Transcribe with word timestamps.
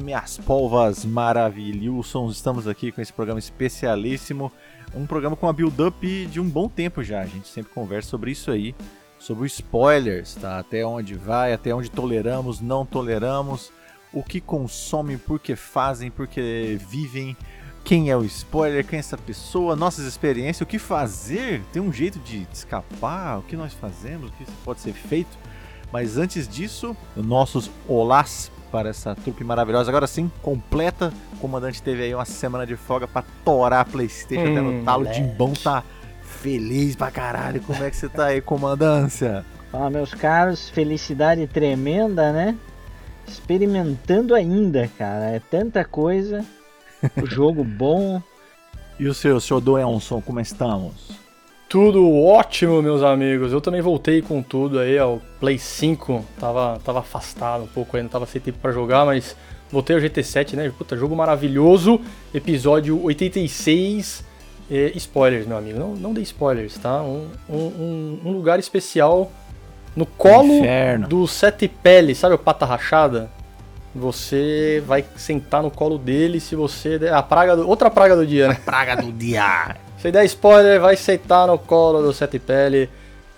minhas 0.00 0.38
polvas 0.38 1.04
maravilhosos. 1.04 2.36
Estamos 2.36 2.66
aqui 2.66 2.90
com 2.90 3.00
esse 3.00 3.12
programa 3.12 3.38
especialíssimo. 3.38 4.50
Um 4.94 5.06
programa 5.06 5.36
com 5.36 5.46
uma 5.46 5.52
build-up 5.52 6.26
de 6.26 6.40
um 6.40 6.48
bom 6.48 6.68
tempo 6.68 7.02
já. 7.02 7.20
A 7.20 7.26
gente 7.26 7.48
sempre 7.48 7.72
conversa 7.72 8.08
sobre 8.08 8.30
isso 8.30 8.50
aí. 8.50 8.74
Sobre 9.18 9.46
spoilers, 9.46 10.34
tá? 10.34 10.58
Até 10.58 10.84
onde 10.84 11.14
vai, 11.14 11.52
até 11.52 11.74
onde 11.74 11.90
toleramos, 11.90 12.60
não 12.60 12.86
toleramos. 12.86 13.70
O 14.12 14.22
que 14.24 14.40
consomem, 14.40 15.18
por 15.18 15.38
que 15.38 15.54
fazem, 15.54 16.10
por 16.10 16.26
que 16.26 16.78
vivem. 16.88 17.36
Quem 17.84 18.10
é 18.10 18.16
o 18.16 18.24
spoiler, 18.24 18.86
quem 18.86 18.96
é 18.96 19.00
essa 19.00 19.16
pessoa, 19.16 19.76
nossas 19.76 20.06
experiências, 20.06 20.60
o 20.62 20.66
que 20.66 20.78
fazer. 20.78 21.62
Tem 21.72 21.80
um 21.80 21.92
jeito 21.92 22.18
de 22.18 22.46
escapar, 22.52 23.38
o 23.38 23.42
que 23.42 23.56
nós 23.56 23.72
fazemos, 23.74 24.30
o 24.30 24.32
que 24.32 24.44
pode 24.64 24.80
ser 24.80 24.92
feito. 24.92 25.38
Mas 25.92 26.16
antes 26.16 26.46
disso, 26.48 26.96
nossos 27.16 27.70
olás 27.88 28.50
para 28.70 28.88
essa 28.88 29.14
trupe 29.14 29.44
maravilhosa. 29.44 29.90
Agora 29.90 30.06
sim, 30.06 30.30
completa. 30.42 31.12
O 31.34 31.36
comandante 31.36 31.82
teve 31.82 32.02
aí 32.04 32.14
uma 32.14 32.24
semana 32.24 32.66
de 32.66 32.76
folga 32.76 33.06
para 33.06 33.24
torar 33.44 33.80
a 33.80 33.84
Playstation 33.84 34.48
hum, 34.48 34.52
até 34.52 34.60
no 34.60 34.84
talo. 34.84 35.06
de 35.06 35.20
bom 35.22 35.52
tá 35.52 35.82
feliz 36.22 36.96
pra 36.96 37.10
caralho. 37.10 37.60
Como 37.62 37.82
é 37.82 37.90
que 37.90 37.96
você 37.96 38.08
tá 38.08 38.26
aí, 38.26 38.40
comandância? 38.40 39.44
Fala, 39.70 39.90
meus 39.90 40.14
caros. 40.14 40.68
Felicidade 40.70 41.46
tremenda, 41.46 42.32
né? 42.32 42.56
Experimentando 43.26 44.34
ainda, 44.34 44.88
cara. 44.98 45.26
É 45.26 45.40
tanta 45.40 45.84
coisa. 45.84 46.44
O 47.22 47.26
jogo 47.26 47.62
bom. 47.62 48.22
E 48.98 49.06
o 49.06 49.14
seu, 49.14 49.40
senhor 49.40 49.60
Doelson, 49.60 50.20
como 50.20 50.40
estamos? 50.40 51.10
Tudo 51.70 52.12
ótimo, 52.24 52.82
meus 52.82 53.00
amigos. 53.00 53.52
Eu 53.52 53.60
também 53.60 53.80
voltei 53.80 54.20
com 54.20 54.42
tudo 54.42 54.80
aí 54.80 54.98
ao 54.98 55.22
Play 55.38 55.56
5. 55.56 56.24
Tava, 56.36 56.80
tava 56.84 56.98
afastado 56.98 57.62
um 57.62 57.68
pouco 57.68 57.96
aí, 57.96 58.02
não 58.02 58.10
tava 58.10 58.26
sem 58.26 58.40
tempo 58.40 58.58
pra 58.60 58.72
jogar, 58.72 59.06
mas 59.06 59.36
voltei 59.70 59.94
ao 59.94 60.02
GT7, 60.02 60.54
né? 60.54 60.72
Puta, 60.76 60.96
jogo 60.96 61.14
maravilhoso. 61.14 62.00
Episódio 62.34 63.00
86. 63.00 64.24
E, 64.68 64.92
spoilers, 64.96 65.46
meu 65.46 65.56
amigo. 65.56 65.78
Não, 65.78 65.94
não 65.94 66.12
dê 66.12 66.22
spoilers, 66.22 66.76
tá? 66.76 67.04
Um, 67.04 67.28
um, 67.48 68.18
um 68.24 68.32
lugar 68.32 68.58
especial 68.58 69.30
no 69.94 70.04
colo 70.04 70.52
Inferno. 70.52 71.06
do 71.06 71.24
Sete 71.28 71.68
Pele, 71.68 72.16
sabe 72.16 72.34
o 72.34 72.38
pata 72.38 72.66
rachada? 72.66 73.30
Você 73.94 74.82
vai 74.86 75.04
sentar 75.16 75.62
no 75.62 75.70
colo 75.70 75.98
dele 75.98 76.38
se 76.38 76.54
você. 76.54 77.00
A 77.12 77.22
praga 77.22 77.56
do, 77.56 77.68
outra 77.68 77.90
praga 77.90 78.14
do 78.14 78.24
dia, 78.24 78.48
né? 78.48 78.54
A 78.54 78.64
praga 78.64 78.96
do 78.96 79.10
dia. 79.10 79.76
Se 79.98 80.12
der 80.12 80.24
spoiler, 80.26 80.80
vai 80.80 80.96
sentar 80.96 81.46
no 81.48 81.58
colo 81.58 82.00
do 82.00 82.12
Sete 82.12 82.38
Pele. 82.38 82.88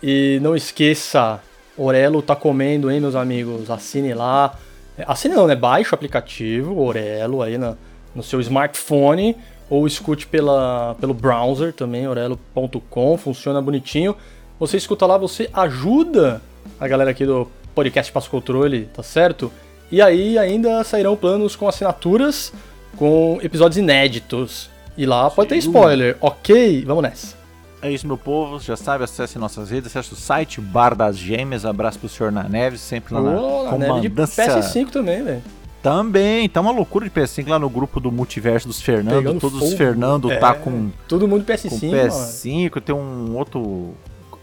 E 0.02 0.38
não 0.42 0.54
esqueça, 0.54 1.40
Orelo 1.76 2.20
tá 2.20 2.36
comendo, 2.36 2.90
hein, 2.90 3.00
meus 3.00 3.14
amigos? 3.14 3.70
Assine 3.70 4.12
lá. 4.12 4.54
É, 4.98 5.04
assine 5.06 5.34
não, 5.34 5.46
né? 5.46 5.56
Baixe 5.56 5.92
o 5.92 5.94
aplicativo 5.94 6.78
Orelo 6.78 7.40
aí 7.40 7.56
na, 7.56 7.76
no 8.14 8.22
seu 8.22 8.40
smartphone. 8.40 9.36
Ou 9.70 9.86
escute 9.86 10.26
pela, 10.26 10.94
pelo 11.00 11.14
browser 11.14 11.72
também, 11.72 12.06
orelo.com. 12.06 13.16
Funciona 13.16 13.62
bonitinho. 13.62 14.14
Você 14.60 14.76
escuta 14.76 15.06
lá, 15.06 15.16
você 15.16 15.48
ajuda 15.54 16.42
a 16.78 16.86
galera 16.86 17.10
aqui 17.10 17.24
do 17.24 17.48
podcast 17.74 18.12
Passo 18.12 18.30
Controle, 18.30 18.84
tá 18.94 19.02
certo? 19.02 19.50
E 19.92 20.00
aí 20.00 20.38
ainda 20.38 20.82
sairão 20.84 21.14
planos 21.14 21.54
com 21.54 21.68
assinaturas, 21.68 22.50
com 22.96 23.38
episódios 23.42 23.76
inéditos. 23.76 24.70
E 24.96 25.04
lá 25.04 25.28
pode 25.28 25.50
ter 25.50 25.58
spoiler, 25.58 26.16
ok? 26.18 26.82
Vamos 26.86 27.02
nessa. 27.02 27.36
É 27.82 27.90
isso, 27.90 28.06
meu 28.06 28.16
povo. 28.16 28.58
Já 28.58 28.74
sabe, 28.74 29.04
acesse 29.04 29.38
nossas 29.38 29.70
redes, 29.70 29.88
acesse 29.88 30.14
o 30.14 30.16
site 30.16 30.62
Bar 30.62 30.94
das 30.94 31.18
Gêmeas. 31.18 31.66
Abraço 31.66 31.98
pro 31.98 32.08
senhor 32.08 32.32
Naneves, 32.32 32.80
sempre 32.80 33.12
lá 33.12 33.20
oh, 33.20 33.64
na 33.64 33.70
comandância. 33.70 34.46
PS5 34.46 34.88
também, 34.88 35.22
velho. 35.22 35.42
Também, 35.82 36.48
tá 36.48 36.62
uma 36.62 36.70
loucura 36.70 37.04
de 37.04 37.10
PS5 37.10 37.48
lá 37.48 37.58
no 37.58 37.68
grupo 37.68 38.00
do 38.00 38.10
multiverso 38.10 38.68
dos 38.68 38.80
Fernando. 38.80 39.16
Pegando 39.16 39.40
todos 39.40 39.58
fogo. 39.58 39.72
os 39.72 39.76
Fernando 39.76 40.32
é, 40.32 40.36
tá 40.36 40.54
com. 40.54 40.90
Todo 41.06 41.28
mundo 41.28 41.44
PS5. 41.44 41.68
Com 41.68 41.90
PS5, 41.90 42.70
mano. 42.70 42.80
tem 42.80 42.94
um 42.94 43.36
outro 43.36 43.92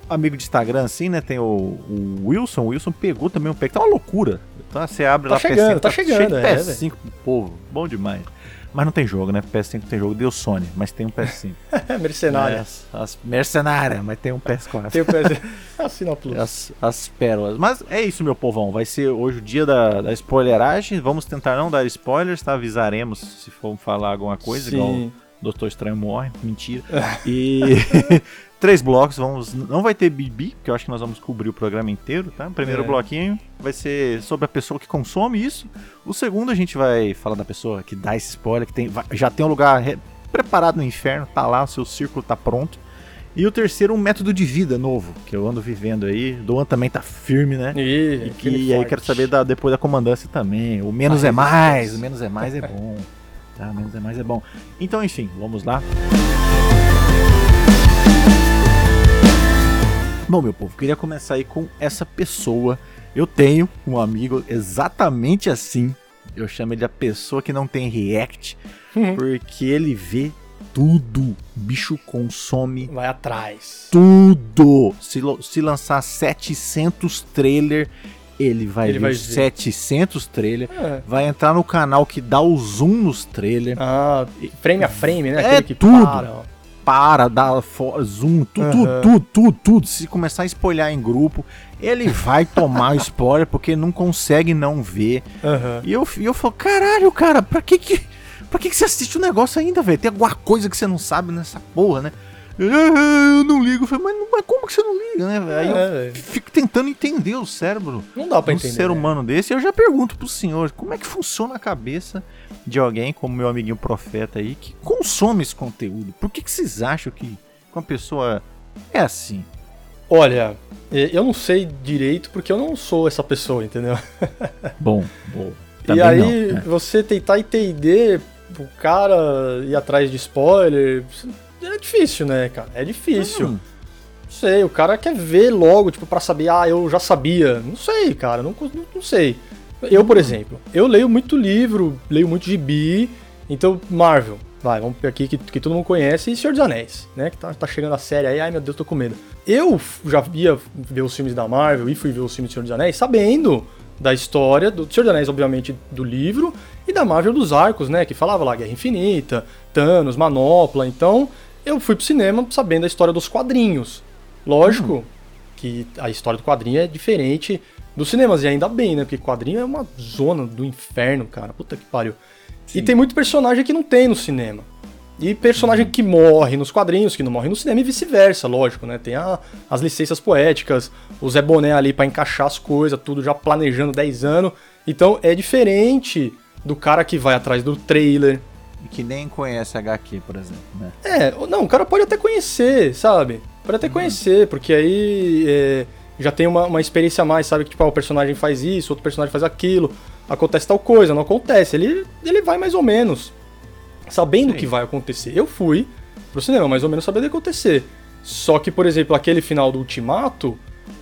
amigo 0.07 0.37
de 0.37 0.43
Instagram 0.43 0.83
assim, 0.83 1.09
né? 1.09 1.21
Tem 1.21 1.39
o, 1.39 1.43
o 1.43 2.27
Wilson. 2.27 2.61
O 2.61 2.67
Wilson 2.67 2.91
pegou 2.91 3.31
também 3.31 3.51
um 3.51 3.55
pack. 3.55 3.73
Tá 3.73 3.79
uma 3.79 3.89
loucura. 3.89 4.41
Então 4.69 4.85
você 4.87 5.03
abre 5.05 5.29
tá 5.29 5.35
lá 5.35 5.39
chegando, 5.39 5.71
PS5, 5.71 5.73
tá, 5.73 5.79
tá 5.79 5.91
chegando, 5.91 6.37
é, 6.37 6.55
PS5 6.55 6.91
pro 6.91 7.11
povo. 7.25 7.53
Bom 7.71 7.87
demais. 7.87 8.21
Mas 8.71 8.85
não 8.85 8.91
tem 8.91 9.07
jogo, 9.07 9.31
né? 9.31 9.41
PS5 9.41 9.81
tem 9.89 9.97
jogo, 9.97 10.13
deu 10.13 10.29
Sony, 10.29 10.67
mas 10.75 10.91
tem 10.91 11.05
um 11.05 11.09
PS5. 11.09 11.53
Mercenária. 11.99 12.57
É, 12.57 12.59
as, 12.59 12.85
as 12.93 13.17
mercenária, 13.23 14.03
mas 14.03 14.19
tem 14.19 14.31
um 14.31 14.39
PS4. 14.39 14.91
tem 14.93 15.01
um 15.01 15.05
PS4. 15.05 15.41
Assina 15.79 16.15
Plus. 16.15 16.37
As, 16.37 16.71
as 16.79 17.07
pérolas. 17.07 17.57
Mas 17.57 17.83
é 17.89 17.99
isso, 18.01 18.23
meu 18.23 18.35
povão. 18.35 18.71
Vai 18.71 18.85
ser 18.85 19.09
hoje 19.09 19.39
o 19.39 19.41
dia 19.41 19.65
da, 19.65 20.01
da 20.01 20.13
spoileragem. 20.13 20.99
Vamos 20.99 21.25
tentar 21.25 21.55
não 21.55 21.71
dar 21.71 21.83
spoilers, 21.85 22.43
tá? 22.43 22.53
Avisaremos 22.53 23.19
se 23.19 23.49
for 23.49 23.75
falar 23.75 24.11
alguma 24.11 24.37
coisa, 24.37 24.69
Sim. 24.69 24.75
igual 24.75 25.11
Doutor 25.41 25.67
Estranho 25.67 25.95
morre. 25.95 26.31
Mentira. 26.43 26.83
E 27.25 27.61
três 28.59 28.81
blocos, 28.81 29.17
vamos. 29.17 29.53
Não 29.53 29.81
vai 29.81 29.95
ter 29.95 30.09
Bibi, 30.09 30.51
porque 30.51 30.69
eu 30.69 30.75
acho 30.75 30.85
que 30.85 30.91
nós 30.91 31.01
vamos 31.01 31.19
cobrir 31.19 31.49
o 31.49 31.53
programa 31.53 31.89
inteiro, 31.89 32.31
tá? 32.35 32.47
O 32.47 32.51
primeiro 32.51 32.83
é. 32.83 32.85
bloquinho 32.85 33.39
vai 33.59 33.73
ser 33.73 34.21
sobre 34.21 34.45
a 34.45 34.47
pessoa 34.47 34.79
que 34.79 34.87
consome 34.87 35.43
isso. 35.43 35.67
O 36.05 36.13
segundo 36.13 36.51
a 36.51 36.55
gente 36.55 36.77
vai 36.77 37.13
falar 37.13 37.35
da 37.35 37.45
pessoa 37.45 37.81
que 37.81 37.95
dá 37.95 38.15
esse 38.15 38.29
spoiler, 38.29 38.67
que 38.67 38.73
tem, 38.73 38.91
já 39.11 39.29
tem 39.29 39.45
um 39.45 39.49
lugar 39.49 39.83
preparado 40.31 40.77
no 40.77 40.83
inferno, 40.83 41.27
tá 41.33 41.47
lá, 41.47 41.63
o 41.63 41.67
seu 41.67 41.85
círculo 41.85 42.21
tá 42.21 42.35
pronto. 42.35 42.77
E 43.35 43.45
o 43.45 43.51
terceiro, 43.51 43.93
um 43.93 43.97
método 43.97 44.33
de 44.33 44.43
vida 44.43 44.77
novo, 44.77 45.13
que 45.25 45.35
eu 45.35 45.47
ando 45.47 45.61
vivendo 45.61 46.05
aí. 46.05 46.33
Doan 46.33 46.65
também 46.65 46.89
tá 46.89 47.01
firme, 47.01 47.55
né? 47.55 47.73
E, 47.77 48.27
e 48.27 48.29
que 48.31 48.73
aí 48.73 48.83
quero 48.85 49.01
saber 49.01 49.27
da, 49.27 49.43
depois 49.43 49.71
da 49.71 49.77
comandância 49.77 50.27
também. 50.31 50.81
O 50.81 50.91
menos 50.91 51.23
é 51.23 51.31
mais, 51.31 51.95
o 51.95 51.99
menos 51.99 52.21
é 52.21 52.27
mais 52.27 52.55
é 52.55 52.61
bom. 52.61 52.97
Tá, 53.55 53.71
menos 53.71 53.93
é 53.93 53.99
mais 53.99 54.17
é 54.17 54.23
bom. 54.23 54.41
Então, 54.79 55.03
enfim, 55.03 55.29
vamos 55.37 55.63
lá. 55.63 55.81
Bom, 60.29 60.43
meu 60.43 60.53
povo, 60.53 60.77
queria 60.77 60.95
começar 60.95 61.33
aí 61.33 61.43
com 61.43 61.67
essa 61.79 62.05
pessoa. 62.05 62.77
Eu 63.15 63.25
tenho 63.25 63.67
um 63.87 63.99
amigo 63.99 64.45
exatamente 64.47 65.49
assim. 65.49 65.95
Eu 66.35 66.47
chamo 66.47 66.71
ele 66.71 66.85
a 66.85 66.89
pessoa 66.89 67.41
que 67.41 67.51
não 67.51 67.65
tem 67.65 67.89
react, 67.89 68.55
uhum. 68.95 69.15
porque 69.15 69.65
ele 69.65 69.95
vê 69.95 70.31
tudo. 70.71 71.21
O 71.21 71.35
bicho 71.55 71.97
consome. 72.05 72.85
Vai 72.93 73.07
atrás. 73.07 73.87
Tudo. 73.91 74.93
Se, 75.01 75.19
se 75.41 75.61
lançar 75.61 75.99
700 75.99 77.21
trailer, 77.33 77.89
ele 78.39 78.67
vai 78.67 78.89
ele 78.89 78.99
ver 78.99 79.05
vai 79.05 79.13
700 79.15 80.27
trailer. 80.27 80.69
É. 80.71 81.01
Vai 81.07 81.25
entrar 81.25 81.55
no 81.55 81.63
canal 81.63 82.05
que 82.05 82.21
dá 82.21 82.39
o 82.39 82.55
zoom 82.55 82.93
nos 82.93 83.25
trailers. 83.25 83.79
Ah, 83.81 84.27
frame 84.61 84.83
a 84.83 84.89
frame, 84.89 85.31
né? 85.31 85.55
É 85.55 85.61
tudo. 85.63 86.05
Para 86.05 86.43
para, 86.89 87.27
dá 87.27 87.51
zoom, 88.01 88.43
tudo, 88.45 88.65
uhum. 88.65 88.71
tudo, 88.71 89.01
tudo, 89.01 89.19
tudo, 89.31 89.57
tudo. 89.63 89.87
Se 89.87 90.07
começar 90.07 90.41
a 90.41 90.45
spoiler 90.47 90.87
em 90.87 90.99
grupo, 90.99 91.45
ele 91.79 92.09
vai 92.09 92.47
tomar 92.47 92.95
spoiler 92.97 93.45
porque 93.45 93.75
não 93.75 93.91
consegue 93.91 94.55
não 94.55 94.81
ver. 94.81 95.21
Uhum. 95.43 95.81
E 95.83 95.93
eu, 95.93 96.07
e 96.17 96.25
eu 96.25 96.33
falo, 96.33 96.51
caralho, 96.53 97.11
cara, 97.11 97.43
pra 97.43 97.61
que 97.61 97.77
que, 97.77 98.01
pra 98.49 98.59
que 98.59 98.71
que 98.71 98.75
você 98.75 98.85
assiste 98.85 99.17
o 99.17 99.19
um 99.19 99.21
negócio 99.21 99.61
ainda, 99.61 99.83
velho? 99.83 99.99
Tem 99.99 100.09
alguma 100.09 100.33
coisa 100.33 100.67
que 100.67 100.75
você 100.75 100.87
não 100.87 100.97
sabe 100.97 101.31
nessa 101.31 101.61
porra, 101.75 102.01
né? 102.01 102.11
Eu 102.57 103.43
não 103.43 103.63
ligo. 103.63 103.83
Eu 103.83 103.87
falei, 103.87 104.05
mas, 104.05 104.27
mas 104.31 104.43
como 104.47 104.65
que 104.65 104.73
você 104.73 104.81
não 104.81 104.97
liga, 104.97 105.27
né? 105.27 105.57
Aí 105.59 105.67
é, 105.67 106.09
eu 106.09 106.15
fico 106.15 106.49
tentando 106.49 106.89
entender 106.89 107.35
o 107.35 107.45
cérebro. 107.45 108.03
Não 108.15 108.27
dá 108.27 108.41
pra 108.41 108.51
um 108.51 108.57
entender. 108.57 108.73
ser 108.73 108.89
né? 108.89 108.95
humano 108.95 109.21
né? 109.21 109.35
desse. 109.35 109.53
Eu 109.53 109.59
já 109.59 109.71
pergunto 109.71 110.17
pro 110.17 110.27
senhor, 110.27 110.71
como 110.71 110.91
é 110.91 110.97
que 110.97 111.05
funciona 111.05 111.53
a 111.53 111.59
cabeça 111.59 112.23
de 112.69 112.79
alguém, 112.79 113.11
como 113.11 113.35
meu 113.35 113.47
amiguinho 113.47 113.75
profeta 113.75 114.39
aí, 114.39 114.55
que 114.55 114.73
consome 114.83 115.41
esse 115.41 115.55
conteúdo? 115.55 116.13
Por 116.19 116.29
que, 116.29 116.41
que 116.41 116.51
vocês 116.51 116.81
acham 116.81 117.11
que 117.11 117.37
uma 117.73 117.81
pessoa 117.81 118.41
é 118.93 118.99
assim? 118.99 119.43
Olha, 120.09 120.55
eu 120.91 121.23
não 121.23 121.33
sei 121.33 121.69
direito 121.83 122.29
porque 122.31 122.51
eu 122.51 122.57
não 122.57 122.75
sou 122.75 123.07
essa 123.07 123.23
pessoa, 123.23 123.63
entendeu? 123.63 123.97
Bom, 124.79 125.03
bom. 125.27 125.51
e 125.93 126.01
aí, 126.01 126.19
não, 126.19 126.53
né? 126.55 126.63
você 126.65 127.03
tentar 127.03 127.39
entender 127.39 128.19
o 128.57 128.65
cara 128.79 129.63
ir 129.65 129.75
atrás 129.75 130.09
de 130.09 130.17
spoiler 130.17 131.03
é 131.61 131.77
difícil, 131.77 132.25
né, 132.25 132.49
cara? 132.49 132.69
É 132.73 132.83
difícil. 132.83 133.47
Hum. 133.47 133.59
Não 134.23 134.31
sei, 134.31 134.63
o 134.63 134.69
cara 134.69 134.97
quer 134.97 135.13
ver 135.13 135.51
logo, 135.51 135.91
tipo, 135.91 136.05
para 136.05 136.19
saber, 136.19 136.49
ah, 136.49 136.67
eu 136.67 136.89
já 136.89 136.99
sabia. 136.99 137.59
Não 137.59 137.75
sei, 137.75 138.13
cara, 138.13 138.41
não, 138.41 138.55
não, 138.59 138.85
não 138.95 139.01
sei. 139.01 139.37
Eu, 139.83 140.03
por 140.03 140.17
exemplo, 140.17 140.59
eu 140.73 140.87
leio 140.87 141.07
muito 141.07 141.37
livro, 141.37 141.99
leio 142.09 142.27
muito 142.27 142.45
gibi, 142.45 143.09
então, 143.49 143.79
Marvel, 143.89 144.37
vai, 144.61 144.79
vamos 144.79 144.97
aqui 145.03 145.27
que, 145.27 145.37
que 145.37 145.59
todo 145.59 145.73
mundo 145.73 145.85
conhece, 145.85 146.31
e 146.31 146.35
Senhor 146.35 146.51
dos 146.51 146.59
Anéis, 146.59 147.07
né? 147.15 147.29
Que 147.29 147.37
tá, 147.37 147.53
tá 147.53 147.65
chegando 147.65 147.93
a 147.93 147.97
série 147.97 148.27
aí, 148.27 148.39
ai 148.39 148.51
meu 148.51 148.61
Deus, 148.61 148.75
tô 148.75 148.85
com 148.85 148.95
medo. 148.95 149.15
Eu 149.47 149.79
já 150.05 150.23
ia 150.33 150.57
ver 150.75 151.01
os 151.01 151.15
filmes 151.15 151.33
da 151.33 151.47
Marvel 151.47 151.89
e 151.89 151.95
fui 151.95 152.11
ver 152.11 152.19
os 152.19 152.35
filmes 152.35 152.51
do 152.51 152.53
Senhor 152.53 152.63
dos 152.63 152.71
Anéis 152.71 152.95
sabendo 152.95 153.65
da 153.99 154.13
história 154.13 154.71
do 154.71 154.83
Senhor 154.91 155.03
dos 155.03 155.11
Anéis, 155.11 155.29
obviamente, 155.29 155.75
do 155.91 156.03
livro, 156.03 156.53
e 156.87 156.93
da 156.93 157.03
Marvel 157.03 157.33
dos 157.33 157.51
arcos, 157.51 157.89
né? 157.89 158.05
Que 158.05 158.13
falava 158.13 158.43
lá 158.43 158.55
Guerra 158.55 158.71
Infinita, 158.71 159.45
Thanos, 159.73 160.15
Manopla. 160.15 160.87
Então, 160.87 161.29
eu 161.65 161.79
fui 161.79 161.95
pro 161.95 162.05
cinema 162.05 162.45
sabendo 162.49 162.83
a 162.83 162.87
história 162.87 163.13
dos 163.13 163.27
quadrinhos. 163.27 164.03
Lógico, 164.45 164.93
uhum. 164.93 165.03
Que 165.59 165.85
a 165.97 166.09
história 166.09 166.37
do 166.37 166.43
quadrinho 166.43 166.79
é 166.79 166.87
diferente 166.87 167.61
dos 167.95 168.09
cinemas, 168.09 168.43
e 168.43 168.47
ainda 168.47 168.69
bem, 168.69 168.95
né? 168.95 169.03
Porque 169.03 169.17
quadrinho 169.17 169.59
é 169.59 169.65
uma 169.65 169.85
zona 169.99 170.45
do 170.45 170.63
inferno, 170.63 171.25
cara. 171.25 171.51
Puta 171.51 171.75
que 171.75 171.85
pariu. 171.85 172.13
Sim. 172.65 172.79
E 172.79 172.81
tem 172.81 172.95
muito 172.95 173.13
personagem 173.13 173.63
que 173.63 173.73
não 173.73 173.83
tem 173.83 174.07
no 174.07 174.15
cinema. 174.15 174.63
E 175.19 175.35
personagem 175.35 175.85
uhum. 175.85 175.91
que 175.91 176.01
morre 176.01 176.55
nos 176.55 176.71
quadrinhos, 176.71 177.15
que 177.15 177.23
não 177.23 177.31
morre 177.31 177.49
no 177.49 177.55
cinema 177.55 177.81
e 177.81 177.83
vice-versa, 177.83 178.47
lógico, 178.47 178.85
né? 178.85 178.97
Tem 178.97 179.15
a, 179.15 179.37
as 179.69 179.81
licenças 179.81 180.17
poéticas, 180.19 180.89
o 181.19 181.29
Zé 181.29 181.41
Boné 181.41 181.73
ali 181.73 181.91
para 181.91 182.05
encaixar 182.05 182.47
as 182.47 182.57
coisas, 182.57 182.97
tudo 183.03 183.21
já 183.21 183.33
planejando 183.33 183.91
10 183.91 184.23
anos. 184.23 184.53
Então 184.87 185.19
é 185.21 185.35
diferente 185.35 186.33
do 186.63 186.75
cara 186.75 187.03
que 187.03 187.17
vai 187.17 187.35
atrás 187.35 187.63
do 187.63 187.75
trailer. 187.75 188.39
Que 188.91 189.03
nem 189.03 189.27
conhece 189.27 189.77
HQ, 189.77 190.21
por 190.25 190.37
exemplo, 190.37 190.63
né? 190.79 190.91
É, 191.03 191.31
não, 191.47 191.65
o 191.65 191.67
cara 191.67 191.85
pode 191.85 192.03
até 192.03 192.15
conhecer, 192.15 192.95
sabe? 192.95 193.41
Pode 193.63 193.75
até 193.75 193.89
conhecer, 193.89 194.47
porque 194.47 194.73
aí 194.73 195.45
é, 195.47 195.85
já 196.19 196.31
tem 196.31 196.47
uma, 196.47 196.65
uma 196.65 196.81
experiência 196.81 197.21
a 197.21 197.25
mais, 197.25 197.45
sabe? 197.47 197.63
Que 197.63 197.71
tipo, 197.71 197.83
ah, 197.83 197.87
o 197.87 197.91
personagem 197.91 198.35
faz 198.35 198.63
isso, 198.63 198.91
outro 198.91 199.03
personagem 199.03 199.31
faz 199.31 199.43
aquilo, 199.43 199.91
acontece 200.29 200.67
tal 200.67 200.79
coisa, 200.79 201.13
não 201.13 201.21
acontece. 201.21 201.75
Ele, 201.75 202.05
ele 202.23 202.41
vai 202.41 202.57
mais 202.57 202.73
ou 202.73 202.81
menos 202.81 203.31
sabendo 204.09 204.51
o 204.51 204.55
que 204.55 204.65
vai 204.65 204.83
acontecer. 204.83 205.33
Eu 205.35 205.45
fui 205.45 205.87
pro 206.31 206.41
cinema 206.41 206.67
mais 206.67 206.83
ou 206.83 206.89
menos 206.89 207.05
sabendo 207.05 207.25
o 207.25 207.29
que 207.29 207.37
acontecer. 207.37 207.83
Só 208.23 208.59
que, 208.59 208.69
por 208.71 208.85
exemplo, 208.85 209.15
aquele 209.15 209.41
final 209.41 209.71
do 209.71 209.79
Ultimato 209.79 210.57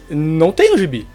não 0.10 0.52
tem 0.52 0.72
no 0.72 0.78
gibi. 0.78 1.08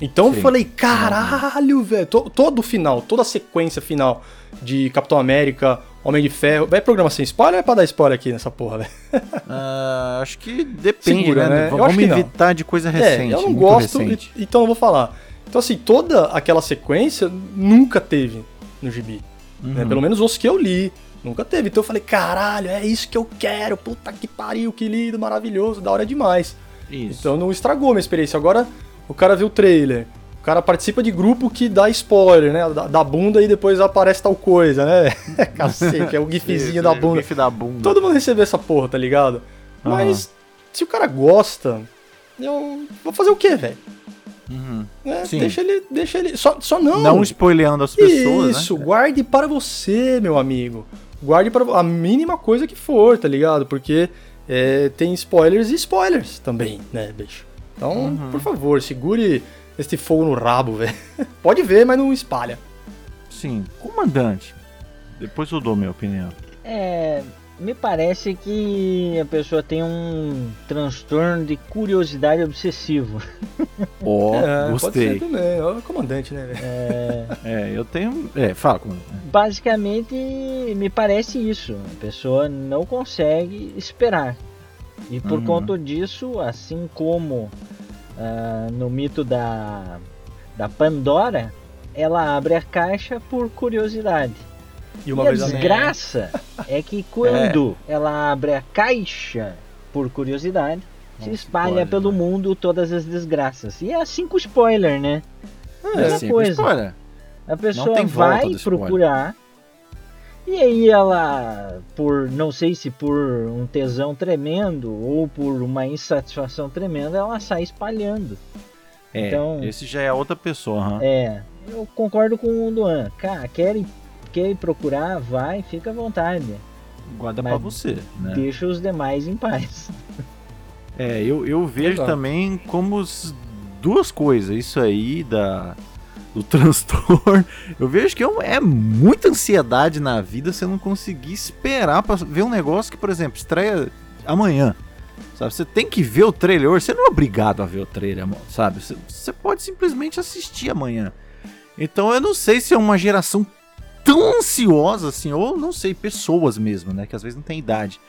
Então 0.00 0.30
Sim. 0.30 0.36
eu 0.36 0.42
falei, 0.42 0.64
caralho, 0.64 1.82
velho. 1.82 2.06
Todo 2.06 2.60
o 2.60 2.62
final, 2.62 3.02
toda 3.02 3.22
a 3.22 3.24
sequência 3.24 3.82
final 3.82 4.22
de 4.62 4.90
Capitão 4.90 5.18
América, 5.18 5.80
Homem 6.04 6.22
de 6.22 6.28
Ferro. 6.28 6.66
Vai 6.66 6.80
programa 6.80 7.10
sem 7.10 7.24
spoiler 7.24 7.54
ou 7.54 7.60
é 7.60 7.62
pra 7.62 7.74
dar 7.74 7.84
spoiler 7.84 8.18
aqui 8.18 8.32
nessa 8.32 8.50
porra, 8.50 8.78
velho? 8.78 8.90
Uh, 9.12 10.22
acho 10.22 10.38
que 10.38 10.64
depende, 10.64 11.22
Segura, 11.22 11.48
né? 11.48 11.64
né? 11.64 11.70
Vamos 11.70 11.98
evitar 11.98 12.52
de 12.52 12.64
coisa 12.64 12.90
recente. 12.90 13.32
É, 13.32 13.36
eu 13.36 13.42
não 13.42 13.54
gosto, 13.54 13.98
recente. 13.98 14.30
então 14.36 14.60
eu 14.62 14.66
vou 14.66 14.76
falar. 14.76 15.16
Então, 15.48 15.58
assim, 15.58 15.76
toda 15.76 16.26
aquela 16.26 16.60
sequência 16.62 17.30
nunca 17.56 18.00
teve 18.00 18.44
no 18.82 18.90
gibi. 18.90 19.20
Né? 19.60 19.70
Uhum. 19.70 19.74
Né? 19.74 19.84
Pelo 19.84 20.00
menos 20.00 20.20
os 20.20 20.36
que 20.36 20.48
eu 20.48 20.56
li. 20.58 20.92
Nunca 21.24 21.44
teve. 21.44 21.68
Então 21.68 21.82
eu 21.82 21.86
falei, 21.86 22.00
caralho, 22.00 22.68
é 22.68 22.86
isso 22.86 23.08
que 23.08 23.18
eu 23.18 23.28
quero. 23.38 23.76
Puta 23.76 24.12
que 24.12 24.28
pariu, 24.28 24.72
que 24.72 24.86
lindo, 24.86 25.18
maravilhoso, 25.18 25.80
da 25.80 25.90
hora 25.90 26.06
demais. 26.06 26.56
Isso. 26.88 27.18
Então 27.20 27.36
não 27.36 27.50
estragou 27.50 27.88
a 27.90 27.92
minha 27.94 28.00
experiência. 28.00 28.36
Agora 28.36 28.68
o 29.08 29.14
cara 29.14 29.34
vê 29.34 29.44
o 29.44 29.50
trailer. 29.50 30.06
O 30.40 30.44
cara 30.48 30.62
participa 30.62 31.02
de 31.02 31.10
grupo 31.10 31.50
que 31.50 31.68
dá 31.68 31.90
spoiler, 31.90 32.52
né? 32.52 32.68
Da, 32.70 32.86
da 32.86 33.04
bunda 33.04 33.42
e 33.42 33.48
depois 33.48 33.80
aparece 33.80 34.22
tal 34.22 34.34
coisa, 34.34 34.84
né? 34.86 35.10
Cacete, 35.56 36.16
é 36.16 36.20
o 36.20 36.30
gifzinho 36.30 36.82
da 36.82 36.94
bunda. 36.94 37.14
O 37.14 37.22
gif 37.22 37.34
da 37.34 37.50
bunda. 37.50 37.82
Todo 37.82 38.00
mundo 38.00 38.14
recebeu 38.14 38.42
essa 38.42 38.58
porra, 38.58 38.88
tá 38.88 38.98
ligado? 38.98 39.42
Uhum. 39.84 39.92
Mas 39.92 40.30
se 40.72 40.84
o 40.84 40.86
cara 40.86 41.06
gosta, 41.06 41.80
eu 42.40 42.86
vou 43.04 43.12
fazer 43.12 43.30
o 43.30 43.36
quê, 43.36 43.56
velho? 43.56 43.76
Uhum. 44.48 44.86
É, 45.04 45.24
deixa 45.26 45.60
ele. 45.60 45.82
Deixa 45.90 46.18
ele. 46.18 46.36
Só, 46.36 46.56
só 46.60 46.80
não. 46.80 47.00
Não 47.00 47.22
spoileando 47.22 47.84
as 47.84 47.94
pessoas. 47.94 48.44
Né? 48.44 48.50
Isso, 48.52 48.78
né? 48.78 48.84
guarde 48.84 49.22
para 49.22 49.46
você, 49.46 50.18
meu 50.20 50.38
amigo 50.38 50.86
guarde 51.22 51.50
para 51.50 51.64
a 51.78 51.82
mínima 51.82 52.36
coisa 52.36 52.66
que 52.66 52.76
for, 52.76 53.18
tá 53.18 53.28
ligado? 53.28 53.66
Porque 53.66 54.08
é, 54.48 54.88
tem 54.90 55.12
spoilers 55.14 55.70
e 55.70 55.74
spoilers 55.74 56.38
também, 56.38 56.80
né, 56.92 57.12
bicho? 57.16 57.46
Então, 57.78 57.92
uhum. 57.92 58.30
por 58.32 58.40
favor, 58.40 58.82
segure 58.82 59.40
este 59.78 59.96
fogo 59.96 60.24
no 60.24 60.34
rabo, 60.34 60.72
velho. 60.72 60.94
Pode 61.40 61.62
ver, 61.62 61.86
mas 61.86 61.96
não 61.96 62.12
espalha. 62.12 62.58
Sim, 63.30 63.64
comandante. 63.78 64.52
Depois 65.20 65.50
eu 65.52 65.60
dou 65.60 65.76
minha 65.76 65.92
opinião. 65.92 66.30
É, 66.64 67.22
me 67.58 67.74
parece 67.74 68.34
que 68.34 69.16
a 69.20 69.24
pessoa 69.24 69.62
tem 69.62 69.80
um 69.80 70.50
transtorno 70.66 71.44
de 71.44 71.56
curiosidade 71.56 72.42
obsessivo. 72.42 73.22
Ó, 74.02 74.32
oh, 74.32 74.34
é, 74.42 74.70
gostei. 74.72 74.90
Pode 74.90 75.18
ser 75.20 75.20
também, 75.20 75.60
ó, 75.60 75.80
comandante, 75.80 76.34
né? 76.34 76.50
É... 76.60 77.26
é, 77.44 77.72
eu 77.72 77.84
tenho. 77.84 78.28
É, 78.34 78.54
fala, 78.54 78.80
comandante. 78.80 79.06
Basicamente, 79.30 80.14
me 80.76 80.90
parece 80.90 81.38
isso. 81.38 81.76
A 81.96 82.00
pessoa 82.00 82.48
não 82.48 82.84
consegue 82.84 83.72
esperar. 83.76 84.36
E 85.10 85.20
por 85.20 85.38
uhum. 85.38 85.44
conta 85.44 85.78
disso, 85.78 86.38
assim 86.40 86.88
como 86.94 87.50
uh, 88.16 88.72
no 88.72 88.90
mito 88.90 89.24
da, 89.24 89.98
da 90.56 90.68
Pandora, 90.68 91.52
ela 91.94 92.36
abre 92.36 92.54
a 92.54 92.62
caixa 92.62 93.20
por 93.30 93.48
curiosidade. 93.50 94.34
E, 95.06 95.12
uma 95.12 95.24
e 95.24 95.28
a 95.28 95.32
desgraça 95.32 96.30
é 96.68 96.82
que 96.82 97.04
quando 97.10 97.76
é. 97.88 97.92
ela 97.92 98.30
abre 98.30 98.54
a 98.54 98.62
caixa 98.72 99.56
por 99.92 100.10
curiosidade, 100.10 100.82
se 101.20 101.30
espalha 101.30 101.68
spoiler, 101.68 101.86
pelo 101.88 102.12
né? 102.12 102.18
mundo 102.18 102.54
todas 102.54 102.92
as 102.92 103.04
desgraças. 103.04 103.80
E 103.82 103.90
é 103.90 104.00
assim 104.00 104.28
com 104.28 104.36
spoiler, 104.36 105.00
né? 105.00 105.22
É, 105.96 106.06
assim 106.06 106.28
coisa. 106.28 106.50
Spoiler. 106.52 106.94
A 107.46 107.56
pessoa 107.56 108.04
vai 108.04 108.54
procurar 108.62 109.34
e 110.48 110.62
aí 110.62 110.88
ela, 110.88 111.80
por 111.94 112.30
não 112.30 112.50
sei 112.50 112.74
se 112.74 112.90
por 112.90 113.16
um 113.16 113.66
tesão 113.66 114.14
tremendo 114.14 114.92
ou 114.92 115.28
por 115.28 115.62
uma 115.62 115.86
insatisfação 115.86 116.70
tremenda, 116.70 117.18
ela 117.18 117.38
sai 117.38 117.62
espalhando. 117.62 118.38
É, 119.12 119.28
então, 119.28 119.62
esse 119.62 119.84
já 119.86 120.00
é 120.00 120.12
outra 120.12 120.34
pessoa. 120.34 120.94
Hein? 120.94 120.98
É, 121.02 121.42
eu 121.68 121.86
concordo 121.94 122.38
com 122.38 122.46
o 122.46 122.70
Luan. 122.70 123.10
Cara, 123.18 123.46
quer 123.48 123.76
quer 124.32 124.56
procurar, 124.56 125.18
vai, 125.18 125.62
fica 125.62 125.90
à 125.90 125.92
vontade. 125.92 126.54
Guarda 127.16 127.42
para 127.42 127.56
você, 127.56 127.98
né? 128.20 128.32
Deixa 128.34 128.66
os 128.66 128.80
demais 128.80 129.26
em 129.26 129.36
paz. 129.36 129.90
É, 130.98 131.22
eu, 131.22 131.46
eu 131.46 131.64
vejo 131.64 132.04
também 132.04 132.58
como 132.58 133.04
duas 133.80 134.10
coisas. 134.10 134.56
Isso 134.56 134.80
aí 134.80 135.22
da 135.22 135.76
do 136.34 136.42
transtorno. 136.42 137.44
Eu 137.78 137.88
vejo 137.88 138.14
que 138.14 138.22
é, 138.22 138.28
é 138.42 138.60
muita 138.60 139.28
ansiedade 139.28 140.00
na 140.00 140.20
vida 140.20 140.52
você 140.52 140.66
não 140.66 140.78
conseguir 140.78 141.32
esperar 141.32 142.02
para 142.02 142.16
ver 142.16 142.42
um 142.42 142.50
negócio 142.50 142.90
que, 142.90 142.98
por 142.98 143.10
exemplo, 143.10 143.36
estreia 143.36 143.90
amanhã. 144.26 144.74
Sabe, 145.36 145.54
você 145.54 145.64
tem 145.64 145.88
que 145.88 146.02
ver 146.02 146.24
o 146.24 146.32
trailer 146.32 146.68
hoje, 146.68 146.86
você 146.86 146.94
não 146.94 147.06
é 147.06 147.08
obrigado 147.08 147.62
a 147.62 147.66
ver 147.66 147.80
o 147.80 147.86
trailer, 147.86 148.26
sabe? 148.50 148.80
Você, 149.08 149.32
pode 149.32 149.62
simplesmente 149.62 150.18
assistir 150.18 150.70
amanhã. 150.70 151.12
Então 151.76 152.12
eu 152.12 152.20
não 152.20 152.34
sei 152.34 152.60
se 152.60 152.74
é 152.74 152.78
uma 152.78 152.98
geração 152.98 153.46
tão 154.04 154.38
ansiosa 154.38 155.08
assim, 155.08 155.32
ou 155.32 155.56
não 155.56 155.72
sei, 155.72 155.94
pessoas 155.94 156.58
mesmo, 156.58 156.92
né? 156.92 157.06
Que 157.06 157.14
às 157.14 157.22
vezes 157.22 157.36
não 157.36 157.42
tem 157.42 157.58
idade. 157.58 158.00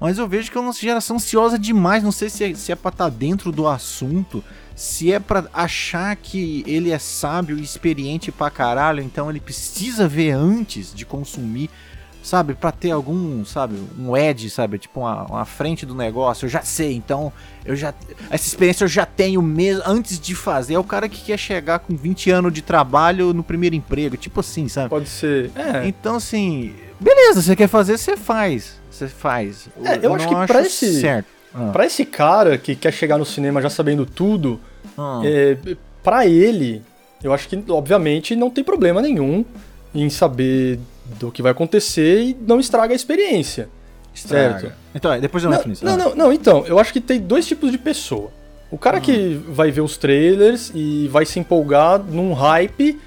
Mas 0.00 0.18
eu 0.18 0.26
vejo 0.26 0.50
que 0.50 0.56
é 0.56 0.60
uma 0.60 0.72
geração 0.72 1.16
ansiosa 1.16 1.58
demais. 1.58 2.02
Não 2.02 2.10
sei 2.10 2.30
se 2.30 2.42
é, 2.42 2.54
se 2.54 2.72
é 2.72 2.74
pra 2.74 2.88
estar 2.88 3.04
tá 3.04 3.10
dentro 3.10 3.52
do 3.52 3.68
assunto, 3.68 4.42
se 4.80 5.12
é 5.12 5.20
para 5.20 5.44
achar 5.52 6.16
que 6.16 6.64
ele 6.66 6.90
é 6.90 6.98
sábio 6.98 7.58
e 7.58 7.62
experiente 7.62 8.32
pra 8.32 8.48
caralho, 8.48 9.02
então 9.02 9.28
ele 9.28 9.38
precisa 9.38 10.08
ver 10.08 10.30
antes 10.30 10.94
de 10.94 11.04
consumir 11.04 11.68
sabe, 12.22 12.54
para 12.54 12.72
ter 12.72 12.90
algum, 12.90 13.44
sabe, 13.44 13.76
um 13.98 14.16
edge, 14.16 14.48
sabe, 14.48 14.78
tipo 14.78 15.00
uma, 15.00 15.24
uma, 15.24 15.44
frente 15.44 15.84
do 15.84 15.94
negócio, 15.94 16.46
eu 16.46 16.48
já 16.48 16.62
sei, 16.62 16.94
então 16.94 17.30
eu 17.62 17.76
já 17.76 17.92
essa 18.30 18.46
experiência 18.46 18.84
eu 18.84 18.88
já 18.88 19.04
tenho 19.04 19.42
mesmo 19.42 19.82
antes 19.84 20.18
de 20.18 20.34
fazer. 20.34 20.74
É 20.74 20.78
o 20.78 20.84
cara 20.84 21.10
que 21.10 21.24
quer 21.24 21.38
chegar 21.38 21.80
com 21.80 21.94
20 21.94 22.30
anos 22.30 22.52
de 22.52 22.62
trabalho 22.62 23.34
no 23.34 23.42
primeiro 23.42 23.76
emprego, 23.76 24.16
tipo 24.16 24.40
assim, 24.40 24.66
sabe? 24.66 24.88
Pode 24.88 25.10
ser. 25.10 25.50
É. 25.56 25.86
Então 25.88 26.16
assim, 26.16 26.74
beleza, 26.98 27.42
você 27.42 27.54
quer 27.54 27.68
fazer, 27.68 27.98
você 27.98 28.16
faz, 28.16 28.80
você 28.90 29.08
faz. 29.08 29.68
É, 29.84 29.96
eu, 29.96 30.02
eu 30.04 30.14
acho 30.14 30.26
que 30.26 30.34
acho 30.34 30.46
para 30.46 30.62
esse 30.62 31.00
certo. 31.00 31.26
Ah. 31.54 31.70
Para 31.70 31.84
esse 31.84 32.04
cara 32.06 32.56
que 32.56 32.74
quer 32.74 32.92
chegar 32.92 33.18
no 33.18 33.26
cinema 33.26 33.60
já 33.60 33.68
sabendo 33.68 34.06
tudo, 34.06 34.60
ah. 35.00 35.22
é, 35.24 35.56
para 36.02 36.26
ele, 36.26 36.82
eu 37.22 37.32
acho 37.32 37.48
que 37.48 37.62
obviamente 37.70 38.36
não 38.36 38.50
tem 38.50 38.62
problema 38.62 39.00
nenhum 39.00 39.44
em 39.94 40.10
saber 40.10 40.78
do 41.18 41.32
que 41.32 41.42
vai 41.42 41.52
acontecer 41.52 42.22
e 42.22 42.36
não 42.46 42.60
estraga 42.60 42.92
a 42.92 42.96
experiência. 42.96 43.68
Estraga. 44.14 44.60
Certo? 44.60 44.74
Então, 44.94 45.20
depois 45.20 45.42
eu 45.42 45.50
não, 45.50 45.62
nisso. 45.64 45.84
Não, 45.84 45.96
não, 45.96 46.14
não, 46.14 46.32
então, 46.32 46.66
eu 46.66 46.78
acho 46.78 46.92
que 46.92 47.00
tem 47.00 47.18
dois 47.18 47.46
tipos 47.46 47.70
de 47.70 47.78
pessoa. 47.78 48.30
O 48.70 48.78
cara 48.78 48.98
hum. 48.98 49.00
que 49.00 49.40
vai 49.48 49.70
ver 49.70 49.80
os 49.80 49.96
trailers 49.96 50.70
e 50.74 51.08
vai 51.08 51.24
se 51.24 51.38
empolgar 51.40 51.98
num 51.98 52.32
hype 52.32 53.00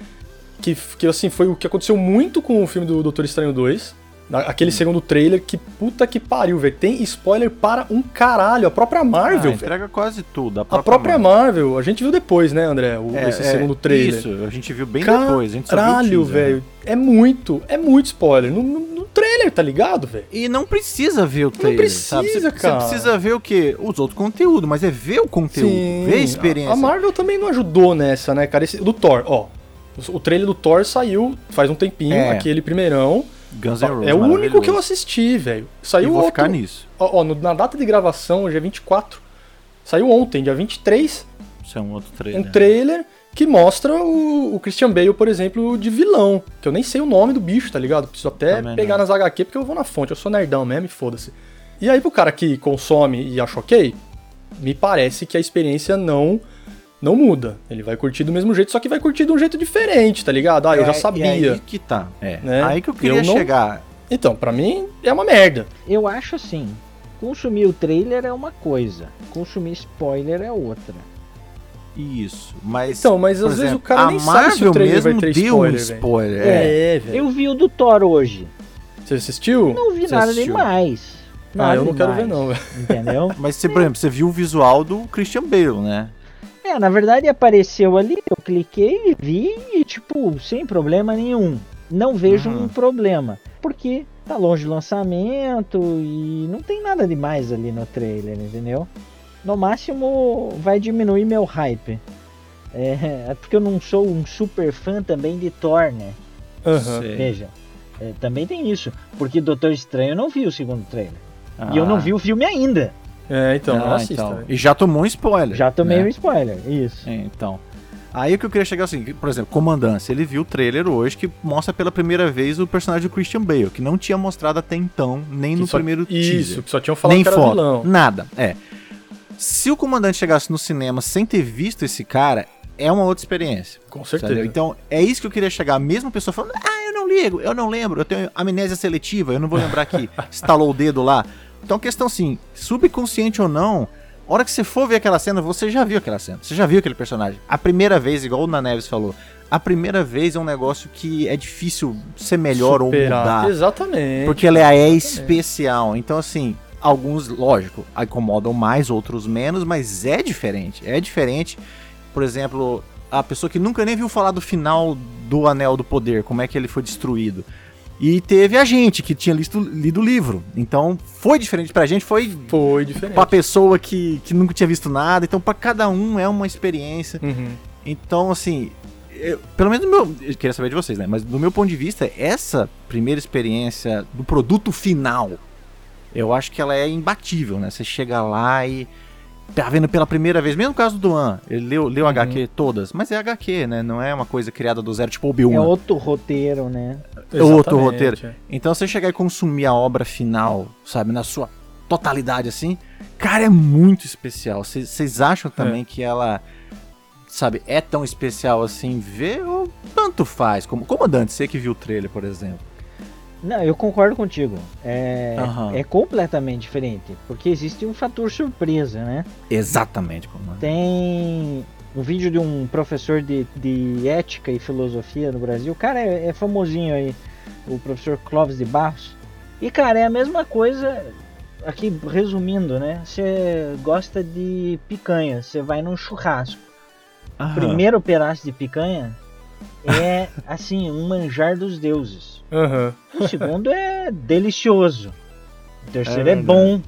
que, 0.60 0.76
que 0.98 1.06
assim, 1.06 1.28
foi 1.30 1.46
o 1.46 1.54
que 1.54 1.66
aconteceu 1.66 1.96
muito 1.96 2.40
com 2.40 2.62
o 2.62 2.66
filme 2.66 2.86
do 2.86 3.02
Doutor 3.02 3.24
Estranho 3.24 3.52
2. 3.52 3.94
Aquele 4.32 4.72
segundo 4.72 5.00
trailer, 5.00 5.42
que 5.42 5.56
puta 5.56 6.06
que 6.06 6.18
pariu, 6.18 6.58
velho. 6.58 6.74
Tem 6.74 7.02
spoiler 7.02 7.50
para 7.50 7.86
um 7.90 8.00
caralho. 8.02 8.66
A 8.66 8.70
própria 8.70 9.04
Marvel, 9.04 9.50
ah, 9.50 9.54
entrega 9.54 9.88
quase 9.88 10.22
tudo. 10.22 10.60
A 10.60 10.64
própria, 10.64 10.80
a 10.80 10.82
própria 10.82 11.18
Marvel. 11.18 11.44
Marvel. 11.44 11.78
A 11.78 11.82
gente 11.82 12.02
viu 12.02 12.10
depois, 12.10 12.52
né, 12.52 12.64
André? 12.64 12.98
O, 12.98 13.14
é, 13.14 13.28
esse 13.28 13.42
é, 13.42 13.50
segundo 13.50 13.74
trailer. 13.74 14.18
Isso, 14.18 14.44
a 14.46 14.50
gente 14.50 14.72
viu 14.72 14.86
bem 14.86 15.02
Caralho, 15.02 15.26
depois. 15.26 15.50
A 15.50 15.54
gente 15.54 15.68
Caralho, 15.68 16.24
velho. 16.24 16.56
Né? 16.56 16.62
É 16.86 16.96
muito, 16.96 17.62
é 17.68 17.76
muito 17.76 18.06
spoiler. 18.06 18.50
No, 18.50 18.62
no, 18.62 18.80
no 18.80 19.04
trailer, 19.04 19.50
tá 19.50 19.62
ligado, 19.62 20.06
velho? 20.06 20.24
E 20.32 20.48
não 20.48 20.64
precisa 20.64 21.26
ver 21.26 21.46
o 21.46 21.50
trailer. 21.50 21.78
Não 21.78 21.84
precisa, 21.84 22.08
sabe? 22.08 22.28
Você, 22.28 22.50
cara. 22.50 22.80
Você 22.80 22.88
precisa 22.88 23.18
ver 23.18 23.34
o 23.34 23.40
quê? 23.40 23.76
Os 23.78 23.98
outros 23.98 24.16
conteúdos, 24.16 24.68
mas 24.68 24.82
é 24.82 24.90
ver 24.90 25.20
o 25.20 25.28
conteúdo, 25.28 25.70
Sim, 25.70 26.06
ver 26.06 26.14
a 26.14 26.18
experiência. 26.18 26.72
A 26.72 26.76
Marvel 26.76 27.12
também 27.12 27.38
não 27.38 27.48
ajudou 27.48 27.94
nessa, 27.94 28.34
né, 28.34 28.46
cara? 28.46 28.64
Esse, 28.64 28.78
do 28.78 28.92
Thor, 28.92 29.22
ó. 29.26 29.46
O 30.08 30.18
trailer 30.18 30.46
do 30.46 30.54
Thor 30.54 30.84
saiu 30.84 31.36
faz 31.50 31.70
um 31.70 31.74
tempinho, 31.74 32.14
é. 32.14 32.30
aquele 32.30 32.60
primeirão. 32.60 33.24
Guns 33.56 33.82
N' 33.82 33.88
Roses. 33.88 34.08
É 34.08 34.14
o 34.14 34.18
único 34.18 34.60
que 34.60 34.70
eu 34.70 34.78
assisti, 34.78 35.36
velho. 35.38 35.68
Saiu 35.82 36.04
e 36.04 36.06
vou 36.08 36.16
outro. 36.16 36.30
ficar 36.30 36.48
nisso. 36.48 36.86
Ó, 36.98 37.20
ó, 37.20 37.24
na 37.24 37.54
data 37.54 37.76
de 37.76 37.84
gravação, 37.84 38.44
hoje 38.44 38.56
é 38.56 38.60
24. 38.60 39.20
Saiu 39.84 40.10
ontem, 40.10 40.42
dia 40.42 40.54
23. 40.54 41.26
Isso 41.64 41.78
é 41.78 41.80
um 41.80 41.92
outro 41.92 42.10
trailer. 42.16 42.40
Um 42.40 42.50
trailer 42.50 43.06
que 43.34 43.46
mostra 43.46 43.94
o, 43.94 44.54
o, 44.54 44.60
Christian 44.60 44.90
Bale, 44.90 45.12
por 45.12 45.28
exemplo, 45.28 45.76
de 45.76 45.90
vilão. 45.90 46.42
Que 46.60 46.68
eu 46.68 46.72
nem 46.72 46.82
sei 46.82 47.00
o 47.00 47.06
nome 47.06 47.32
do 47.32 47.40
bicho, 47.40 47.70
tá 47.72 47.78
ligado? 47.78 48.06
Preciso 48.06 48.28
até 48.28 48.56
Também 48.56 48.76
pegar 48.76 48.94
não. 48.94 49.04
nas 49.04 49.10
HQ 49.10 49.44
porque 49.44 49.58
eu 49.58 49.64
vou 49.64 49.74
na 49.74 49.84
fonte. 49.84 50.10
Eu 50.10 50.16
sou 50.16 50.30
nerdão 50.30 50.64
mesmo, 50.64 50.88
foda-se. 50.88 51.32
E 51.80 51.90
aí, 51.90 52.00
pro 52.00 52.10
cara 52.10 52.30
que 52.30 52.56
consome 52.56 53.28
e 53.28 53.40
acha 53.40 53.58
ok, 53.58 53.94
me 54.60 54.74
parece 54.74 55.26
que 55.26 55.36
a 55.36 55.40
experiência 55.40 55.96
não 55.96 56.40
não 57.00 57.14
muda. 57.14 57.58
Ele 57.68 57.82
vai 57.82 57.96
curtir 57.96 58.24
do 58.24 58.32
mesmo 58.32 58.54
jeito, 58.54 58.72
só 58.72 58.80
que 58.80 58.88
vai 58.88 58.98
curtir 58.98 59.24
de 59.24 59.32
um 59.32 59.38
jeito 59.38 59.58
diferente, 59.58 60.24
tá 60.24 60.32
ligado? 60.32 60.68
Ah, 60.68 60.76
eu 60.76 60.84
já 60.84 60.92
é, 60.92 60.94
sabia. 60.94 61.26
É 61.26 61.30
aí 61.30 61.60
que 61.66 61.78
tá. 61.78 62.08
É. 62.20 62.38
Né? 62.42 62.62
Aí 62.62 62.80
que 62.80 62.88
eu 62.88 62.94
queria 62.94 63.20
eu 63.20 63.24
não... 63.24 63.34
chegar. 63.34 63.84
Então, 64.10 64.34
para 64.34 64.52
mim 64.52 64.86
é 65.02 65.12
uma 65.12 65.24
merda. 65.24 65.66
Eu 65.88 66.06
acho 66.06 66.36
assim, 66.36 66.68
consumir 67.20 67.66
o 67.66 67.72
trailer 67.72 68.24
é 68.24 68.32
uma 68.32 68.50
coisa, 68.50 69.08
consumir 69.30 69.72
spoiler 69.72 70.42
é 70.42 70.52
outra. 70.52 70.94
Isso, 71.96 72.54
mas. 72.62 72.98
Então, 72.98 73.16
mas 73.16 73.42
às 73.42 73.58
vezes 73.58 73.74
o 73.74 73.78
cara 73.78 74.06
nem 74.06 74.20
Marvel 74.20 74.50
sabe 74.50 74.56
se 74.56 74.66
o 74.66 74.72
trailer 74.72 74.94
mesmo 74.96 75.12
vai 75.12 75.20
ter 75.20 75.32
deu 75.32 75.44
spoiler. 75.44 75.72
Um 75.72 75.76
spoiler 75.76 76.40
é, 76.42 76.96
é 76.96 76.98
velho. 76.98 77.16
Eu 77.16 77.30
vi 77.30 77.48
o 77.48 77.54
do 77.54 77.68
Thor 77.68 78.02
hoje. 78.02 78.48
Você 79.04 79.14
assistiu? 79.14 79.72
Não 79.72 79.92
vi 79.92 80.08
você 80.08 80.14
nada 80.14 80.30
assistiu? 80.30 80.46
demais. 80.46 81.14
Nada 81.54 81.70
ah, 81.70 81.76
eu 81.76 81.84
não 81.84 81.92
demais, 81.92 82.16
quero 82.16 82.28
ver, 82.28 82.34
não, 82.34 82.48
velho. 82.48 82.60
Entendeu? 82.80 83.32
mas 83.38 83.54
você, 83.54 83.68
por 83.68 83.80
exemplo, 83.80 83.96
você 83.96 84.10
viu 84.10 84.26
o 84.26 84.32
visual 84.32 84.82
do 84.82 85.00
Christian 85.12 85.42
Bale, 85.42 85.78
né? 85.80 86.08
É, 86.64 86.78
na 86.78 86.88
verdade 86.88 87.28
apareceu 87.28 87.98
ali, 87.98 88.16
eu 88.28 88.36
cliquei, 88.42 89.14
vi 89.18 89.54
e, 89.74 89.84
tipo, 89.84 90.40
sem 90.40 90.64
problema 90.64 91.14
nenhum. 91.14 91.58
Não 91.90 92.16
vejo 92.16 92.48
uhum. 92.48 92.64
um 92.64 92.68
problema. 92.68 93.38
Porque 93.60 94.06
tá 94.26 94.38
longe 94.38 94.64
do 94.64 94.70
lançamento 94.70 95.78
e 95.78 96.48
não 96.50 96.62
tem 96.62 96.82
nada 96.82 97.06
demais 97.06 97.52
ali 97.52 97.70
no 97.70 97.84
trailer, 97.84 98.38
entendeu? 98.40 98.88
No 99.44 99.58
máximo 99.58 100.54
vai 100.60 100.80
diminuir 100.80 101.26
meu 101.26 101.44
hype. 101.44 102.00
É, 102.72 103.26
é 103.28 103.36
porque 103.38 103.54
eu 103.54 103.60
não 103.60 103.78
sou 103.78 104.08
um 104.08 104.24
super 104.24 104.72
fã 104.72 105.02
também 105.02 105.38
de 105.38 105.50
Thor, 105.50 105.92
né? 105.92 106.12
Uhum. 106.64 107.00
Veja, 107.00 107.48
é, 108.00 108.12
também 108.18 108.46
tem 108.46 108.70
isso. 108.70 108.90
Porque 109.18 109.40
Doutor 109.40 109.70
Estranho 109.70 110.12
eu 110.12 110.16
não 110.16 110.30
vi 110.30 110.46
o 110.46 110.52
segundo 110.52 110.84
trailer. 110.86 111.12
Ah. 111.58 111.70
E 111.74 111.76
eu 111.76 111.84
não 111.84 111.96
ah. 111.96 112.00
vi 112.00 112.14
o 112.14 112.18
filme 112.18 112.44
ainda. 112.44 112.92
É, 113.28 113.56
então, 113.56 113.76
ah, 113.76 114.02
então. 114.02 114.42
E 114.48 114.56
já 114.56 114.74
tomou 114.74 115.02
um 115.02 115.06
spoiler. 115.06 115.56
Já 115.56 115.70
tomei 115.70 115.98
né? 115.98 116.04
um 116.04 116.08
spoiler, 116.08 116.58
isso. 116.66 117.08
É, 117.08 117.14
então. 117.14 117.58
Aí 118.12 118.34
o 118.34 118.38
que 118.38 118.46
eu 118.46 118.50
queria 118.50 118.64
chegar 118.64 118.84
assim, 118.84 119.02
por 119.02 119.28
exemplo, 119.28 119.50
Comandância, 119.50 120.12
ele 120.12 120.24
viu 120.24 120.42
o 120.42 120.44
trailer 120.44 120.88
hoje 120.88 121.16
que 121.16 121.28
mostra 121.42 121.74
pela 121.74 121.90
primeira 121.90 122.30
vez 122.30 122.60
o 122.60 122.66
personagem 122.66 123.08
do 123.08 123.12
Christian 123.12 123.42
Bale, 123.42 123.70
que 123.70 123.82
não 123.82 123.98
tinha 123.98 124.16
mostrado 124.16 124.60
até 124.60 124.76
então, 124.76 125.20
nem 125.28 125.54
que 125.54 125.62
no 125.62 125.66
só, 125.66 125.78
primeiro 125.78 126.06
isso, 126.08 126.30
teaser. 126.30 126.62
que 126.62 126.70
só 126.70 126.78
tinham 126.78 126.94
falado 126.94 127.16
nem 127.16 127.24
que 127.24 127.28
era 127.28 127.36
foto, 127.36 127.50
vilão. 127.50 127.82
Nada, 127.84 128.26
é. 128.36 128.54
Se 129.36 129.68
o 129.68 129.76
comandante 129.76 130.16
chegasse 130.16 130.48
no 130.48 130.56
cinema 130.56 131.00
sem 131.00 131.26
ter 131.26 131.42
visto 131.42 131.84
esse 131.84 132.04
cara, 132.04 132.46
é 132.78 132.90
uma 132.90 133.02
outra 133.02 133.20
experiência. 133.20 133.80
Com 133.90 134.04
certeza. 134.04 134.32
Sabe? 134.32 134.46
Então, 134.46 134.76
é 134.88 135.02
isso 135.02 135.20
que 135.20 135.26
eu 135.26 135.30
queria 135.30 135.50
chegar. 135.50 135.78
Mesmo 135.80 136.08
a 136.08 136.12
pessoa 136.12 136.32
falando, 136.32 136.52
ah, 136.54 136.84
eu 136.86 136.92
não 136.92 137.08
ligo, 137.08 137.40
eu 137.40 137.52
não 137.52 137.68
lembro, 137.68 138.00
eu 138.00 138.04
tenho 138.04 138.30
amnésia 138.32 138.76
seletiva, 138.76 139.32
eu 139.32 139.40
não 139.40 139.48
vou 139.48 139.58
lembrar 139.58 139.86
que 139.86 140.08
estalou 140.30 140.70
o 140.70 140.74
dedo 140.74 141.02
lá. 141.02 141.24
Então, 141.64 141.78
questão 141.78 142.06
assim, 142.06 142.38
subconsciente 142.54 143.40
ou 143.40 143.48
não, 143.48 143.88
a 144.28 144.32
hora 144.32 144.44
que 144.44 144.50
você 144.50 144.62
for 144.62 144.86
ver 144.86 144.96
aquela 144.96 145.18
cena, 145.18 145.40
você 145.40 145.70
já 145.70 145.82
viu 145.82 145.98
aquela 145.98 146.18
cena. 146.18 146.38
Você 146.42 146.54
já 146.54 146.66
viu 146.66 146.78
aquele 146.78 146.94
personagem. 146.94 147.40
A 147.48 147.56
primeira 147.56 147.98
vez, 147.98 148.24
igual 148.24 148.42
o 148.42 148.46
Naneves 148.46 148.86
falou, 148.86 149.14
a 149.50 149.58
primeira 149.58 150.04
vez 150.04 150.36
é 150.36 150.38
um 150.38 150.44
negócio 150.44 150.90
que 150.92 151.26
é 151.26 151.36
difícil 151.36 151.96
ser 152.16 152.36
melhor 152.36 152.80
Superar. 152.80 153.18
ou 153.18 153.24
mudar. 153.24 153.50
Exatamente. 153.50 154.26
Porque 154.26 154.46
ela 154.46 154.74
é 154.74 154.88
especial. 154.90 155.96
Então, 155.96 156.18
assim, 156.18 156.56
alguns, 156.80 157.28
lógico, 157.28 157.84
incomodam 158.02 158.52
mais, 158.52 158.90
outros 158.90 159.26
menos, 159.26 159.64
mas 159.64 160.04
é 160.04 160.22
diferente. 160.22 160.82
É 160.84 161.00
diferente. 161.00 161.58
Por 162.12 162.22
exemplo, 162.22 162.84
a 163.10 163.22
pessoa 163.22 163.48
que 163.48 163.58
nunca 163.58 163.84
nem 163.84 163.96
viu 163.96 164.08
falar 164.08 164.32
do 164.32 164.40
final 164.40 164.96
do 165.28 165.46
Anel 165.46 165.76
do 165.76 165.84
Poder, 165.84 166.22
como 166.24 166.42
é 166.42 166.48
que 166.48 166.58
ele 166.58 166.68
foi 166.68 166.82
destruído. 166.82 167.44
E 168.06 168.20
teve 168.20 168.58
a 168.58 168.66
gente 168.66 169.02
que 169.02 169.14
tinha 169.14 169.34
listo, 169.34 169.58
lido 169.58 170.02
o 170.02 170.04
livro. 170.04 170.44
Então 170.54 170.98
foi 171.02 171.38
diferente 171.38 171.72
pra 171.72 171.86
gente, 171.86 172.04
foi. 172.04 172.36
Foi 172.48 172.84
diferente. 172.84 173.14
Pra 173.14 173.24
pessoa 173.24 173.78
que, 173.78 174.20
que 174.26 174.34
nunca 174.34 174.52
tinha 174.52 174.66
visto 174.66 174.90
nada. 174.90 175.24
Então, 175.24 175.40
para 175.40 175.54
cada 175.54 175.88
um 175.88 176.18
é 176.18 176.28
uma 176.28 176.46
experiência. 176.46 177.18
Uhum. 177.22 177.52
Então, 177.86 178.30
assim. 178.30 178.70
Eu, 179.10 179.40
pelo 179.56 179.70
menos 179.70 179.88
meu. 179.88 180.14
Eu 180.20 180.36
queria 180.36 180.52
saber 180.52 180.68
de 180.68 180.74
vocês, 180.74 180.98
né? 180.98 181.06
Mas 181.06 181.24
do 181.24 181.38
meu 181.38 181.50
ponto 181.50 181.66
de 181.66 181.76
vista, 181.76 182.10
essa 182.18 182.68
primeira 182.90 183.18
experiência 183.18 184.04
do 184.12 184.22
produto 184.22 184.70
final, 184.70 185.38
eu 186.14 186.30
acho 186.34 186.52
que 186.52 186.60
ela 186.60 186.76
é 186.76 186.86
imbatível, 186.86 187.58
né? 187.58 187.70
Você 187.70 187.84
chega 187.84 188.20
lá 188.20 188.66
e 188.66 188.86
tá 189.54 189.68
vendo 189.68 189.88
pela 189.88 190.06
primeira 190.06 190.40
vez, 190.42 190.56
mesmo 190.56 190.70
no 190.70 190.74
caso 190.74 190.96
do 190.96 191.08
Duan, 191.08 191.40
ele 191.48 191.66
leu, 191.66 191.88
leu 191.88 192.04
uhum. 192.04 192.10
HQ 192.10 192.48
todas, 192.56 192.92
mas 192.92 193.10
é 193.10 193.16
HQ, 193.16 193.66
né? 193.66 193.82
Não 193.82 194.02
é 194.02 194.14
uma 194.14 194.26
coisa 194.26 194.50
criada 194.50 194.82
do 194.82 194.92
zero, 194.92 195.10
tipo 195.10 195.28
Obi-Wan. 195.28 195.54
É 195.54 195.60
outro 195.60 195.96
roteiro, 195.96 196.68
né? 196.68 196.98
É 197.32 197.42
outro 197.42 197.78
roteiro. 197.78 198.34
Então 198.48 198.74
você 198.74 198.86
chegar 198.86 199.08
e 199.08 199.12
consumir 199.12 199.66
a 199.66 199.74
obra 199.74 200.04
final, 200.04 200.66
sabe, 200.84 201.12
na 201.12 201.22
sua 201.22 201.48
totalidade 201.88 202.48
assim, 202.48 202.78
cara, 203.18 203.44
é 203.44 203.48
muito 203.48 204.04
especial. 204.04 204.64
Vocês 204.64 205.20
acham 205.20 205.50
também 205.50 205.82
é. 205.82 205.84
que 205.84 206.02
ela, 206.02 206.40
sabe, 207.28 207.62
é 207.66 207.80
tão 207.80 208.02
especial 208.02 208.62
assim 208.62 208.98
ver 208.98 209.44
ou 209.44 209.68
tanto 209.94 210.24
faz? 210.24 210.66
Como 210.66 210.84
comandante, 210.84 211.32
você 211.32 211.46
que 211.46 211.58
viu 211.58 211.72
o 211.72 211.74
trailer, 211.74 212.10
por 212.10 212.24
exemplo. 212.24 212.73
Não, 213.44 213.62
eu 213.62 213.76
concordo 213.76 214.16
contigo. 214.16 214.58
É, 214.82 215.36
uhum. 215.38 215.74
é 215.76 215.84
completamente 215.84 216.62
diferente. 216.62 217.14
Porque 217.28 217.50
existe 217.50 217.84
um 217.84 217.92
fator 217.92 218.30
surpresa, 218.30 219.04
né? 219.04 219.24
Exatamente, 219.50 220.26
comandante. 220.28 220.60
Tem 220.60 221.64
um 221.94 222.00
vídeo 222.00 222.30
de 222.30 222.38
um 222.38 222.66
professor 222.66 223.20
de, 223.20 223.46
de 223.54 224.08
ética 224.08 224.50
e 224.50 224.58
filosofia 224.58 225.30
no 225.30 225.38
Brasil. 225.38 225.72
O 225.74 225.76
cara 225.76 226.00
é, 226.00 226.28
é 226.28 226.32
famosinho 226.32 226.94
aí, 226.94 227.14
o 227.68 227.78
professor 227.78 228.18
Clóvis 228.24 228.56
de 228.56 228.64
Barros. 228.64 229.14
E, 229.60 229.70
cara, 229.70 229.98
é 229.98 230.04
a 230.04 230.10
mesma 230.10 230.44
coisa. 230.44 231.04
Aqui, 231.66 231.92
resumindo, 232.10 232.78
né? 232.78 233.02
Você 233.04 233.76
gosta 233.82 234.24
de 234.24 234.78
picanha, 234.88 235.42
você 235.42 235.60
vai 235.60 235.82
num 235.82 235.96
churrasco. 235.96 236.60
Primeiro 237.54 238.00
pedaço 238.00 238.44
de 238.44 238.52
picanha 238.52 239.14
é, 239.86 240.28
assim, 240.46 240.90
um 240.90 241.06
manjar 241.08 241.56
dos 241.56 241.78
deuses. 241.78 242.42
Uhum. 242.50 242.92
O 243.20 243.28
segundo 243.28 243.70
é 243.70 244.10
delicioso. 244.10 245.12
O 245.86 245.90
terceiro 245.90 246.28
é, 246.28 246.32
é 246.32 246.36
bom. 246.36 246.80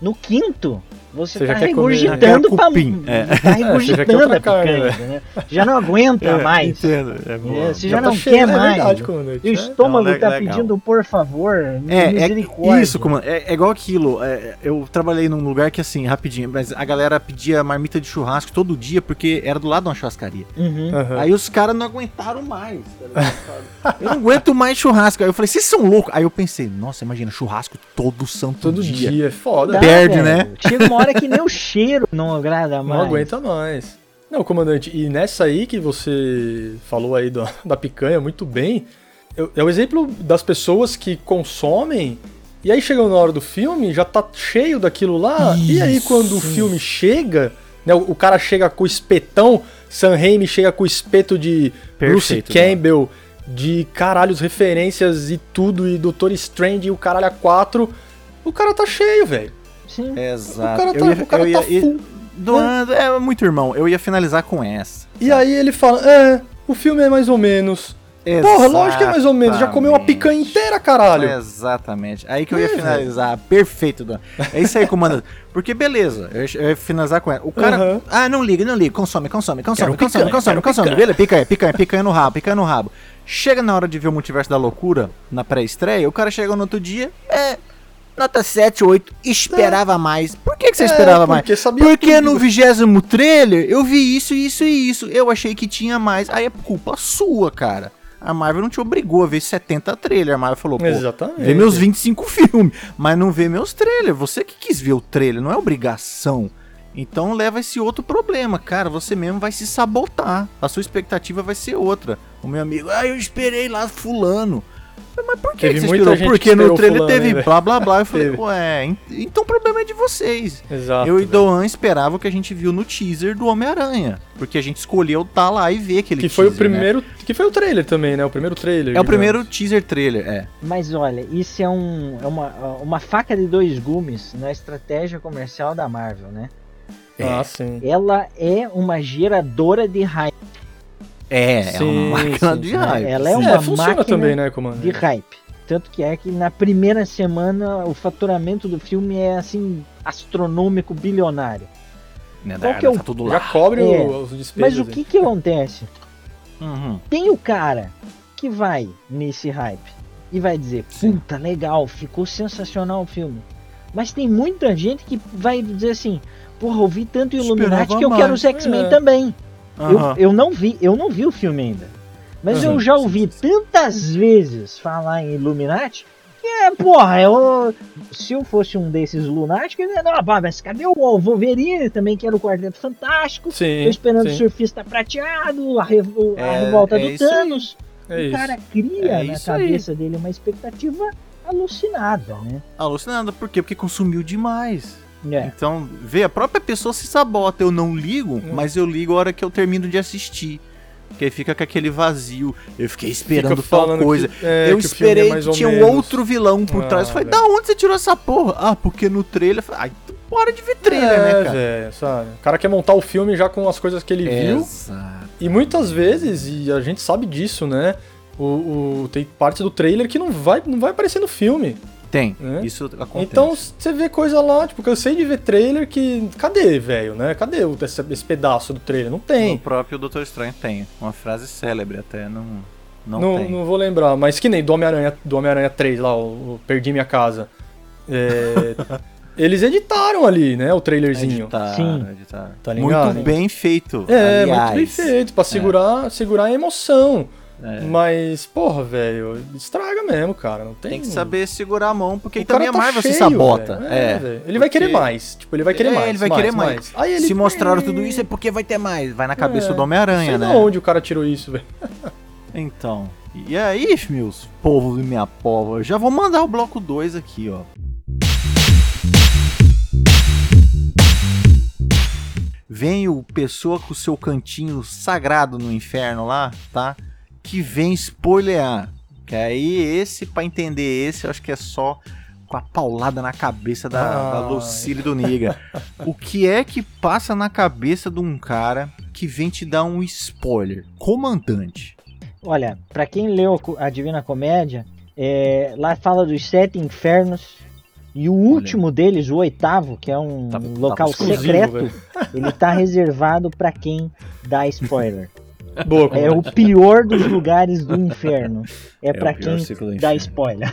No 0.00 0.14
quinto, 0.14 0.82
você, 1.16 1.38
você 1.38 1.46
tá 1.46 1.54
regurgitando 1.54 2.54
pra 2.54 2.70
mim. 2.70 3.02
É. 3.06 3.24
Tá 3.24 3.50
regurgitando 3.52 4.22
é, 4.22 4.24
a 4.24 4.28
picanha, 4.40 4.78
né? 4.84 5.22
Já 5.48 5.64
não 5.64 5.76
aguenta 5.76 6.26
é, 6.28 6.42
mais. 6.42 6.68
Entendo, 6.68 7.14
é 7.26 7.38
bom. 7.38 7.56
É, 7.56 7.74
você 7.74 7.88
já, 7.88 7.96
já 7.96 8.02
tá 8.02 8.08
não 8.08 8.16
cheio, 8.16 8.36
quer 8.36 8.46
mais. 8.46 8.76
Verdade, 8.76 9.40
e 9.42 9.50
o 9.50 9.52
estômago 9.52 10.08
não, 10.08 10.18
tá 10.18 10.28
legal. 10.28 10.54
pedindo, 10.54 10.78
por 10.78 11.04
favor, 11.04 11.56
é, 11.88 12.12
misericórdia. 12.12 12.80
É, 12.80 12.82
isso, 12.82 12.98
comando. 12.98 13.24
É, 13.24 13.44
é 13.46 13.52
igual 13.52 13.70
aquilo. 13.70 14.18
eu 14.62 14.86
trabalhei 14.92 15.28
num 15.28 15.40
lugar 15.40 15.70
que, 15.70 15.80
assim, 15.80 16.06
rapidinho, 16.06 16.50
mas 16.52 16.72
a 16.72 16.84
galera 16.84 17.18
pedia 17.18 17.64
marmita 17.64 18.00
de 18.00 18.06
churrasco 18.06 18.52
todo 18.52 18.76
dia 18.76 19.00
porque 19.00 19.42
era 19.44 19.58
do 19.58 19.66
lado 19.66 19.84
de 19.84 19.88
uma 19.88 19.94
churrascaria. 19.94 20.46
Uhum. 20.56 20.88
Uhum. 20.88 21.18
Aí 21.18 21.32
os 21.32 21.48
caras 21.48 21.74
não 21.74 21.86
aguentaram 21.86 22.42
mais. 22.42 22.80
Tá 23.82 23.96
eu 24.00 24.04
não 24.04 24.12
aguento 24.12 24.54
mais 24.54 24.76
churrasco. 24.76 25.22
Aí 25.22 25.28
eu 25.28 25.32
falei, 25.32 25.46
vocês 25.46 25.64
são 25.64 25.88
loucos. 25.88 26.12
Aí 26.14 26.22
eu 26.22 26.30
pensei, 26.30 26.68
nossa, 26.68 27.04
imagina, 27.04 27.30
churrasco 27.30 27.78
todo 27.94 28.26
santo 28.26 28.58
todo 28.60 28.82
dia. 28.82 29.08
Todo 29.08 29.16
dia, 29.16 29.26
é 29.26 29.30
foda. 29.30 29.78
Perde, 29.78 30.20
né? 30.22 30.48
Chega 30.58 30.86
uma 30.86 30.96
hora 31.06 31.14
que 31.14 31.28
nem 31.28 31.40
o 31.40 31.48
cheiro 31.48 32.08
não 32.12 32.34
agrada 32.34 32.82
mais. 32.82 33.00
Não 33.00 33.06
aguenta 33.06 33.40
mais. 33.40 33.98
Não, 34.30 34.42
comandante, 34.42 34.90
e 34.92 35.08
nessa 35.08 35.44
aí 35.44 35.66
que 35.66 35.78
você 35.78 36.74
falou 36.88 37.14
aí 37.14 37.30
do, 37.30 37.48
da 37.64 37.76
picanha 37.76 38.20
muito 38.20 38.44
bem, 38.44 38.86
é 39.54 39.62
o 39.62 39.68
exemplo 39.68 40.06
das 40.20 40.42
pessoas 40.42 40.96
que 40.96 41.16
consomem 41.16 42.18
e 42.64 42.72
aí 42.72 42.82
chega 42.82 43.06
na 43.06 43.14
hora 43.14 43.30
do 43.30 43.40
filme, 43.40 43.92
já 43.92 44.04
tá 44.04 44.24
cheio 44.32 44.80
daquilo 44.80 45.16
lá, 45.16 45.54
Isso. 45.56 45.70
e 45.70 45.80
aí 45.80 46.00
quando 46.00 46.36
o 46.36 46.40
filme 46.40 46.80
chega, 46.80 47.52
né, 47.84 47.94
o, 47.94 48.10
o, 48.10 48.14
cara 48.14 48.40
chega 48.40 48.68
com 48.68 48.82
o 48.82 48.86
espetão, 48.86 49.62
Sam 49.88 50.16
Raimi 50.16 50.48
chega 50.48 50.72
com 50.72 50.82
o 50.82 50.86
espeto 50.86 51.38
de 51.38 51.72
Perfeito, 51.96 52.12
Bruce 52.12 52.42
Campbell, 52.42 53.08
mano. 53.46 53.56
de 53.56 53.86
caralhos 53.94 54.40
referências 54.40 55.30
e 55.30 55.38
tudo, 55.52 55.88
e 55.88 55.96
Doutor 55.96 56.32
Strange 56.32 56.88
e 56.88 56.90
o 56.90 56.96
caralho 56.96 57.26
a 57.26 57.30
quatro, 57.30 57.94
o 58.44 58.52
cara 58.52 58.74
tá 58.74 58.84
cheio, 58.84 59.24
velho. 59.24 59.52
Sim. 59.96 60.18
Exato. 60.18 60.74
O 60.74 60.76
cara 60.76 60.92
tá, 60.92 60.98
eu 60.98 61.06
ia, 61.06 61.22
o 61.22 61.26
cara 61.26 61.42
eu 61.42 61.48
ia, 61.48 61.58
tá 61.58 61.62
full. 61.62 62.00
Doando, 62.36 62.92
é. 62.92 63.06
é 63.06 63.18
muito 63.18 63.44
irmão. 63.44 63.74
Eu 63.74 63.88
ia 63.88 63.98
finalizar 63.98 64.42
com 64.42 64.62
essa. 64.62 65.06
E 65.18 65.32
aí 65.32 65.50
ele 65.50 65.72
fala: 65.72 66.00
É, 66.06 66.42
o 66.68 66.74
filme 66.74 67.02
é 67.02 67.08
mais 67.08 67.28
ou 67.28 67.38
menos. 67.38 67.96
Exatamente. 68.26 68.56
Porra, 68.56 68.66
lógico 68.66 68.98
que 68.98 69.04
é 69.04 69.06
mais 69.06 69.24
ou 69.24 69.32
menos. 69.32 69.58
Já 69.58 69.68
comeu 69.68 69.92
uma 69.92 70.00
picanha 70.00 70.40
inteira, 70.40 70.80
caralho. 70.80 71.30
Exatamente. 71.30 72.26
Aí 72.28 72.44
que 72.44 72.52
eu 72.52 72.58
ia 72.58 72.66
é, 72.66 72.68
finalizar. 72.68 73.38
Perfeito, 73.48 74.04
Dan. 74.04 74.18
É 74.52 74.60
isso 74.60 74.76
aí, 74.76 74.84
comandante. 74.88 75.22
Porque 75.52 75.72
beleza, 75.72 76.28
eu 76.34 76.68
ia 76.68 76.76
finalizar 76.76 77.20
com 77.20 77.30
ela. 77.30 77.40
O 77.44 77.52
cara. 77.52 77.78
Uhum. 77.78 78.00
Ah, 78.10 78.28
não 78.28 78.42
liga, 78.42 78.64
não 78.64 78.74
liga. 78.74 78.92
Consome, 78.92 79.28
consome, 79.28 79.62
consome, 79.62 79.96
consome, 79.96 80.24
picanha, 80.24 80.30
consome, 80.30 80.60
consome. 80.60 80.90
Beleza, 80.90 81.14
picanha, 81.14 81.46
picanha, 81.46 81.72
picanha 81.72 82.02
no 82.02 82.10
rabo, 82.10 82.34
picanha 82.34 82.56
no 82.56 82.64
rabo. 82.64 82.90
Chega 83.24 83.62
na 83.62 83.74
hora 83.74 83.88
de 83.88 83.98
ver 83.98 84.08
o 84.08 84.12
multiverso 84.12 84.50
da 84.50 84.56
loucura 84.56 85.08
na 85.30 85.42
pré-estreia, 85.44 86.08
o 86.08 86.12
cara 86.12 86.30
chega 86.30 86.54
no 86.54 86.62
outro 86.62 86.78
dia, 86.78 87.10
é 87.28 87.58
nota 88.16 88.42
7, 88.42 88.84
8, 88.84 89.14
esperava 89.24 89.94
é. 89.94 89.98
mais. 89.98 90.34
Por 90.34 90.56
que, 90.56 90.70
que 90.70 90.76
você 90.76 90.84
é, 90.84 90.86
esperava 90.86 91.26
mais? 91.26 91.58
Sabia 91.58 91.84
porque 91.84 92.14
tudo. 92.16 92.32
no 92.32 92.38
vigésimo 92.38 93.02
trailer 93.02 93.66
eu 93.68 93.84
vi 93.84 94.16
isso, 94.16 94.34
isso 94.34 94.64
e 94.64 94.88
isso. 94.88 95.06
Eu 95.06 95.30
achei 95.30 95.54
que 95.54 95.66
tinha 95.66 95.98
mais. 95.98 96.28
Aí 96.30 96.46
é 96.46 96.50
culpa 96.50 96.96
sua, 96.96 97.50
cara. 97.50 97.92
A 98.20 98.32
Marvel 98.32 98.62
não 98.62 98.70
te 98.70 98.80
obrigou 98.80 99.22
a 99.22 99.26
ver 99.26 99.40
70 99.40 99.96
trailers. 99.96 100.34
A 100.34 100.38
Marvel 100.38 100.56
falou, 100.56 100.78
pô, 100.78 100.86
Exatamente. 100.86 101.42
vê 101.42 101.54
meus 101.54 101.76
25 101.76 102.24
filmes, 102.28 102.72
mas 102.96 103.16
não 103.16 103.30
vê 103.30 103.48
meus 103.48 103.72
trailers. 103.72 104.16
Você 104.16 104.42
que 104.42 104.54
quis 104.58 104.80
ver 104.80 104.94
o 104.94 105.00
trailer, 105.00 105.42
não 105.42 105.52
é 105.52 105.56
obrigação. 105.56 106.50
Então 106.96 107.34
leva 107.34 107.60
esse 107.60 107.78
outro 107.78 108.02
problema, 108.02 108.58
cara. 108.58 108.88
Você 108.88 109.14
mesmo 109.14 109.38
vai 109.38 109.52
se 109.52 109.66
sabotar. 109.66 110.48
A 110.60 110.68
sua 110.68 110.80
expectativa 110.80 111.42
vai 111.42 111.54
ser 111.54 111.76
outra. 111.76 112.18
O 112.42 112.48
meu 112.48 112.62
amigo, 112.62 112.88
ah, 112.90 113.06
eu 113.06 113.16
esperei 113.16 113.68
lá 113.68 113.86
fulano. 113.86 114.64
Mas 115.26 115.40
por 115.40 115.52
que, 115.52 115.66
teve 115.66 115.80
você 115.80 115.86
muita 115.86 116.12
esperou? 116.12 116.30
Porque 116.30 116.54
no 116.54 116.74
trailer 116.74 116.98
fulano, 116.98 117.20
teve 117.20 117.34
né, 117.34 117.42
blá 117.42 117.60
blá 117.60 117.80
blá. 117.80 118.00
Eu 118.00 118.06
falei, 118.06 118.30
ué, 118.30 118.96
então 119.10 119.42
o 119.42 119.46
problema 119.46 119.80
é 119.80 119.84
de 119.84 119.92
vocês. 119.92 120.62
Exato, 120.70 121.08
eu 121.08 121.18
e 121.18 121.24
Doan 121.24 121.64
esperava 121.64 122.16
o 122.16 122.18
que 122.18 122.28
a 122.28 122.30
gente 122.30 122.52
viu 122.54 122.72
no 122.72 122.84
teaser 122.84 123.36
do 123.36 123.46
Homem-Aranha. 123.46 124.18
Porque 124.38 124.58
a 124.58 124.62
gente 124.62 124.76
escolheu 124.76 125.22
estar 125.22 125.46
tá 125.46 125.50
lá 125.50 125.72
e 125.72 125.78
ver 125.78 125.98
aquele 125.98 126.20
que 126.20 126.28
teaser. 126.28 126.36
foi 126.36 126.46
o 126.48 126.52
primeiro. 126.52 127.00
Né? 127.00 127.06
Que 127.24 127.34
foi 127.34 127.46
o 127.46 127.50
trailer 127.50 127.84
também, 127.84 128.16
né? 128.16 128.24
O 128.24 128.30
primeiro 128.30 128.54
trailer. 128.54 128.88
É 128.88 128.90
digamos. 128.90 129.06
o 129.06 129.08
primeiro 129.08 129.44
teaser 129.44 129.82
trailer, 129.82 130.28
é. 130.28 130.48
Mas 130.62 130.94
olha, 130.94 131.26
isso 131.32 131.62
é, 131.62 131.68
um, 131.68 132.18
é 132.22 132.26
uma, 132.26 132.48
uma 132.82 133.00
faca 133.00 133.36
de 133.36 133.46
dois 133.46 133.78
gumes 133.78 134.34
na 134.38 134.52
estratégia 134.52 135.18
comercial 135.18 135.74
da 135.74 135.88
Marvel, 135.88 136.28
né? 136.28 136.48
É. 137.18 137.24
Ah, 137.24 137.42
sim. 137.42 137.80
Ela 137.82 138.26
é 138.38 138.68
uma 138.68 139.00
geradora 139.00 139.88
de 139.88 140.02
hype. 140.02 140.34
É, 141.28 141.62
sim, 141.62 141.76
é 141.78 141.82
uma 141.82 142.18
máquina 142.18 142.54
sim, 142.54 142.60
de 142.60 142.76
hype. 142.76 143.06
Ela 143.06 143.30
é 143.30 143.36
uma 143.36 143.50
é, 143.50 143.76
máquina 143.76 144.04
também, 144.04 144.36
né, 144.36 144.50
Comando? 144.50 144.80
de 144.80 144.90
hype. 144.90 145.36
Tanto 145.66 145.90
que 145.90 146.02
é 146.02 146.16
que 146.16 146.30
na 146.30 146.50
primeira 146.50 147.04
semana 147.04 147.84
o 147.84 147.92
faturamento 147.92 148.68
do 148.68 148.78
filme 148.78 149.18
é 149.18 149.36
assim 149.36 149.84
astronômico, 150.04 150.94
bilionário. 150.94 151.66
Né, 152.44 152.56
Qual 152.60 152.74
que 152.74 152.86
é 152.86 152.90
o... 152.90 152.94
tá 152.94 153.02
tudo 153.02 153.24
lá. 153.24 153.32
Já 153.32 153.40
cobre 153.40 153.82
é, 153.82 154.06
os 154.06 154.30
despesas. 154.30 154.54
Mas 154.56 154.78
o 154.78 154.84
que 154.84 155.02
que 155.02 155.18
acontece? 155.18 155.84
Uhum. 156.60 157.00
Tem 157.10 157.28
o 157.28 157.36
cara 157.36 157.90
que 158.36 158.48
vai 158.48 158.88
nesse 159.10 159.50
hype 159.50 159.96
e 160.30 160.38
vai 160.38 160.56
dizer, 160.56 160.84
puta, 161.00 161.36
legal, 161.36 161.86
ficou 161.88 162.24
sensacional 162.24 163.02
o 163.02 163.06
filme. 163.06 163.42
Mas 163.92 164.12
tem 164.12 164.28
muita 164.28 164.76
gente 164.76 165.04
que 165.04 165.20
vai 165.32 165.62
dizer 165.62 165.90
assim, 165.90 166.20
porra, 166.60 166.80
eu 166.80 166.88
vi 166.88 167.04
tanto 167.04 167.34
Illuminati 167.34 167.96
que 167.96 168.04
eu 168.04 168.10
mais. 168.10 168.22
quero 168.22 168.34
os 168.34 168.44
X-Men 168.44 168.84
é. 168.84 168.88
também. 168.88 169.34
Uhum. 169.78 169.90
Eu, 169.90 170.16
eu 170.16 170.32
não 170.32 170.50
vi, 170.50 170.76
eu 170.80 170.96
não 170.96 171.10
vi 171.10 171.26
o 171.26 171.32
filme 171.32 171.62
ainda. 171.62 171.88
Mas 172.42 172.64
uhum. 172.64 172.72
eu 172.72 172.80
já 172.80 172.94
ouvi 172.94 173.26
tantas 173.26 174.14
vezes 174.14 174.78
falar 174.78 175.22
em 175.22 175.34
Illuminati 175.34 176.06
que 176.46 176.46
é, 176.46 176.70
porra, 176.70 177.20
eu, 177.20 177.74
se 178.12 178.32
eu 178.32 178.44
fosse 178.44 178.78
um 178.78 178.88
desses 178.88 179.26
lunáticos, 179.26 179.84
eu 179.84 180.02
não, 180.04 180.12
mas 180.40 180.60
cadê 180.60 180.86
o 180.86 180.94
Wolverine 180.94 181.90
também, 181.90 182.16
que 182.16 182.24
era 182.24 182.36
o 182.36 182.40
Quarteto 182.40 182.78
Fantástico? 182.78 183.50
Sim, 183.50 183.82
Tô 183.82 183.90
esperando 183.90 184.28
sim. 184.28 184.34
o 184.34 184.38
Surfista 184.38 184.84
Prateado, 184.84 185.80
a, 185.80 185.84
revo, 185.84 186.36
a 186.36 186.40
é, 186.40 186.60
revolta 186.60 187.00
é 187.00 187.10
do 187.10 187.18
Thanos. 187.18 187.76
É 188.08 188.28
o 188.28 188.30
cara 188.30 188.56
cria 188.70 189.04
é 189.06 189.24
na 189.24 189.40
cabeça 189.40 189.90
aí. 189.90 189.96
dele 189.96 190.16
uma 190.16 190.30
expectativa 190.30 191.10
alucinada, 191.44 192.34
né? 192.44 192.62
Alucinada, 192.78 193.32
por 193.32 193.48
quê? 193.48 193.60
Porque 193.60 193.74
consumiu 193.74 194.22
demais. 194.22 194.96
É. 195.30 195.46
Então, 195.46 195.88
vê, 196.02 196.22
a 196.22 196.28
própria 196.28 196.60
pessoa 196.60 196.92
se 196.92 197.06
sabota. 197.06 197.62
Eu 197.62 197.70
não 197.70 197.96
ligo, 197.96 198.36
hum. 198.36 198.52
mas 198.52 198.76
eu 198.76 198.86
ligo 198.86 199.12
a 199.12 199.16
hora 199.16 199.32
que 199.32 199.44
eu 199.44 199.50
termino 199.50 199.88
de 199.88 199.98
assistir. 199.98 200.60
Porque 201.08 201.24
aí 201.24 201.30
fica 201.30 201.54
com 201.54 201.62
aquele 201.62 201.88
vazio. 201.88 202.54
Eu 202.78 202.90
fiquei 202.90 203.10
esperando 203.10 203.62
tal 203.62 203.98
coisa. 203.98 204.28
Que, 204.28 204.44
é, 204.44 204.72
eu 204.72 204.78
que 204.78 204.86
esperei 204.86 205.30
é 205.30 205.40
que 205.40 205.50
tinha 205.50 205.68
um 205.68 205.86
outro 205.86 206.24
vilão 206.24 206.66
por 206.66 206.84
ah, 206.84 206.88
trás. 206.88 207.08
Eu 207.08 207.14
falei, 207.14 207.28
da 207.28 207.42
onde 207.42 207.66
você 207.66 207.74
tirou 207.74 207.94
essa 207.94 208.16
porra? 208.16 208.54
Ah, 208.58 208.76
porque 208.76 209.08
no 209.08 209.22
trailer. 209.22 209.64
Ai, 209.72 209.90
bora 210.28 210.52
de 210.52 210.60
ver 210.62 210.76
trailer, 210.76 211.10
é, 211.10 211.18
né, 211.18 211.32
cara? 211.32 211.50
Véio, 211.52 211.92
sabe? 211.92 212.28
O 212.30 212.42
cara 212.42 212.58
quer 212.58 212.68
montar 212.68 212.94
o 212.94 213.00
filme 213.00 213.36
já 213.36 213.48
com 213.48 213.68
as 213.68 213.78
coisas 213.78 214.02
que 214.02 214.12
ele 214.12 214.28
viu. 214.28 214.58
Exato. 214.58 215.26
E 215.40 215.48
muitas 215.48 215.90
vezes, 215.90 216.46
e 216.46 216.72
a 216.72 216.80
gente 216.80 217.00
sabe 217.00 217.26
disso, 217.26 217.66
né? 217.66 217.94
O, 218.38 218.44
o, 219.04 219.08
tem 219.10 219.24
parte 219.24 219.62
do 219.62 219.70
trailer 219.70 220.08
que 220.08 220.18
não 220.18 220.30
vai, 220.30 220.62
não 220.66 220.78
vai 220.78 220.90
aparecer 220.90 221.18
no 221.18 221.28
filme. 221.28 221.76
Tem, 222.16 222.36
né? 222.40 222.60
isso 222.64 222.86
acontece. 222.86 223.18
Então 223.30 223.54
você 223.54 223.92
vê 223.92 224.08
coisa 224.08 224.40
lá, 224.40 224.66
tipo, 224.66 224.82
cansei 224.82 225.14
de 225.14 225.24
ver 225.24 225.38
trailer 225.38 225.86
que. 225.86 226.28
Cadê, 226.38 226.78
velho, 226.78 227.14
né? 227.14 227.34
Cadê 227.34 227.58
esse, 227.82 228.04
esse, 228.10 228.24
pedaço 228.24 228.72
do 228.72 228.80
trailer? 228.80 229.10
Não 229.10 229.18
tem. 229.18 229.56
O 229.56 229.58
próprio 229.58 229.98
Doutor 229.98 230.22
Estranho 230.22 230.54
tem. 230.60 230.86
Uma 231.00 231.12
frase 231.12 231.46
célebre 231.46 231.98
até, 231.98 232.28
não. 232.28 232.44
Não, 233.06 233.20
não, 233.20 233.36
tem. 233.36 233.50
não 233.50 233.64
vou 233.64 233.76
lembrar, 233.76 234.16
mas 234.16 234.40
que 234.40 234.48
nem 234.48 234.64
do 234.64 234.72
Homem-Aranha 234.72 235.16
do 235.24 235.36
Homem-Aranha 235.36 235.70
3 235.70 236.00
lá, 236.00 236.16
o, 236.16 236.54
o 236.54 236.60
Perdi 236.66 236.90
Minha 236.90 237.04
Casa. 237.04 237.48
É, 238.08 238.74
eles 239.38 239.62
editaram 239.62 240.26
ali, 240.26 240.56
né? 240.56 240.72
O 240.72 240.80
trailerzinho. 240.80 241.42
Editaram, 241.42 241.74
Sim. 241.76 242.06
Editaram. 242.12 242.52
Tá 242.62 242.72
ligado? 242.72 243.14
Muito 243.14 243.24
bem 243.24 243.48
feito. 243.48 244.04
É, 244.08 244.42
aliás. 244.42 244.62
muito 244.72 244.76
bem 244.76 244.86
feito, 244.86 245.32
pra 245.32 245.44
segurar, 245.44 246.06
é. 246.06 246.10
segurar 246.10 246.44
a 246.44 246.52
emoção. 246.52 247.28
É. 247.62 247.80
Mas, 247.80 248.44
porra, 248.44 248.84
velho, 248.84 249.42
estraga 249.54 250.02
mesmo, 250.02 250.34
cara. 250.34 250.64
Não 250.64 250.74
tem... 250.74 250.92
tem 250.92 251.00
que 251.00 251.06
saber 251.06 251.48
segurar 251.48 251.88
a 251.88 251.94
mão, 251.94 252.18
porque 252.18 252.40
o 252.40 252.44
também 252.44 252.70
tá 252.70 252.78
a 252.78 252.80
Marvel 252.82 253.02
cheio, 253.02 253.14
se 253.14 253.18
sabota. 253.18 253.86
É, 253.90 253.94
é 253.94 254.16
ele 254.16 254.42
porque... 254.42 254.58
vai 254.58 254.68
querer 254.68 254.88
mais. 254.88 255.34
Tipo, 255.36 255.56
ele 255.56 255.62
vai 255.62 255.74
querer 255.74 255.88
é, 255.88 255.92
mais. 255.94 256.08
Ele 256.08 256.18
vai 256.18 256.28
mais, 256.28 256.40
querer 256.40 256.52
mais. 256.52 256.74
mais. 256.74 256.92
Aí 256.94 257.14
ele... 257.14 257.26
Se 257.26 257.34
mostraram 257.34 257.80
tudo 257.80 258.02
isso 258.02 258.20
é 258.20 258.24
porque 258.24 258.50
vai 258.50 258.62
ter 258.62 258.78
mais. 258.78 259.14
Vai 259.14 259.26
na 259.26 259.36
cabeça 259.36 259.70
é. 259.70 259.74
do 259.74 259.82
Homem-Aranha, 259.82 260.36
né? 260.36 260.48
onde 260.48 260.76
o 260.76 260.82
cara 260.82 261.00
tirou 261.00 261.24
isso, 261.24 261.50
velho. 261.52 261.64
então. 262.54 263.08
E 263.46 263.56
aí, 263.56 263.94
meus 264.08 264.48
povos 264.62 264.98
e 264.98 265.02
minha 265.02 265.26
pova, 265.26 265.82
já 265.82 265.98
vou 265.98 266.10
mandar 266.10 266.42
o 266.42 266.48
bloco 266.48 266.80
2 266.80 267.16
aqui, 267.16 267.50
ó. 267.50 267.62
Vem 272.68 273.08
o 273.08 273.22
pessoa 273.22 273.78
com 273.78 273.92
o 273.92 273.96
seu 273.96 274.16
cantinho 274.16 274.82
sagrado 274.82 275.58
no 275.58 275.72
inferno 275.72 276.26
lá, 276.26 276.50
tá? 276.72 276.96
Que 277.46 277.62
vem 277.62 277.92
spoilear. 277.92 278.92
Que 279.24 279.36
aí 279.36 279.76
esse, 279.80 280.26
para 280.26 280.44
entender 280.44 281.08
esse, 281.08 281.24
eu 281.24 281.30
acho 281.30 281.40
que 281.40 281.52
é 281.52 281.56
só 281.56 281.98
com 282.46 282.56
a 282.56 282.60
paulada 282.60 283.22
na 283.22 283.32
cabeça 283.32 283.88
da, 283.88 284.00
ah. 284.00 284.32
da 284.32 284.48
Lucille 284.48 285.02
do 285.02 285.14
Niga. 285.14 285.58
o 286.04 286.12
que 286.12 286.46
é 286.46 286.62
que 286.64 286.82
passa 286.82 287.34
na 287.34 287.48
cabeça 287.48 288.10
de 288.10 288.20
um 288.20 288.38
cara 288.38 288.88
que 289.12 289.26
vem 289.26 289.48
te 289.48 289.64
dar 289.64 289.84
um 289.84 290.02
spoiler? 290.02 290.84
Comandante. 290.98 291.96
Olha, 292.44 292.78
para 292.88 293.06
quem 293.06 293.28
leu 293.28 293.60
a 293.78 293.90
Divina 293.90 294.22
Comédia, 294.22 294.84
é, 295.16 295.74
lá 295.76 295.96
fala 295.96 296.26
dos 296.26 296.44
sete 296.48 296.78
infernos. 296.78 297.56
E 298.14 298.28
o 298.30 298.32
último 298.32 298.90
deles, 298.90 299.28
o 299.28 299.36
oitavo, 299.36 299.98
que 299.98 300.10
é 300.10 300.18
um 300.18 300.48
tá, 300.48 300.58
local 300.58 301.10
tá 301.10 301.24
secreto, 301.24 301.90
ele 302.32 302.50
tá 302.50 302.72
reservado 302.72 303.50
para 303.50 303.70
quem 303.70 304.10
dá 304.48 304.66
spoiler. 304.66 305.28
Boa, 305.84 306.16
é 306.16 306.30
o 306.30 306.42
pior 306.42 307.04
dos 307.04 307.26
lugares 307.26 307.84
do 307.84 307.94
inferno. 308.00 308.62
É, 309.02 309.10
é 309.10 309.12
para 309.12 309.34
quem 309.34 309.58
dá 310.00 310.14
spoiler. 310.14 310.72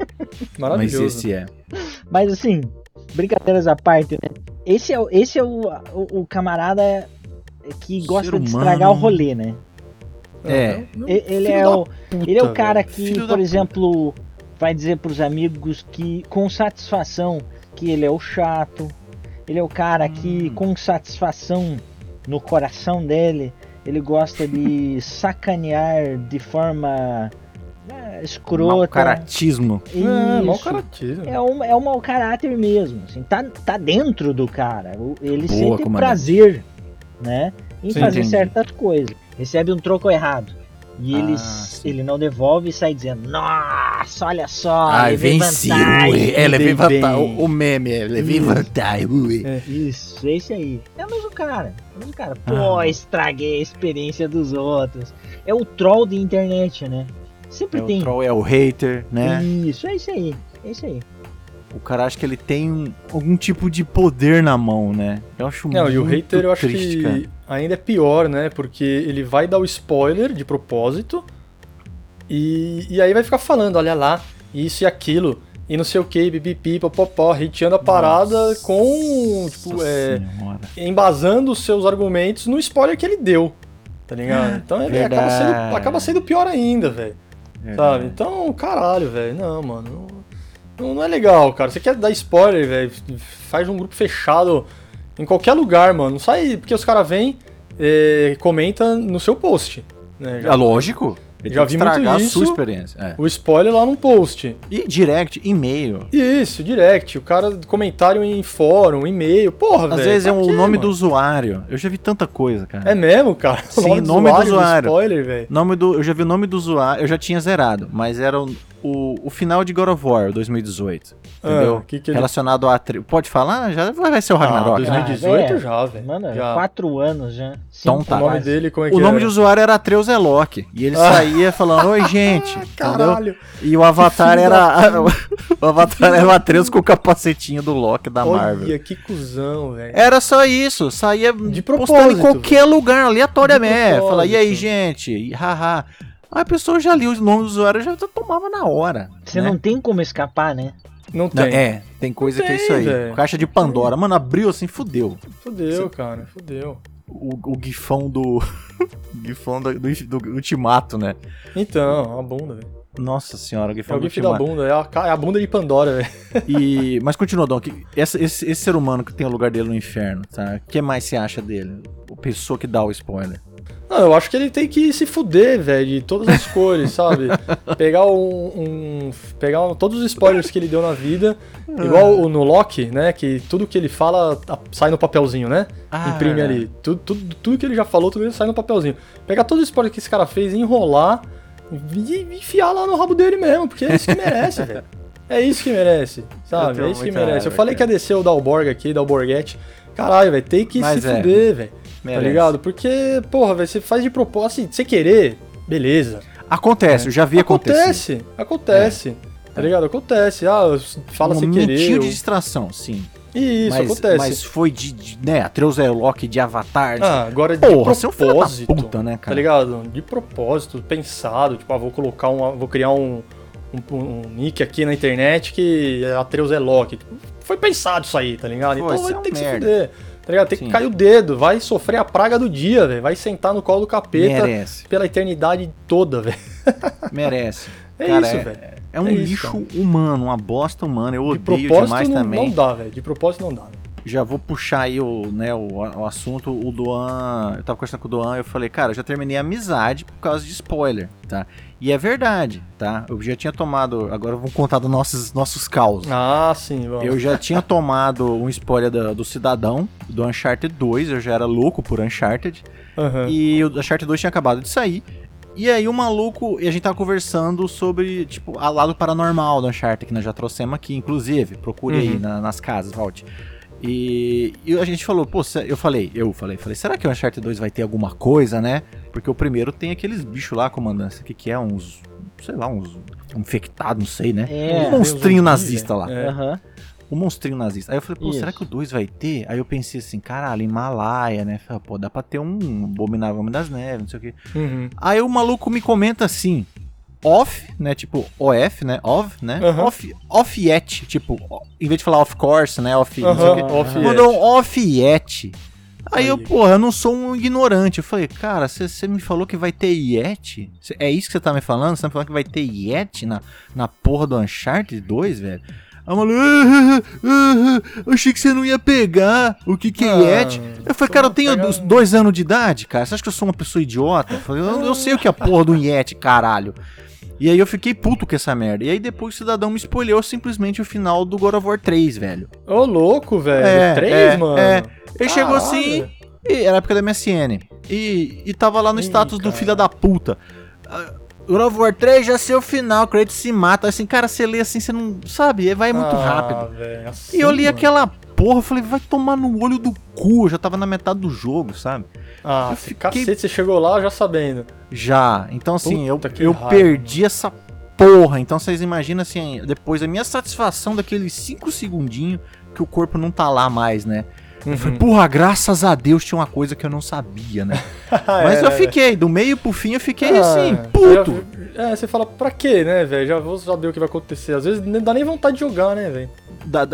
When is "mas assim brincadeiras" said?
2.10-3.66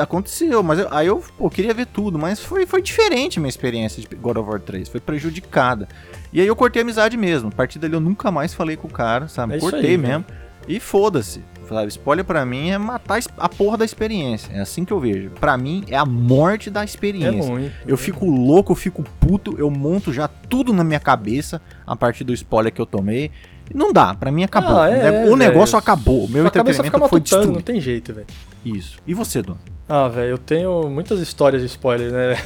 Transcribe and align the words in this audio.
Aconteceu, 0.01 0.63
mas 0.63 0.79
eu- 0.79 0.89
aí 0.91 1.07
eu 1.07 1.23
pô, 1.39 1.49
queria 1.51 1.75
ver 1.75 1.87
tudo, 1.87 2.19
mas 2.19 2.41
foi, 2.41 2.67
foi 2.67 2.81
diferente 2.83 3.39
a 3.39 3.41
minha 3.41 3.49
experiência 3.49 4.01
de 4.03 4.15
God 4.17 4.37
of 4.37 4.49
War 4.49 4.61
3, 4.61 4.89
foi 4.89 5.01
prejudicada. 5.01 5.89
E 6.33 6.41
aí 6.41 6.47
eu 6.47 6.55
cortei 6.57 6.83
a 6.83 6.85
amizade 6.85 7.17
mesmo. 7.17 7.49
A 7.49 7.53
partir 7.53 7.79
dali 7.79 7.95
eu 7.95 8.01
nunca 8.01 8.31
mais 8.31 8.53
falei 8.55 8.77
com 8.77 8.87
o 8.89 8.91
cara, 8.91 9.27
sabe? 9.29 9.55
É 9.55 9.59
cortei 9.59 9.91
aí, 9.91 9.97
mesmo. 9.99 10.25
E 10.69 10.79
foda-se. 10.81 11.43
Sabe, 11.69 11.89
spoiler 11.89 12.25
pra 12.25 12.45
mim 12.45 12.71
é 12.71 12.79
matar 12.79 13.21
a 13.39 13.49
porra 13.49 13.77
da 13.79 13.85
experiência. 13.85 14.53
É 14.53 14.61
assim 14.61 14.85
que 14.85 14.93
eu 14.93 15.01
vejo. 15.01 15.31
Pra 15.41 15.57
mim 15.57 15.85
é 15.89 15.97
a 15.97 16.05
morte 16.07 16.71
da 16.71 16.83
É 16.83 16.85
experiência. 16.85 17.51
muito. 17.51 17.73
Eu 17.87 17.97
fico 17.97 18.27
louco, 18.27 18.73
eu 18.73 18.77
fico 18.77 19.03
puto, 19.21 19.55
eu 19.59 19.71
monto 19.71 20.13
já 20.13 20.29
tudo 20.29 20.73
na 20.73 20.85
minha 20.85 21.01
cabeça 21.01 21.61
a 21.87 21.95
partir 21.97 22.25
do 22.25 22.33
spoiler 22.33 22.73
que 22.73 22.81
eu 22.81 22.87
tomei. 22.87 23.31
Não 23.75 23.93
dá, 23.95 24.13
pra 24.15 24.31
mim 24.31 24.45
acabou. 24.45 24.77
Ah, 24.79 24.91
é, 24.91 25.09
o 25.09 25.23
velho. 25.25 25.37
negócio 25.37 25.79
acabou. 25.79 26.25
O 26.27 26.29
meu 26.29 26.45
entretenimento 26.47 26.91
foi 26.91 27.01
matutando, 27.01 27.21
não 27.47 27.53
destruído. 27.55 27.63
tem 27.65 27.81
jeito, 27.81 28.13
velho. 28.13 28.27
Isso. 28.63 28.99
E 29.07 29.15
você, 29.15 29.41
Dona? 29.41 29.59
Ah, 29.89 30.07
velho, 30.09 30.31
eu 30.33 30.39
tenho 30.39 30.89
muitas 30.91 31.19
histórias 31.21 31.63
de 31.63 31.69
spoiler, 31.69 32.11
né? 32.13 32.37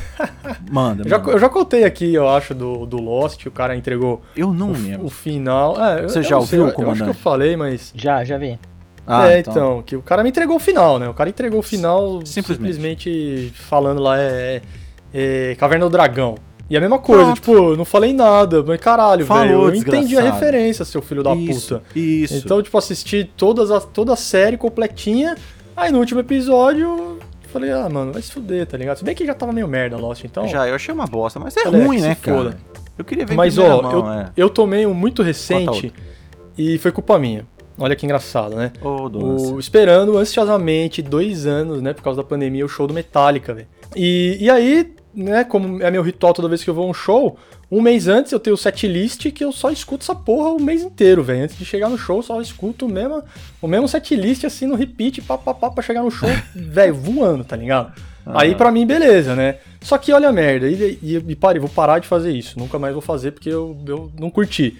Manda, 0.70 1.02
Eu 1.06 1.08
já, 1.10 1.18
manda. 1.18 1.30
eu 1.32 1.38
já 1.40 1.48
contei 1.48 1.82
aqui, 1.84 2.14
eu 2.14 2.28
acho, 2.28 2.54
do, 2.54 2.86
do 2.86 2.98
Lost, 2.98 3.46
o 3.46 3.50
cara 3.50 3.76
entregou 3.76 4.22
Eu 4.36 4.52
não 4.52 4.70
o, 4.70 4.72
lembro. 4.72 5.06
o 5.06 5.10
final. 5.10 5.76
É, 5.84 6.04
eu- 6.04 6.08
Você 6.08 6.18
eu 6.18 6.22
já 6.22 6.36
não 6.36 6.46
sei, 6.46 6.58
ouviu, 6.58 6.58
eu- 6.58 6.64
Eu 6.64 6.66
acho 6.68 6.76
que 6.76 6.82
comandante? 6.84 7.08
eu 7.08 7.14
falei, 7.14 7.56
mas. 7.56 7.92
Já, 7.96 8.22
já 8.24 8.38
vi. 8.38 8.58
Ah, 9.08 9.32
é, 9.32 9.40
então. 9.40 9.82
que 9.82 9.96
o 9.96 10.02
cara 10.02 10.22
me 10.22 10.28
entregou 10.28 10.56
o 10.56 10.60
final, 10.60 10.98
né? 10.98 11.08
O 11.08 11.14
cara 11.14 11.30
entregou 11.30 11.60
o 11.60 11.62
final 11.62 12.20
Simplesmente. 12.24 12.74
simplesmente, 12.74 13.52
falando 13.54 14.02
lá, 14.02 14.20
é, 14.20 14.60
é, 15.12 15.52
é 15.52 15.54
Caverna 15.54 15.86
do 15.86 15.90
Dragão. 15.90 16.36
E 16.70 16.76
a 16.76 16.80
mesma 16.80 16.98
coisa, 16.98 17.24
Pronto. 17.24 17.36
tipo, 17.36 17.76
não 17.76 17.84
falei 17.86 18.12
nada, 18.12 18.62
mas 18.62 18.78
caralho, 18.78 19.24
velho, 19.24 19.52
eu 19.52 19.74
entendi 19.74 19.96
a 19.96 20.00
desgraçado. 20.20 20.32
referência, 20.34 20.84
seu 20.84 21.00
filho 21.00 21.22
da 21.22 21.34
isso, 21.34 21.76
puta. 21.76 21.98
Isso. 21.98 22.34
Então, 22.36 22.62
tipo, 22.62 22.76
assisti 22.76 23.24
todas 23.24 23.70
a, 23.70 23.80
toda 23.80 24.12
a 24.12 24.16
série 24.16 24.58
completinha, 24.58 25.34
aí 25.74 25.90
no 25.90 25.98
último 25.98 26.20
episódio, 26.20 27.18
falei, 27.50 27.72
ah, 27.72 27.88
mano, 27.88 28.12
vai 28.12 28.20
se 28.20 28.30
fuder, 28.30 28.66
tá 28.66 28.76
ligado? 28.76 28.98
Se 28.98 29.04
bem 29.04 29.14
que 29.14 29.24
já 29.24 29.32
tava 29.32 29.50
meio 29.50 29.66
merda 29.66 29.96
Lost, 29.96 30.24
então... 30.24 30.46
Já, 30.46 30.68
eu 30.68 30.74
achei 30.74 30.92
uma 30.92 31.06
bosta, 31.06 31.40
mas 31.40 31.56
é 31.56 31.62
Falei, 31.62 31.82
ruim, 31.82 31.98
se 32.00 32.08
né, 32.08 32.14
cara? 32.20 32.36
foda. 32.36 32.58
Eu 32.98 33.04
queria 33.04 33.24
ver 33.24 33.34
Mas, 33.34 33.56
ó, 33.56 33.80
mão, 33.80 33.92
eu, 33.92 34.12
é. 34.12 34.32
eu 34.36 34.50
tomei 34.50 34.84
um 34.84 34.92
muito 34.92 35.22
recente 35.22 35.92
e 36.56 36.76
foi 36.78 36.92
culpa 36.92 37.18
minha. 37.18 37.46
Olha 37.78 37.94
que 37.94 38.04
engraçado, 38.04 38.56
né? 38.56 38.72
Dona, 39.08 39.34
O- 39.54 39.58
esperando 39.60 40.16
ansiosamente 40.18 41.00
dois 41.02 41.46
anos, 41.46 41.80
né, 41.80 41.92
por 41.92 42.02
causa 42.02 42.22
da 42.22 42.28
pandemia, 42.28 42.64
o 42.64 42.68
show 42.68 42.86
do 42.86 42.94
Metallica, 42.94 43.54
velho. 43.54 43.68
E, 43.94 44.36
e 44.40 44.50
aí, 44.50 44.92
né, 45.14 45.44
como 45.44 45.82
é 45.82 45.90
meu 45.90 46.02
ritual 46.02 46.34
toda 46.34 46.48
vez 46.48 46.62
que 46.64 46.70
eu 46.70 46.74
vou 46.74 46.86
a 46.86 46.90
um 46.90 46.94
show, 46.94 47.38
um 47.70 47.80
mês 47.82 48.08
antes 48.08 48.32
eu 48.32 48.40
tenho 48.40 48.54
o 48.54 48.58
setlist 48.58 49.30
que 49.30 49.44
eu 49.44 49.52
só 49.52 49.70
escuto 49.70 50.02
essa 50.02 50.14
porra 50.14 50.50
o 50.50 50.60
mês 50.60 50.82
inteiro, 50.82 51.22
velho. 51.22 51.44
Antes 51.44 51.56
de 51.58 51.64
chegar 51.64 51.88
no 51.88 51.98
show, 51.98 52.16
eu 52.18 52.22
só 52.22 52.40
escuto 52.40 52.86
o 52.86 52.88
mesmo, 52.88 53.22
o 53.62 53.68
mesmo 53.68 53.86
setlist, 53.86 54.44
assim, 54.44 54.66
no 54.66 54.74
repeat, 54.74 55.20
pá, 55.22 55.36
pá, 55.38 55.54
pá, 55.54 55.70
pra 55.70 55.82
chegar 55.82 56.02
no 56.02 56.10
show, 56.10 56.28
velho, 56.54 56.94
voando, 56.94 57.44
tá 57.44 57.56
ligado? 57.56 57.92
Aí 58.26 58.54
pra 58.54 58.70
mim, 58.70 58.86
beleza, 58.86 59.34
né? 59.34 59.56
Só 59.80 59.96
que 59.96 60.12
olha 60.12 60.28
a 60.28 60.32
merda, 60.32 60.68
e, 60.68 60.98
e, 61.02 61.16
e 61.16 61.36
pare, 61.36 61.58
vou 61.58 61.68
parar 61.68 61.98
de 61.98 62.06
fazer 62.06 62.32
isso, 62.32 62.58
nunca 62.58 62.78
mais 62.78 62.92
vou 62.92 63.00
fazer 63.00 63.30
porque 63.30 63.48
eu, 63.48 63.76
eu 63.86 64.10
não 64.18 64.28
curti. 64.30 64.76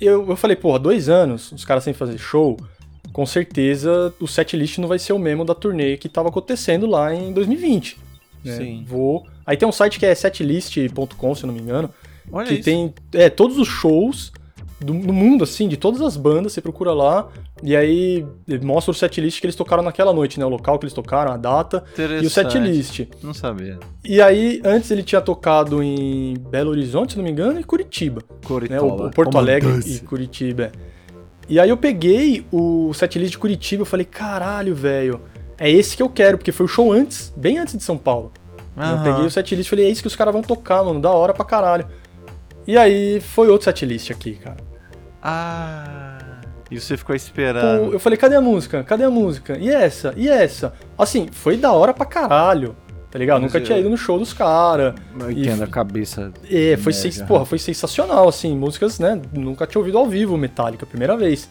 Eu, 0.00 0.28
eu 0.28 0.36
falei, 0.36 0.56
porra, 0.56 0.78
dois 0.78 1.08
anos, 1.08 1.52
os 1.52 1.64
caras 1.64 1.84
sem 1.84 1.92
fazer 1.94 2.18
show, 2.18 2.56
com 3.12 3.24
certeza 3.24 4.12
o 4.20 4.26
setlist 4.26 4.78
não 4.78 4.88
vai 4.88 4.98
ser 4.98 5.12
o 5.12 5.18
mesmo 5.18 5.44
da 5.44 5.54
turnê 5.54 5.96
que 5.96 6.08
tava 6.08 6.28
acontecendo 6.28 6.86
lá 6.86 7.14
em 7.14 7.32
2020. 7.32 7.96
né? 8.44 8.56
Sim. 8.56 8.84
Vou. 8.86 9.26
Aí 9.46 9.56
tem 9.56 9.68
um 9.68 9.72
site 9.72 9.98
que 9.98 10.06
é 10.06 10.14
setlist.com, 10.14 11.34
se 11.34 11.44
eu 11.44 11.46
não 11.46 11.54
me 11.54 11.60
engano, 11.60 11.90
Olha 12.32 12.46
que 12.46 12.54
isso. 12.54 12.64
tem 12.64 12.92
é, 13.12 13.28
todos 13.30 13.58
os 13.58 13.68
shows 13.68 14.32
do, 14.80 14.92
do 14.94 15.12
mundo, 15.12 15.44
assim, 15.44 15.68
de 15.68 15.76
todas 15.76 16.00
as 16.00 16.16
bandas, 16.16 16.52
você 16.52 16.60
procura 16.60 16.92
lá, 16.92 17.28
e 17.66 17.74
aí 17.74 18.26
mostra 18.62 18.90
o 18.90 18.94
setlist 18.94 19.40
que 19.40 19.46
eles 19.46 19.56
tocaram 19.56 19.82
naquela 19.82 20.12
noite, 20.12 20.38
né? 20.38 20.44
O 20.44 20.50
local 20.50 20.78
que 20.78 20.84
eles 20.84 20.92
tocaram, 20.92 21.32
a 21.32 21.38
data 21.38 21.82
e 22.22 22.26
o 22.26 22.28
setlist. 22.28 23.08
Não 23.22 23.32
sabia. 23.32 23.78
E 24.04 24.20
aí, 24.20 24.60
antes 24.62 24.90
ele 24.90 25.02
tinha 25.02 25.22
tocado 25.22 25.82
em 25.82 26.34
Belo 26.50 26.70
Horizonte, 26.70 27.12
se 27.12 27.16
não 27.16 27.24
me 27.24 27.30
engano, 27.30 27.58
e 27.58 27.64
Curitiba 27.64 28.20
né, 28.20 28.36
Coritola. 28.46 29.04
o, 29.04 29.06
o 29.06 29.10
Porto 29.10 29.38
Alegre 29.38 29.80
e 29.86 30.00
Curitiba. 30.00 30.64
é. 30.64 30.72
E 31.48 31.58
aí 31.58 31.70
eu 31.70 31.76
peguei 31.78 32.44
o 32.52 32.92
setlist 32.92 33.32
de 33.32 33.38
Curitiba 33.38 33.82
e 33.82 33.86
falei, 33.86 34.04
caralho, 34.04 34.74
velho, 34.74 35.22
é 35.56 35.70
esse 35.70 35.96
que 35.96 36.02
eu 36.02 36.10
quero, 36.10 36.36
porque 36.36 36.52
foi 36.52 36.66
o 36.66 36.68
show 36.68 36.92
antes, 36.92 37.32
bem 37.34 37.56
antes 37.58 37.78
de 37.78 37.82
São 37.82 37.96
Paulo. 37.96 38.30
Eu 38.76 38.82
Aham. 38.82 39.02
peguei 39.04 39.24
o 39.24 39.30
setlist 39.30 39.66
e 39.66 39.70
falei, 39.70 39.86
é 39.86 39.88
isso 39.88 40.02
que 40.02 40.08
os 40.08 40.16
caras 40.16 40.34
vão 40.34 40.42
tocar, 40.42 40.84
mano, 40.84 41.00
da 41.00 41.10
hora 41.10 41.32
pra 41.32 41.46
caralho. 41.46 41.86
E 42.66 42.76
aí 42.76 43.20
foi 43.20 43.48
outro 43.48 43.64
setlist 43.64 44.10
aqui, 44.10 44.34
cara. 44.34 44.58
Ah. 45.22 46.03
E 46.70 46.80
você 46.80 46.96
ficou 46.96 47.14
esperando. 47.14 47.92
eu 47.92 47.98
falei, 48.00 48.16
cadê 48.18 48.36
a 48.36 48.40
música? 48.40 48.82
Cadê 48.82 49.04
a 49.04 49.10
música? 49.10 49.56
E 49.58 49.68
essa? 49.70 50.12
E 50.16 50.28
essa? 50.28 50.72
Assim, 50.98 51.28
foi 51.30 51.56
da 51.56 51.72
hora 51.72 51.92
pra 51.92 52.06
caralho, 52.06 52.74
tá 53.10 53.18
ligado? 53.18 53.42
Mas 53.42 53.52
Nunca 53.52 53.58
eu- 53.58 53.64
tinha 53.64 53.78
ido 53.78 53.90
no 53.90 53.96
show 53.96 54.18
dos 54.18 54.32
caras. 54.32 54.94
Eu 55.20 55.30
e- 55.30 55.42
entendo 55.42 55.62
a 55.62 55.66
cabeça. 55.66 56.32
É, 56.50 56.76
foi, 56.76 56.92
sens- 56.92 57.20
porra, 57.22 57.44
foi 57.44 57.58
sensacional, 57.58 58.28
assim, 58.28 58.56
músicas, 58.56 58.98
né? 58.98 59.20
Nunca 59.32 59.66
tinha 59.66 59.78
ouvido 59.78 59.98
ao 59.98 60.06
vivo 60.06 60.36
Metallica, 60.36 60.86
primeira 60.86 61.16
vez. 61.16 61.48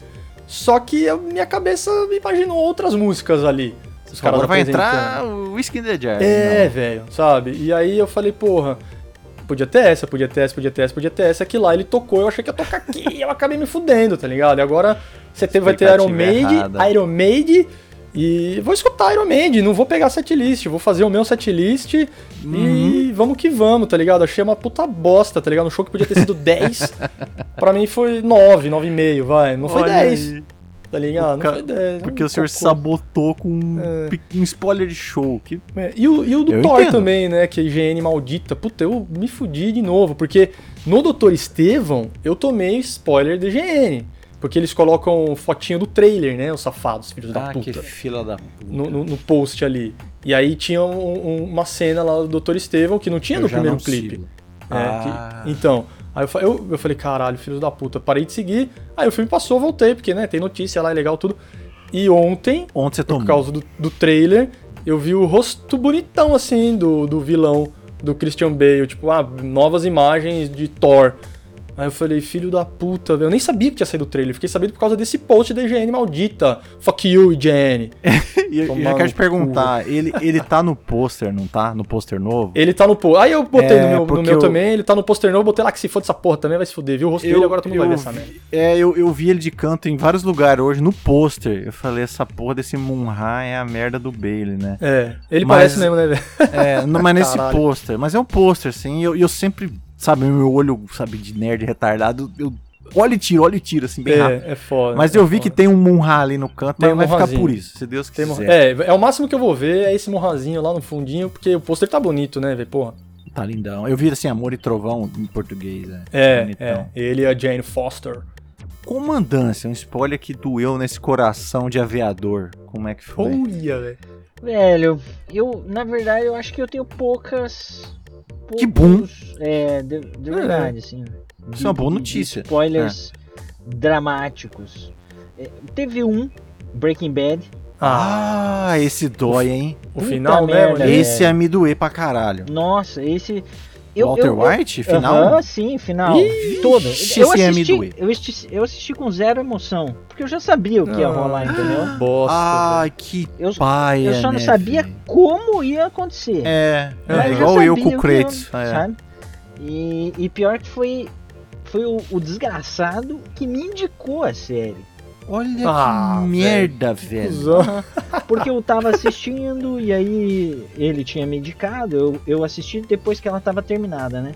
Só 0.48 0.80
que 0.80 1.08
a 1.08 1.16
minha 1.16 1.46
cabeça 1.46 1.90
imaginou 2.12 2.58
outras 2.58 2.94
músicas 2.96 3.46
ali. 3.46 3.74
Os 4.12 4.20
caras 4.22 4.36
Agora 4.36 4.48
vai 4.48 4.60
entrar 4.62 5.24
o 5.26 5.54
Whiskey 5.54 5.80
in 5.80 5.84
the 5.84 6.00
Jar. 6.00 6.22
É, 6.22 6.68
velho, 6.68 7.04
sabe? 7.10 7.52
E 7.52 7.72
aí 7.74 7.98
eu 7.98 8.06
falei, 8.06 8.32
porra, 8.32 8.78
podia 9.48 9.68
ter 9.68 9.80
essa, 9.86 10.08
podia 10.08 10.28
ter 10.28 10.42
essa, 10.42 10.54
podia 10.56 10.72
ter 10.72 10.82
essa, 10.84 10.94
podia 10.94 11.10
ter 11.10 11.24
essa, 11.24 11.46
que 11.46 11.58
lá 11.58 11.74
ele 11.74 11.84
tocou, 11.84 12.22
eu 12.22 12.28
achei 12.28 12.44
que 12.44 12.50
ia 12.50 12.54
tocar 12.54 12.78
aqui, 12.78 13.04
e 13.12 13.22
eu 13.22 13.30
acabei 13.30 13.58
me 13.58 13.66
fudendo, 13.66 14.18
tá 14.18 14.28
ligado? 14.28 14.60
E 14.60 14.62
agora 14.62 14.98
você 15.34 15.48
teve, 15.48 15.66
vai 15.66 15.76
ter 15.76 15.94
Iron 15.94 16.10
errada. 16.20 16.90
Iron 16.90 17.08
Maiden, 17.08 17.68
e 18.16 18.62
vou 18.64 18.74
escutar 18.74 19.12
Iron 19.14 19.26
Maiden, 19.26 19.62
não 19.62 19.74
vou 19.74 19.86
pegar 19.86 20.10
setlist, 20.10 20.68
vou 20.68 20.80
fazer 20.80 21.04
o 21.04 21.10
meu 21.10 21.26
setlist 21.26 21.94
Uhum. 22.44 22.56
e 22.56 23.12
vamos 23.14 23.38
que 23.38 23.50
vamos, 23.50 23.88
tá 23.88 23.98
ligado? 23.98 24.24
Achei 24.24 24.44
uma 24.44 24.56
puta 24.56 24.86
bosta, 24.86 25.42
tá 25.42 25.50
ligado? 25.50 25.66
Um 25.66 25.70
show 25.70 25.84
que 25.84 25.92
podia 25.92 26.06
ter 26.06 26.20
sido 26.20 26.34
10, 26.36 26.94
pra 27.56 27.74
mim 27.74 27.88
foi 27.88 28.22
9, 28.22 28.70
9,5, 28.70 29.24
vai, 29.24 29.58
não 29.58 29.68
foi 29.70 29.84
Olha 29.84 29.94
10, 29.94 30.34
aí. 30.34 30.44
Tá 30.94 31.00
ligado? 31.00 31.40
Ca- 31.40 31.48
Não 31.50 31.58
foi 31.58 31.64
10. 31.64 32.02
Porque 32.04 32.22
um 32.24 32.26
o 32.28 32.30
senhor 32.30 32.48
cocô. 32.48 32.60
sabotou 32.60 33.34
com 33.36 33.50
um, 33.50 33.80
É. 33.82 34.10
um 34.36 34.44
spoiler 34.44 34.88
de 34.88 34.94
show. 34.94 35.42
Que... 35.44 35.60
É, 35.76 35.92
E 35.98 36.08
o, 36.08 36.24
e 36.24 36.36
o 36.36 36.44
do 36.44 36.54
Eu 36.54 36.62
Thor 36.62 36.80
entendo. 36.82 36.92
também, 36.92 37.28
né? 37.28 37.48
Que 37.48 37.60
é 37.60 37.64
IGN 37.64 38.00
maldita. 38.02 38.56
Puta, 38.56 38.84
eu 38.84 39.08
me 39.10 39.28
fudi 39.28 39.72
de 39.72 39.82
novo. 39.82 40.14
Porque 40.14 40.52
no 40.86 41.02
Doutor 41.02 41.34
Estevão, 41.34 42.10
eu 42.24 42.36
tomei 42.36 42.78
spoiler 42.78 43.40
da 43.40 43.48
IGN. 43.48 44.06
Porque 44.40 44.60
eles 44.60 44.74
colocam 44.74 45.36
fotinho 45.36 45.80
do 45.80 45.88
trailer, 45.88 46.38
né? 46.38 46.52
Os 46.54 46.62
safados, 46.62 47.12
filhos 47.12 47.32
da 47.32 47.50
Ah, 47.50 47.54
puta. 47.54 47.72
que 47.72 47.82
fila 47.82 48.24
da 48.24 48.36
puta. 48.36 48.66
No, 48.68 48.90
no- 48.90 49.04
no 49.06 49.18
post 49.18 49.64
ali. 49.66 49.96
E 50.26 50.34
aí 50.34 50.56
tinha 50.56 50.84
um- 50.84 51.28
um- 51.28 51.44
uma 51.46 51.66
cena 51.66 52.04
lá 52.04 52.18
do 52.22 52.28
Doutor 52.28 52.56
Estevão 52.56 53.00
que 53.00 53.10
não 53.10 53.20
tinha 53.20 53.38
Eu 53.40 53.44
no 53.44 53.48
já 53.48 53.56
primeiro 53.58 53.78
não 53.78 53.84
clipe. 53.84 54.10
sigo. 54.16 54.28
É, 54.70 54.76
Ah. 54.76 55.42
que- 55.46 55.50
então, 55.52 55.86
aí 56.16 56.28
eu, 56.34 56.42
eu, 56.42 56.68
eu 56.72 56.78
falei, 56.78 56.96
caralho, 56.96 57.38
filhos 57.38 57.60
da 57.60 57.70
puta, 57.72 58.00
parei 58.00 58.26
de 58.26 58.32
seguir. 58.34 58.70
Aí 58.96 59.08
o 59.08 59.12
filme 59.12 59.30
passou, 59.30 59.60
voltei, 59.60 59.96
porque, 59.96 60.14
né, 60.14 60.28
tem 60.28 60.40
notícia 60.40 60.82
lá, 60.82 60.92
é 60.92 60.94
legal 60.94 61.18
tudo. 61.18 61.36
E 61.92 62.10
ontem, 62.10 62.66
Onde 62.74 62.96
você 62.96 63.04
por 63.04 63.10
tomou? 63.14 63.26
causa 63.28 63.52
do, 63.52 63.64
do 63.78 63.90
trailer, 63.92 64.50
eu 64.86 64.98
vi 64.98 65.14
o 65.14 65.26
rosto 65.26 65.78
bonitão, 65.78 66.34
assim, 66.34 66.76
do, 66.76 67.06
do 67.06 67.20
vilão 67.20 67.72
do 68.04 68.14
Christian 68.16 68.52
Bale. 68.52 68.88
Tipo, 68.88 69.10
ah, 69.12 69.24
novas 69.44 69.86
imagens 69.86 70.50
de 70.54 70.68
Thor. 70.68 71.14
Aí 71.78 71.88
eu 71.88 71.92
falei, 71.92 72.22
filho 72.22 72.52
da 72.52 72.64
puta, 72.64 73.16
velho. 73.18 73.28
Eu 73.28 73.32
nem 73.32 73.40
sabia 73.40 73.70
que 73.72 73.78
tinha 73.78 73.86
saído 73.88 74.04
o 74.04 74.08
trailer. 74.08 74.34
Fiquei 74.34 74.48
sabendo 74.50 74.74
por 74.74 74.80
causa 74.80 74.96
desse 74.96 75.18
post 75.18 75.54
da 75.54 75.64
IGN 75.64 75.92
maldita. 75.92 76.60
Fuck 76.80 77.08
you, 77.10 77.34
IGN. 77.34 77.90
E 78.54 78.60
eu, 78.60 78.66
eu 78.78 78.96
quero 78.96 79.10
te 79.10 79.16
perguntar, 79.16 79.88
ele, 79.88 80.14
ele 80.22 80.40
tá 80.40 80.62
no 80.62 80.76
pôster, 80.76 81.34
não 81.34 81.48
tá? 81.48 81.74
No 81.74 81.84
pôster 81.84 82.20
novo? 82.20 82.52
Ele 82.54 82.72
tá 82.72 82.86
no 82.86 82.96
post. 82.96 83.18
Aí 83.24 83.32
eu 83.32 83.42
botei 83.42 83.78
É, 83.78 83.82
no 83.82 83.88
meu, 84.06 84.06
no 84.06 84.22
meu 84.22 84.34
eu- 84.34 84.38
também, 84.40 84.74
ele 84.74 84.84
tá 84.84 84.94
no 84.96 85.02
poster 85.02 85.32
novo, 85.32 85.40
eu 85.42 85.46
botei 85.46 85.66
lá 85.66 85.72
que 85.72 85.80
se 85.80 85.88
for 85.88 86.00
dessa 86.02 86.14
porra 86.14 86.38
também 86.38 86.58
vai 86.60 86.66
se 86.68 86.72
fuder, 86.72 87.00
viu? 87.00 87.08
O 87.08 87.12
rosto 87.12 87.28
dele 87.28 87.44
agora 87.44 87.64
todo 87.64 87.72
mundo 87.72 87.80
vai 87.80 87.88
ver 87.88 87.96
essa 87.96 88.12
merda. 88.12 88.32
É, 88.52 88.78
eu, 88.78 88.96
eu 88.96 89.12
vi 89.12 89.32
ele 89.32 89.40
de 89.40 89.50
canto 89.50 89.90
em 89.90 89.98
vários 89.98 90.22
lugares 90.22 90.64
hoje, 90.64 90.82
no 90.84 90.94
pôster. 90.94 91.64
Eu 91.66 91.74
falei, 91.74 92.04
essa 92.04 92.28
porra 92.28 92.54
desse 92.54 92.78
Munha 92.78 93.42
é 93.44 93.58
a 93.58 93.66
merda 93.66 93.98
do 93.98 94.12
Bailey, 94.12 94.56
né? 94.58 94.78
É, 94.80 95.16
ele 95.32 95.46
Mas- 95.46 95.58
parece 95.58 95.80
mesmo, 95.80 95.96
né, 95.96 96.06
velho? 96.06 96.22
É, 96.54 96.86
não, 96.86 97.02
mas 97.02 97.16
nesse 97.16 97.38
pôster. 97.52 97.98
Mas 97.98 98.14
é 98.14 98.20
um 98.20 98.26
pôster, 98.26 98.70
assim, 98.70 99.00
e 99.00 99.04
eu, 99.04 99.16
e 99.16 99.22
eu 99.22 99.28
sempre, 99.28 99.74
sabe, 100.04 100.26
meu 100.26 100.52
olho, 100.52 100.80
sabe, 100.94 101.18
de 101.18 101.38
nerd 101.38 101.66
retardado, 101.66 102.32
eu 102.38 102.54
olho 102.96 103.14
e 103.14 103.18
tiro, 103.18 103.44
olho 103.44 103.56
e 103.56 103.60
tiro, 103.60 103.86
assim, 103.86 104.04
bem 104.04 104.18
rápido. 104.18 104.44
É, 104.46 104.52
é 104.52 104.56
foda. 104.56 104.96
Mas 104.98 105.16
é 105.16 105.18
eu 105.18 105.26
vi 105.26 105.38
que 105.40 105.50
foda. 105.50 105.56
tem 105.56 105.68
um 105.68 105.76
Munha 105.78 106.18
ali 106.20 106.38
no 106.38 106.48
canto, 106.50 106.78
Tem 106.80 106.94
mas 106.94 107.10
um 107.10 107.16
vai 107.18 107.28
ficar 107.28 107.40
por 107.40 107.50
isso, 107.50 107.78
se 107.78 107.88
Deus 107.88 108.10
Tem 108.10 108.28
quiser. 108.28 108.46
mo- 108.76 108.84
É, 108.84 108.88
é 108.90 108.94
o 108.94 109.00
máximo 109.00 109.28
que 109.28 109.34
eu 109.36 109.40
vou 109.40 109.56
ver 109.56 109.86
é 109.86 109.94
esse 109.96 110.10
morrazinho 110.10 110.62
lá 110.62 110.74
no 110.74 110.82
fundinho, 110.82 111.30
porque 111.30 111.56
o 111.56 111.60
pôster 111.62 111.88
tá 111.90 112.00
bonito, 112.00 112.40
né, 112.42 112.54
velho? 112.56 112.68
Porra. 112.70 112.94
Tá 113.34 113.44
lindão. 113.44 113.88
Eu 113.88 113.98
vi, 113.98 114.12
assim, 114.12 114.28
Amor 114.28 114.54
e 114.54 114.58
Trovão 114.58 115.10
em 115.18 115.26
português, 115.26 115.88
né? 115.88 116.04
É, 116.14 116.42
Bonitão. 116.42 116.68
é. 116.68 116.88
Ele 116.96 117.24
e 117.24 117.26
a 117.26 117.36
Jane 117.36 117.64
Foster. 117.64 118.20
Comandância, 118.86 119.70
um 119.70 119.74
spoiler 119.74 120.20
que 120.20 120.34
doeu 120.34 120.78
nesse 120.78 121.00
coração 121.00 121.70
de 121.70 121.80
aviador. 121.80 122.52
Como 122.68 122.88
é 122.88 122.94
que 122.94 123.04
foi? 123.04 123.32
Olha, 123.32 123.80
velho. 123.80 123.98
Velho, 124.42 125.00
eu, 125.34 125.64
na 125.68 125.84
verdade, 125.86 126.26
eu 126.26 126.36
acho 126.36 126.54
que 126.54 126.62
eu 126.62 126.68
tenho 126.68 126.84
poucas 126.84 127.84
Que 128.58 128.66
bom. 128.66 129.04
É, 129.40 129.82
de, 129.82 130.00
de 130.00 130.32
verdade, 130.32 130.80
assim. 130.80 131.04
Isso 131.52 131.66
é 131.66 131.68
uma 131.68 131.74
boa 131.74 131.92
notícia. 131.92 132.42
spoilers 132.42 133.12
dramáticos. 133.66 134.92
É, 135.38 135.50
teve 135.74 136.04
um, 136.04 136.30
Breaking 136.74 137.12
Bad. 137.12 137.50
Ah, 137.80 138.76
esse 138.80 139.10
dói, 139.10 139.50
hein? 139.50 139.78
o 139.94 140.00
puta 140.00 140.06
final, 140.06 140.48
né? 140.48 140.54
merda, 140.54 140.86
é. 140.86 140.92
Esse 140.92 141.24
ia 141.24 141.34
me 141.34 141.48
doer 141.48 141.76
pra 141.76 141.90
caralho. 141.90 142.46
Nossa, 142.50 143.04
esse. 143.04 143.44
Eu, 143.96 144.08
Walter 144.08 144.26
eu, 144.26 144.42
eu- 144.42 144.48
White, 144.48 144.84
final? 144.84 145.16
Aham, 145.16 145.42
sim, 145.44 145.78
final. 145.78 146.20
Ih, 146.20 146.60
todo. 146.62 146.84
Eu 146.86 146.92
assisti, 147.32 147.76
doer. 147.76 147.94
eu, 147.96 148.10
assisti, 148.10 148.48
eu 148.52 148.64
assisti 148.64 148.94
com 148.94 149.12
zero 149.12 149.40
emoção. 149.40 149.96
Porque 150.08 150.24
eu 150.24 150.28
já 150.28 150.40
sabia 150.40 150.84
o 150.84 150.88
que 150.88 151.00
ia 151.00 151.08
Ah. 151.08 151.12
rolar, 151.12 151.46
entendeu? 151.46 151.86
Bosta. 152.00 152.36
Ai, 152.36 152.92
que 152.96 153.28
Eu, 153.38 153.54
paia, 153.54 154.08
eu 154.10 154.14
só 154.16 154.28
não 154.28 154.34
né, 154.34 154.40
sabia 154.40 154.82
velho? 154.84 154.96
como 155.06 155.64
ia 155.64 155.86
acontecer. 155.86 156.42
É, 156.44 156.92
É, 157.08 157.14
é 157.28 157.32
igual 157.34 157.62
eu 157.62 157.78
com 157.78 157.90
o 157.90 157.98
Kratos. 158.00 158.48
eu- 158.52 158.60
É. 158.60 158.66
Sabe? 158.72 158.96
E, 159.62 160.14
e 160.18 160.30
pior 160.30 160.58
que 160.58 160.70
foi, 160.70 161.08
foi 161.66 161.86
o, 161.86 162.02
o 162.12 162.20
desgraçado 162.20 163.20
que 163.36 163.46
me 163.46 163.60
indicou 163.62 164.24
a 164.24 164.34
série. 164.34 164.76
Olha 165.28 165.70
Ah, 165.70 166.20
que 166.22 166.28
merda, 166.28 166.94
velho. 166.94 167.56
Porque 168.28 168.50
eu 168.50 168.62
tava 168.62 168.90
assistindo 168.90 169.80
e 169.80 169.92
aí 169.92 170.66
ele 170.78 171.04
tinha 171.04 171.26
me 171.26 171.38
indicado, 171.38 171.96
eu, 171.96 172.22
eu 172.26 172.44
assisti 172.44 172.82
depois 172.82 173.20
que 173.20 173.28
ela 173.28 173.40
tava 173.42 173.62
terminada, 173.62 174.22
né? 174.22 174.34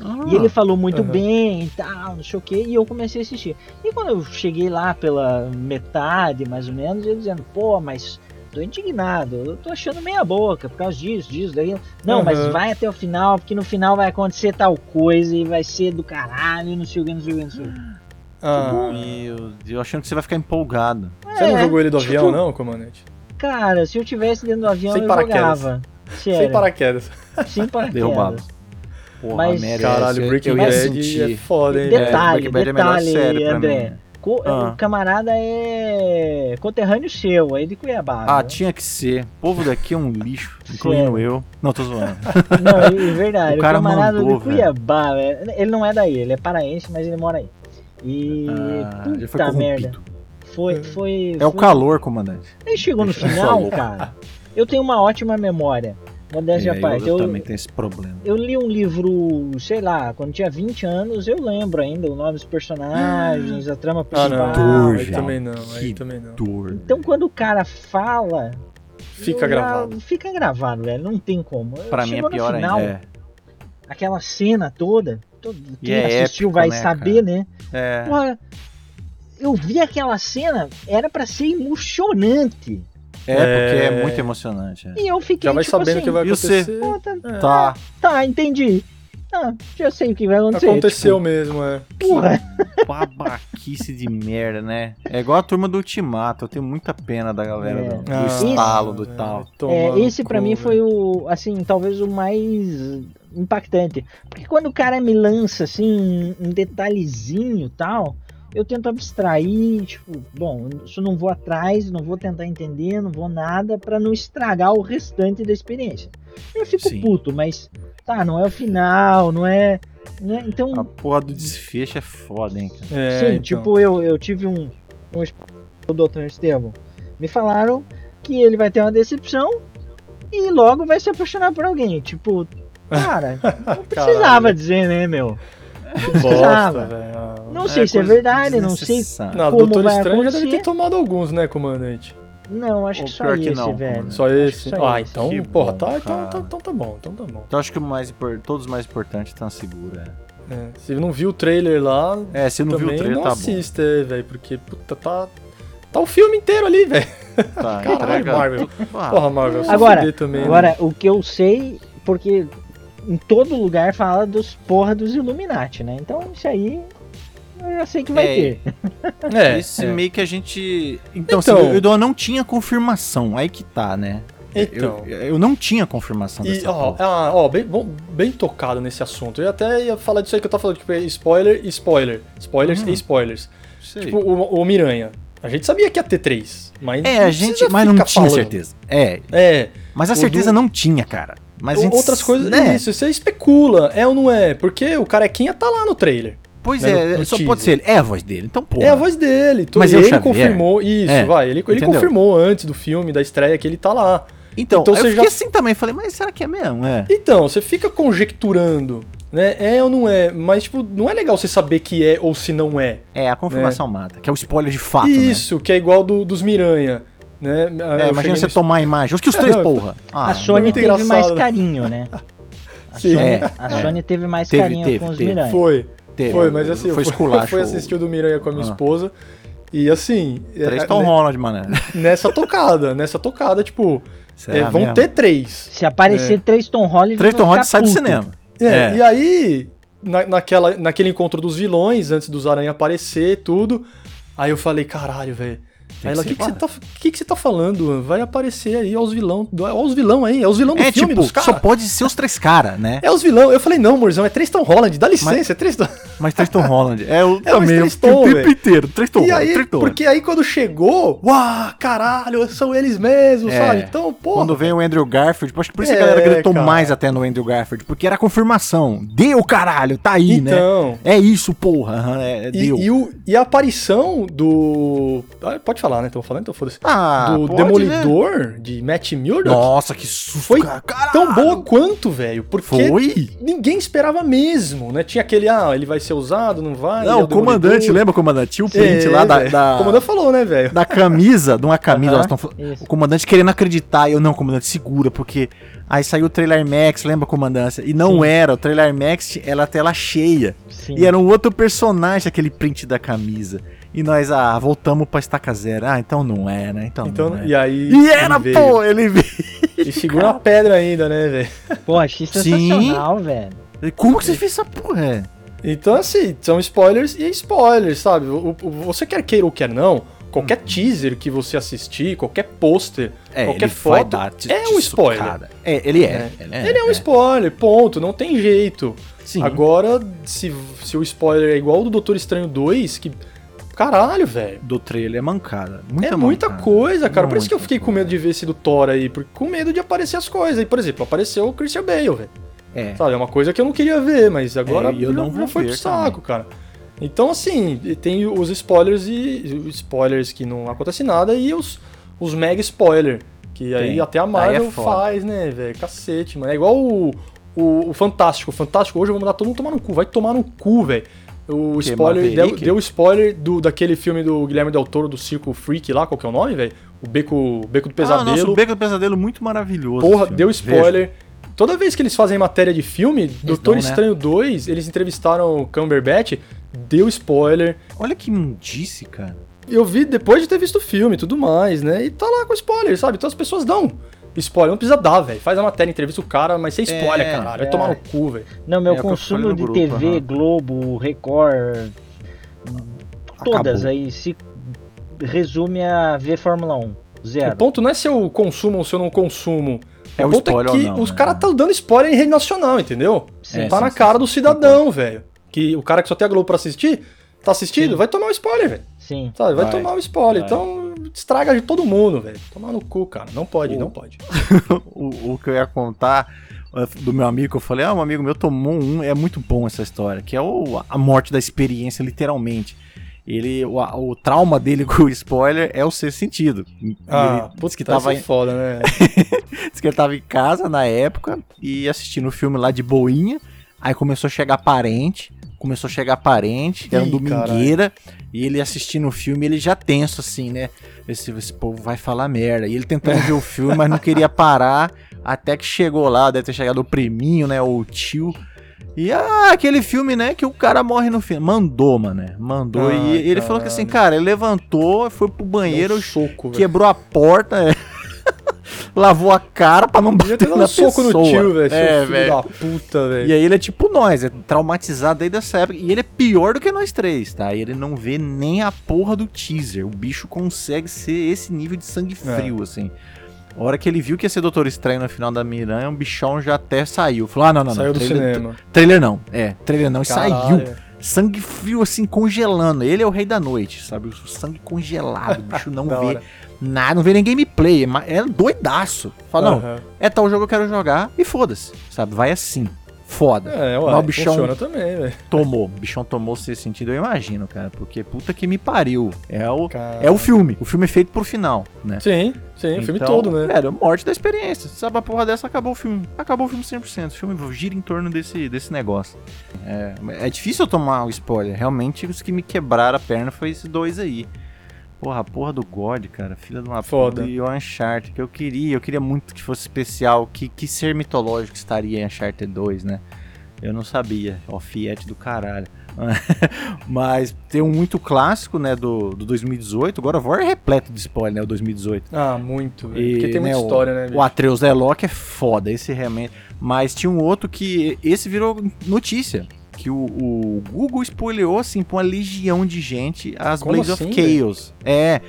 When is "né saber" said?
76.68-77.22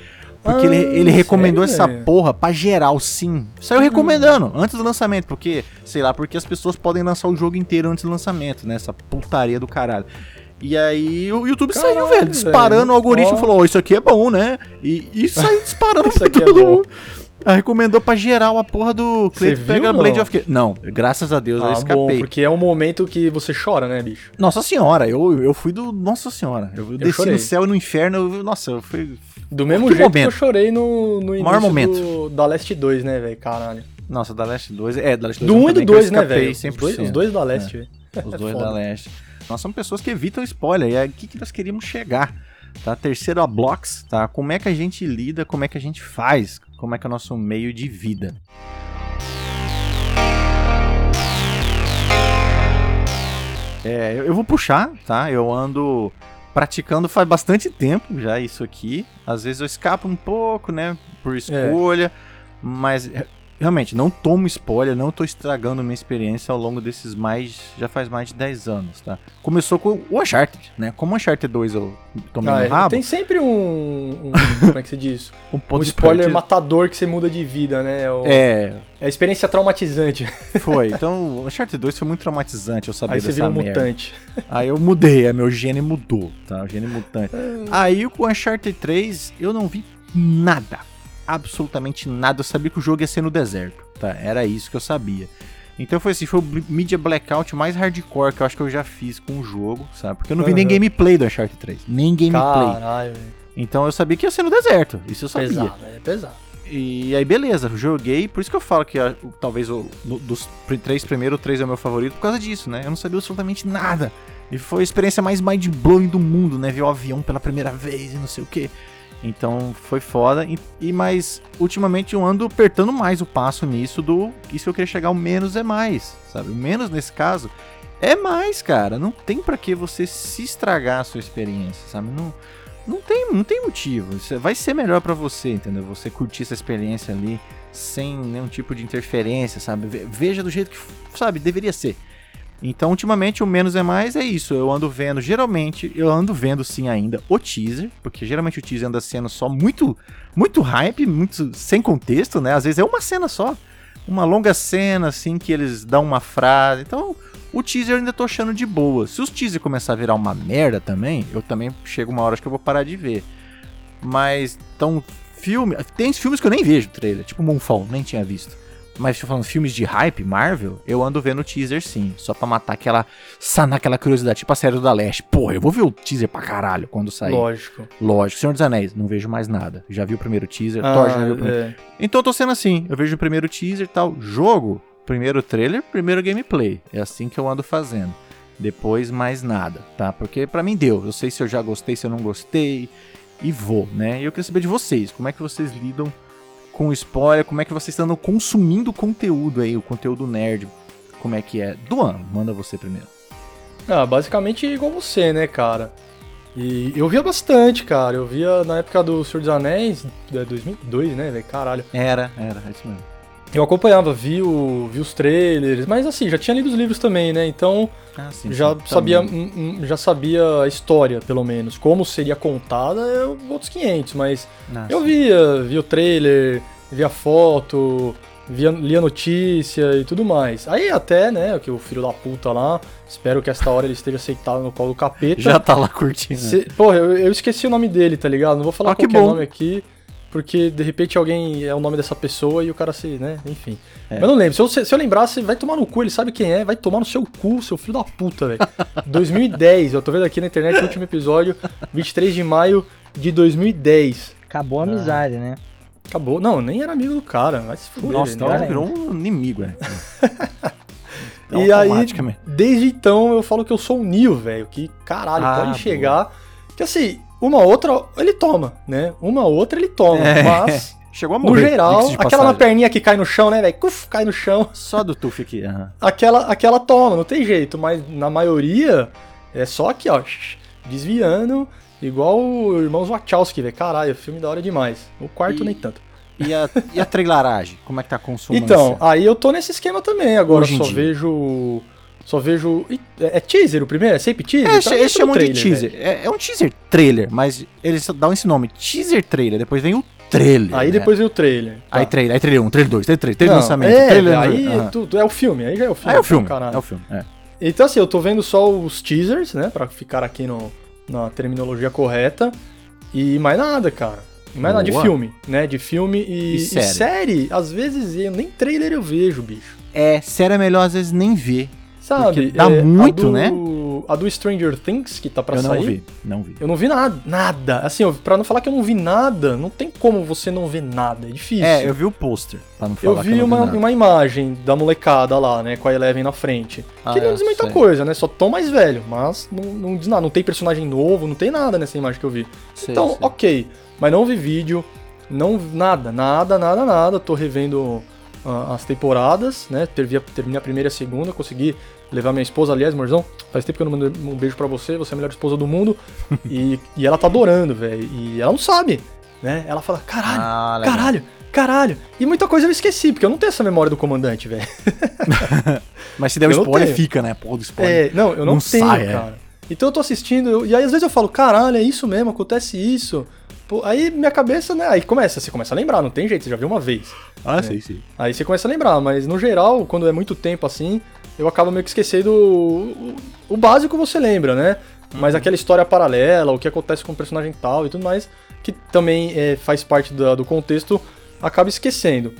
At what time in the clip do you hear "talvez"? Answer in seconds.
109.40-109.68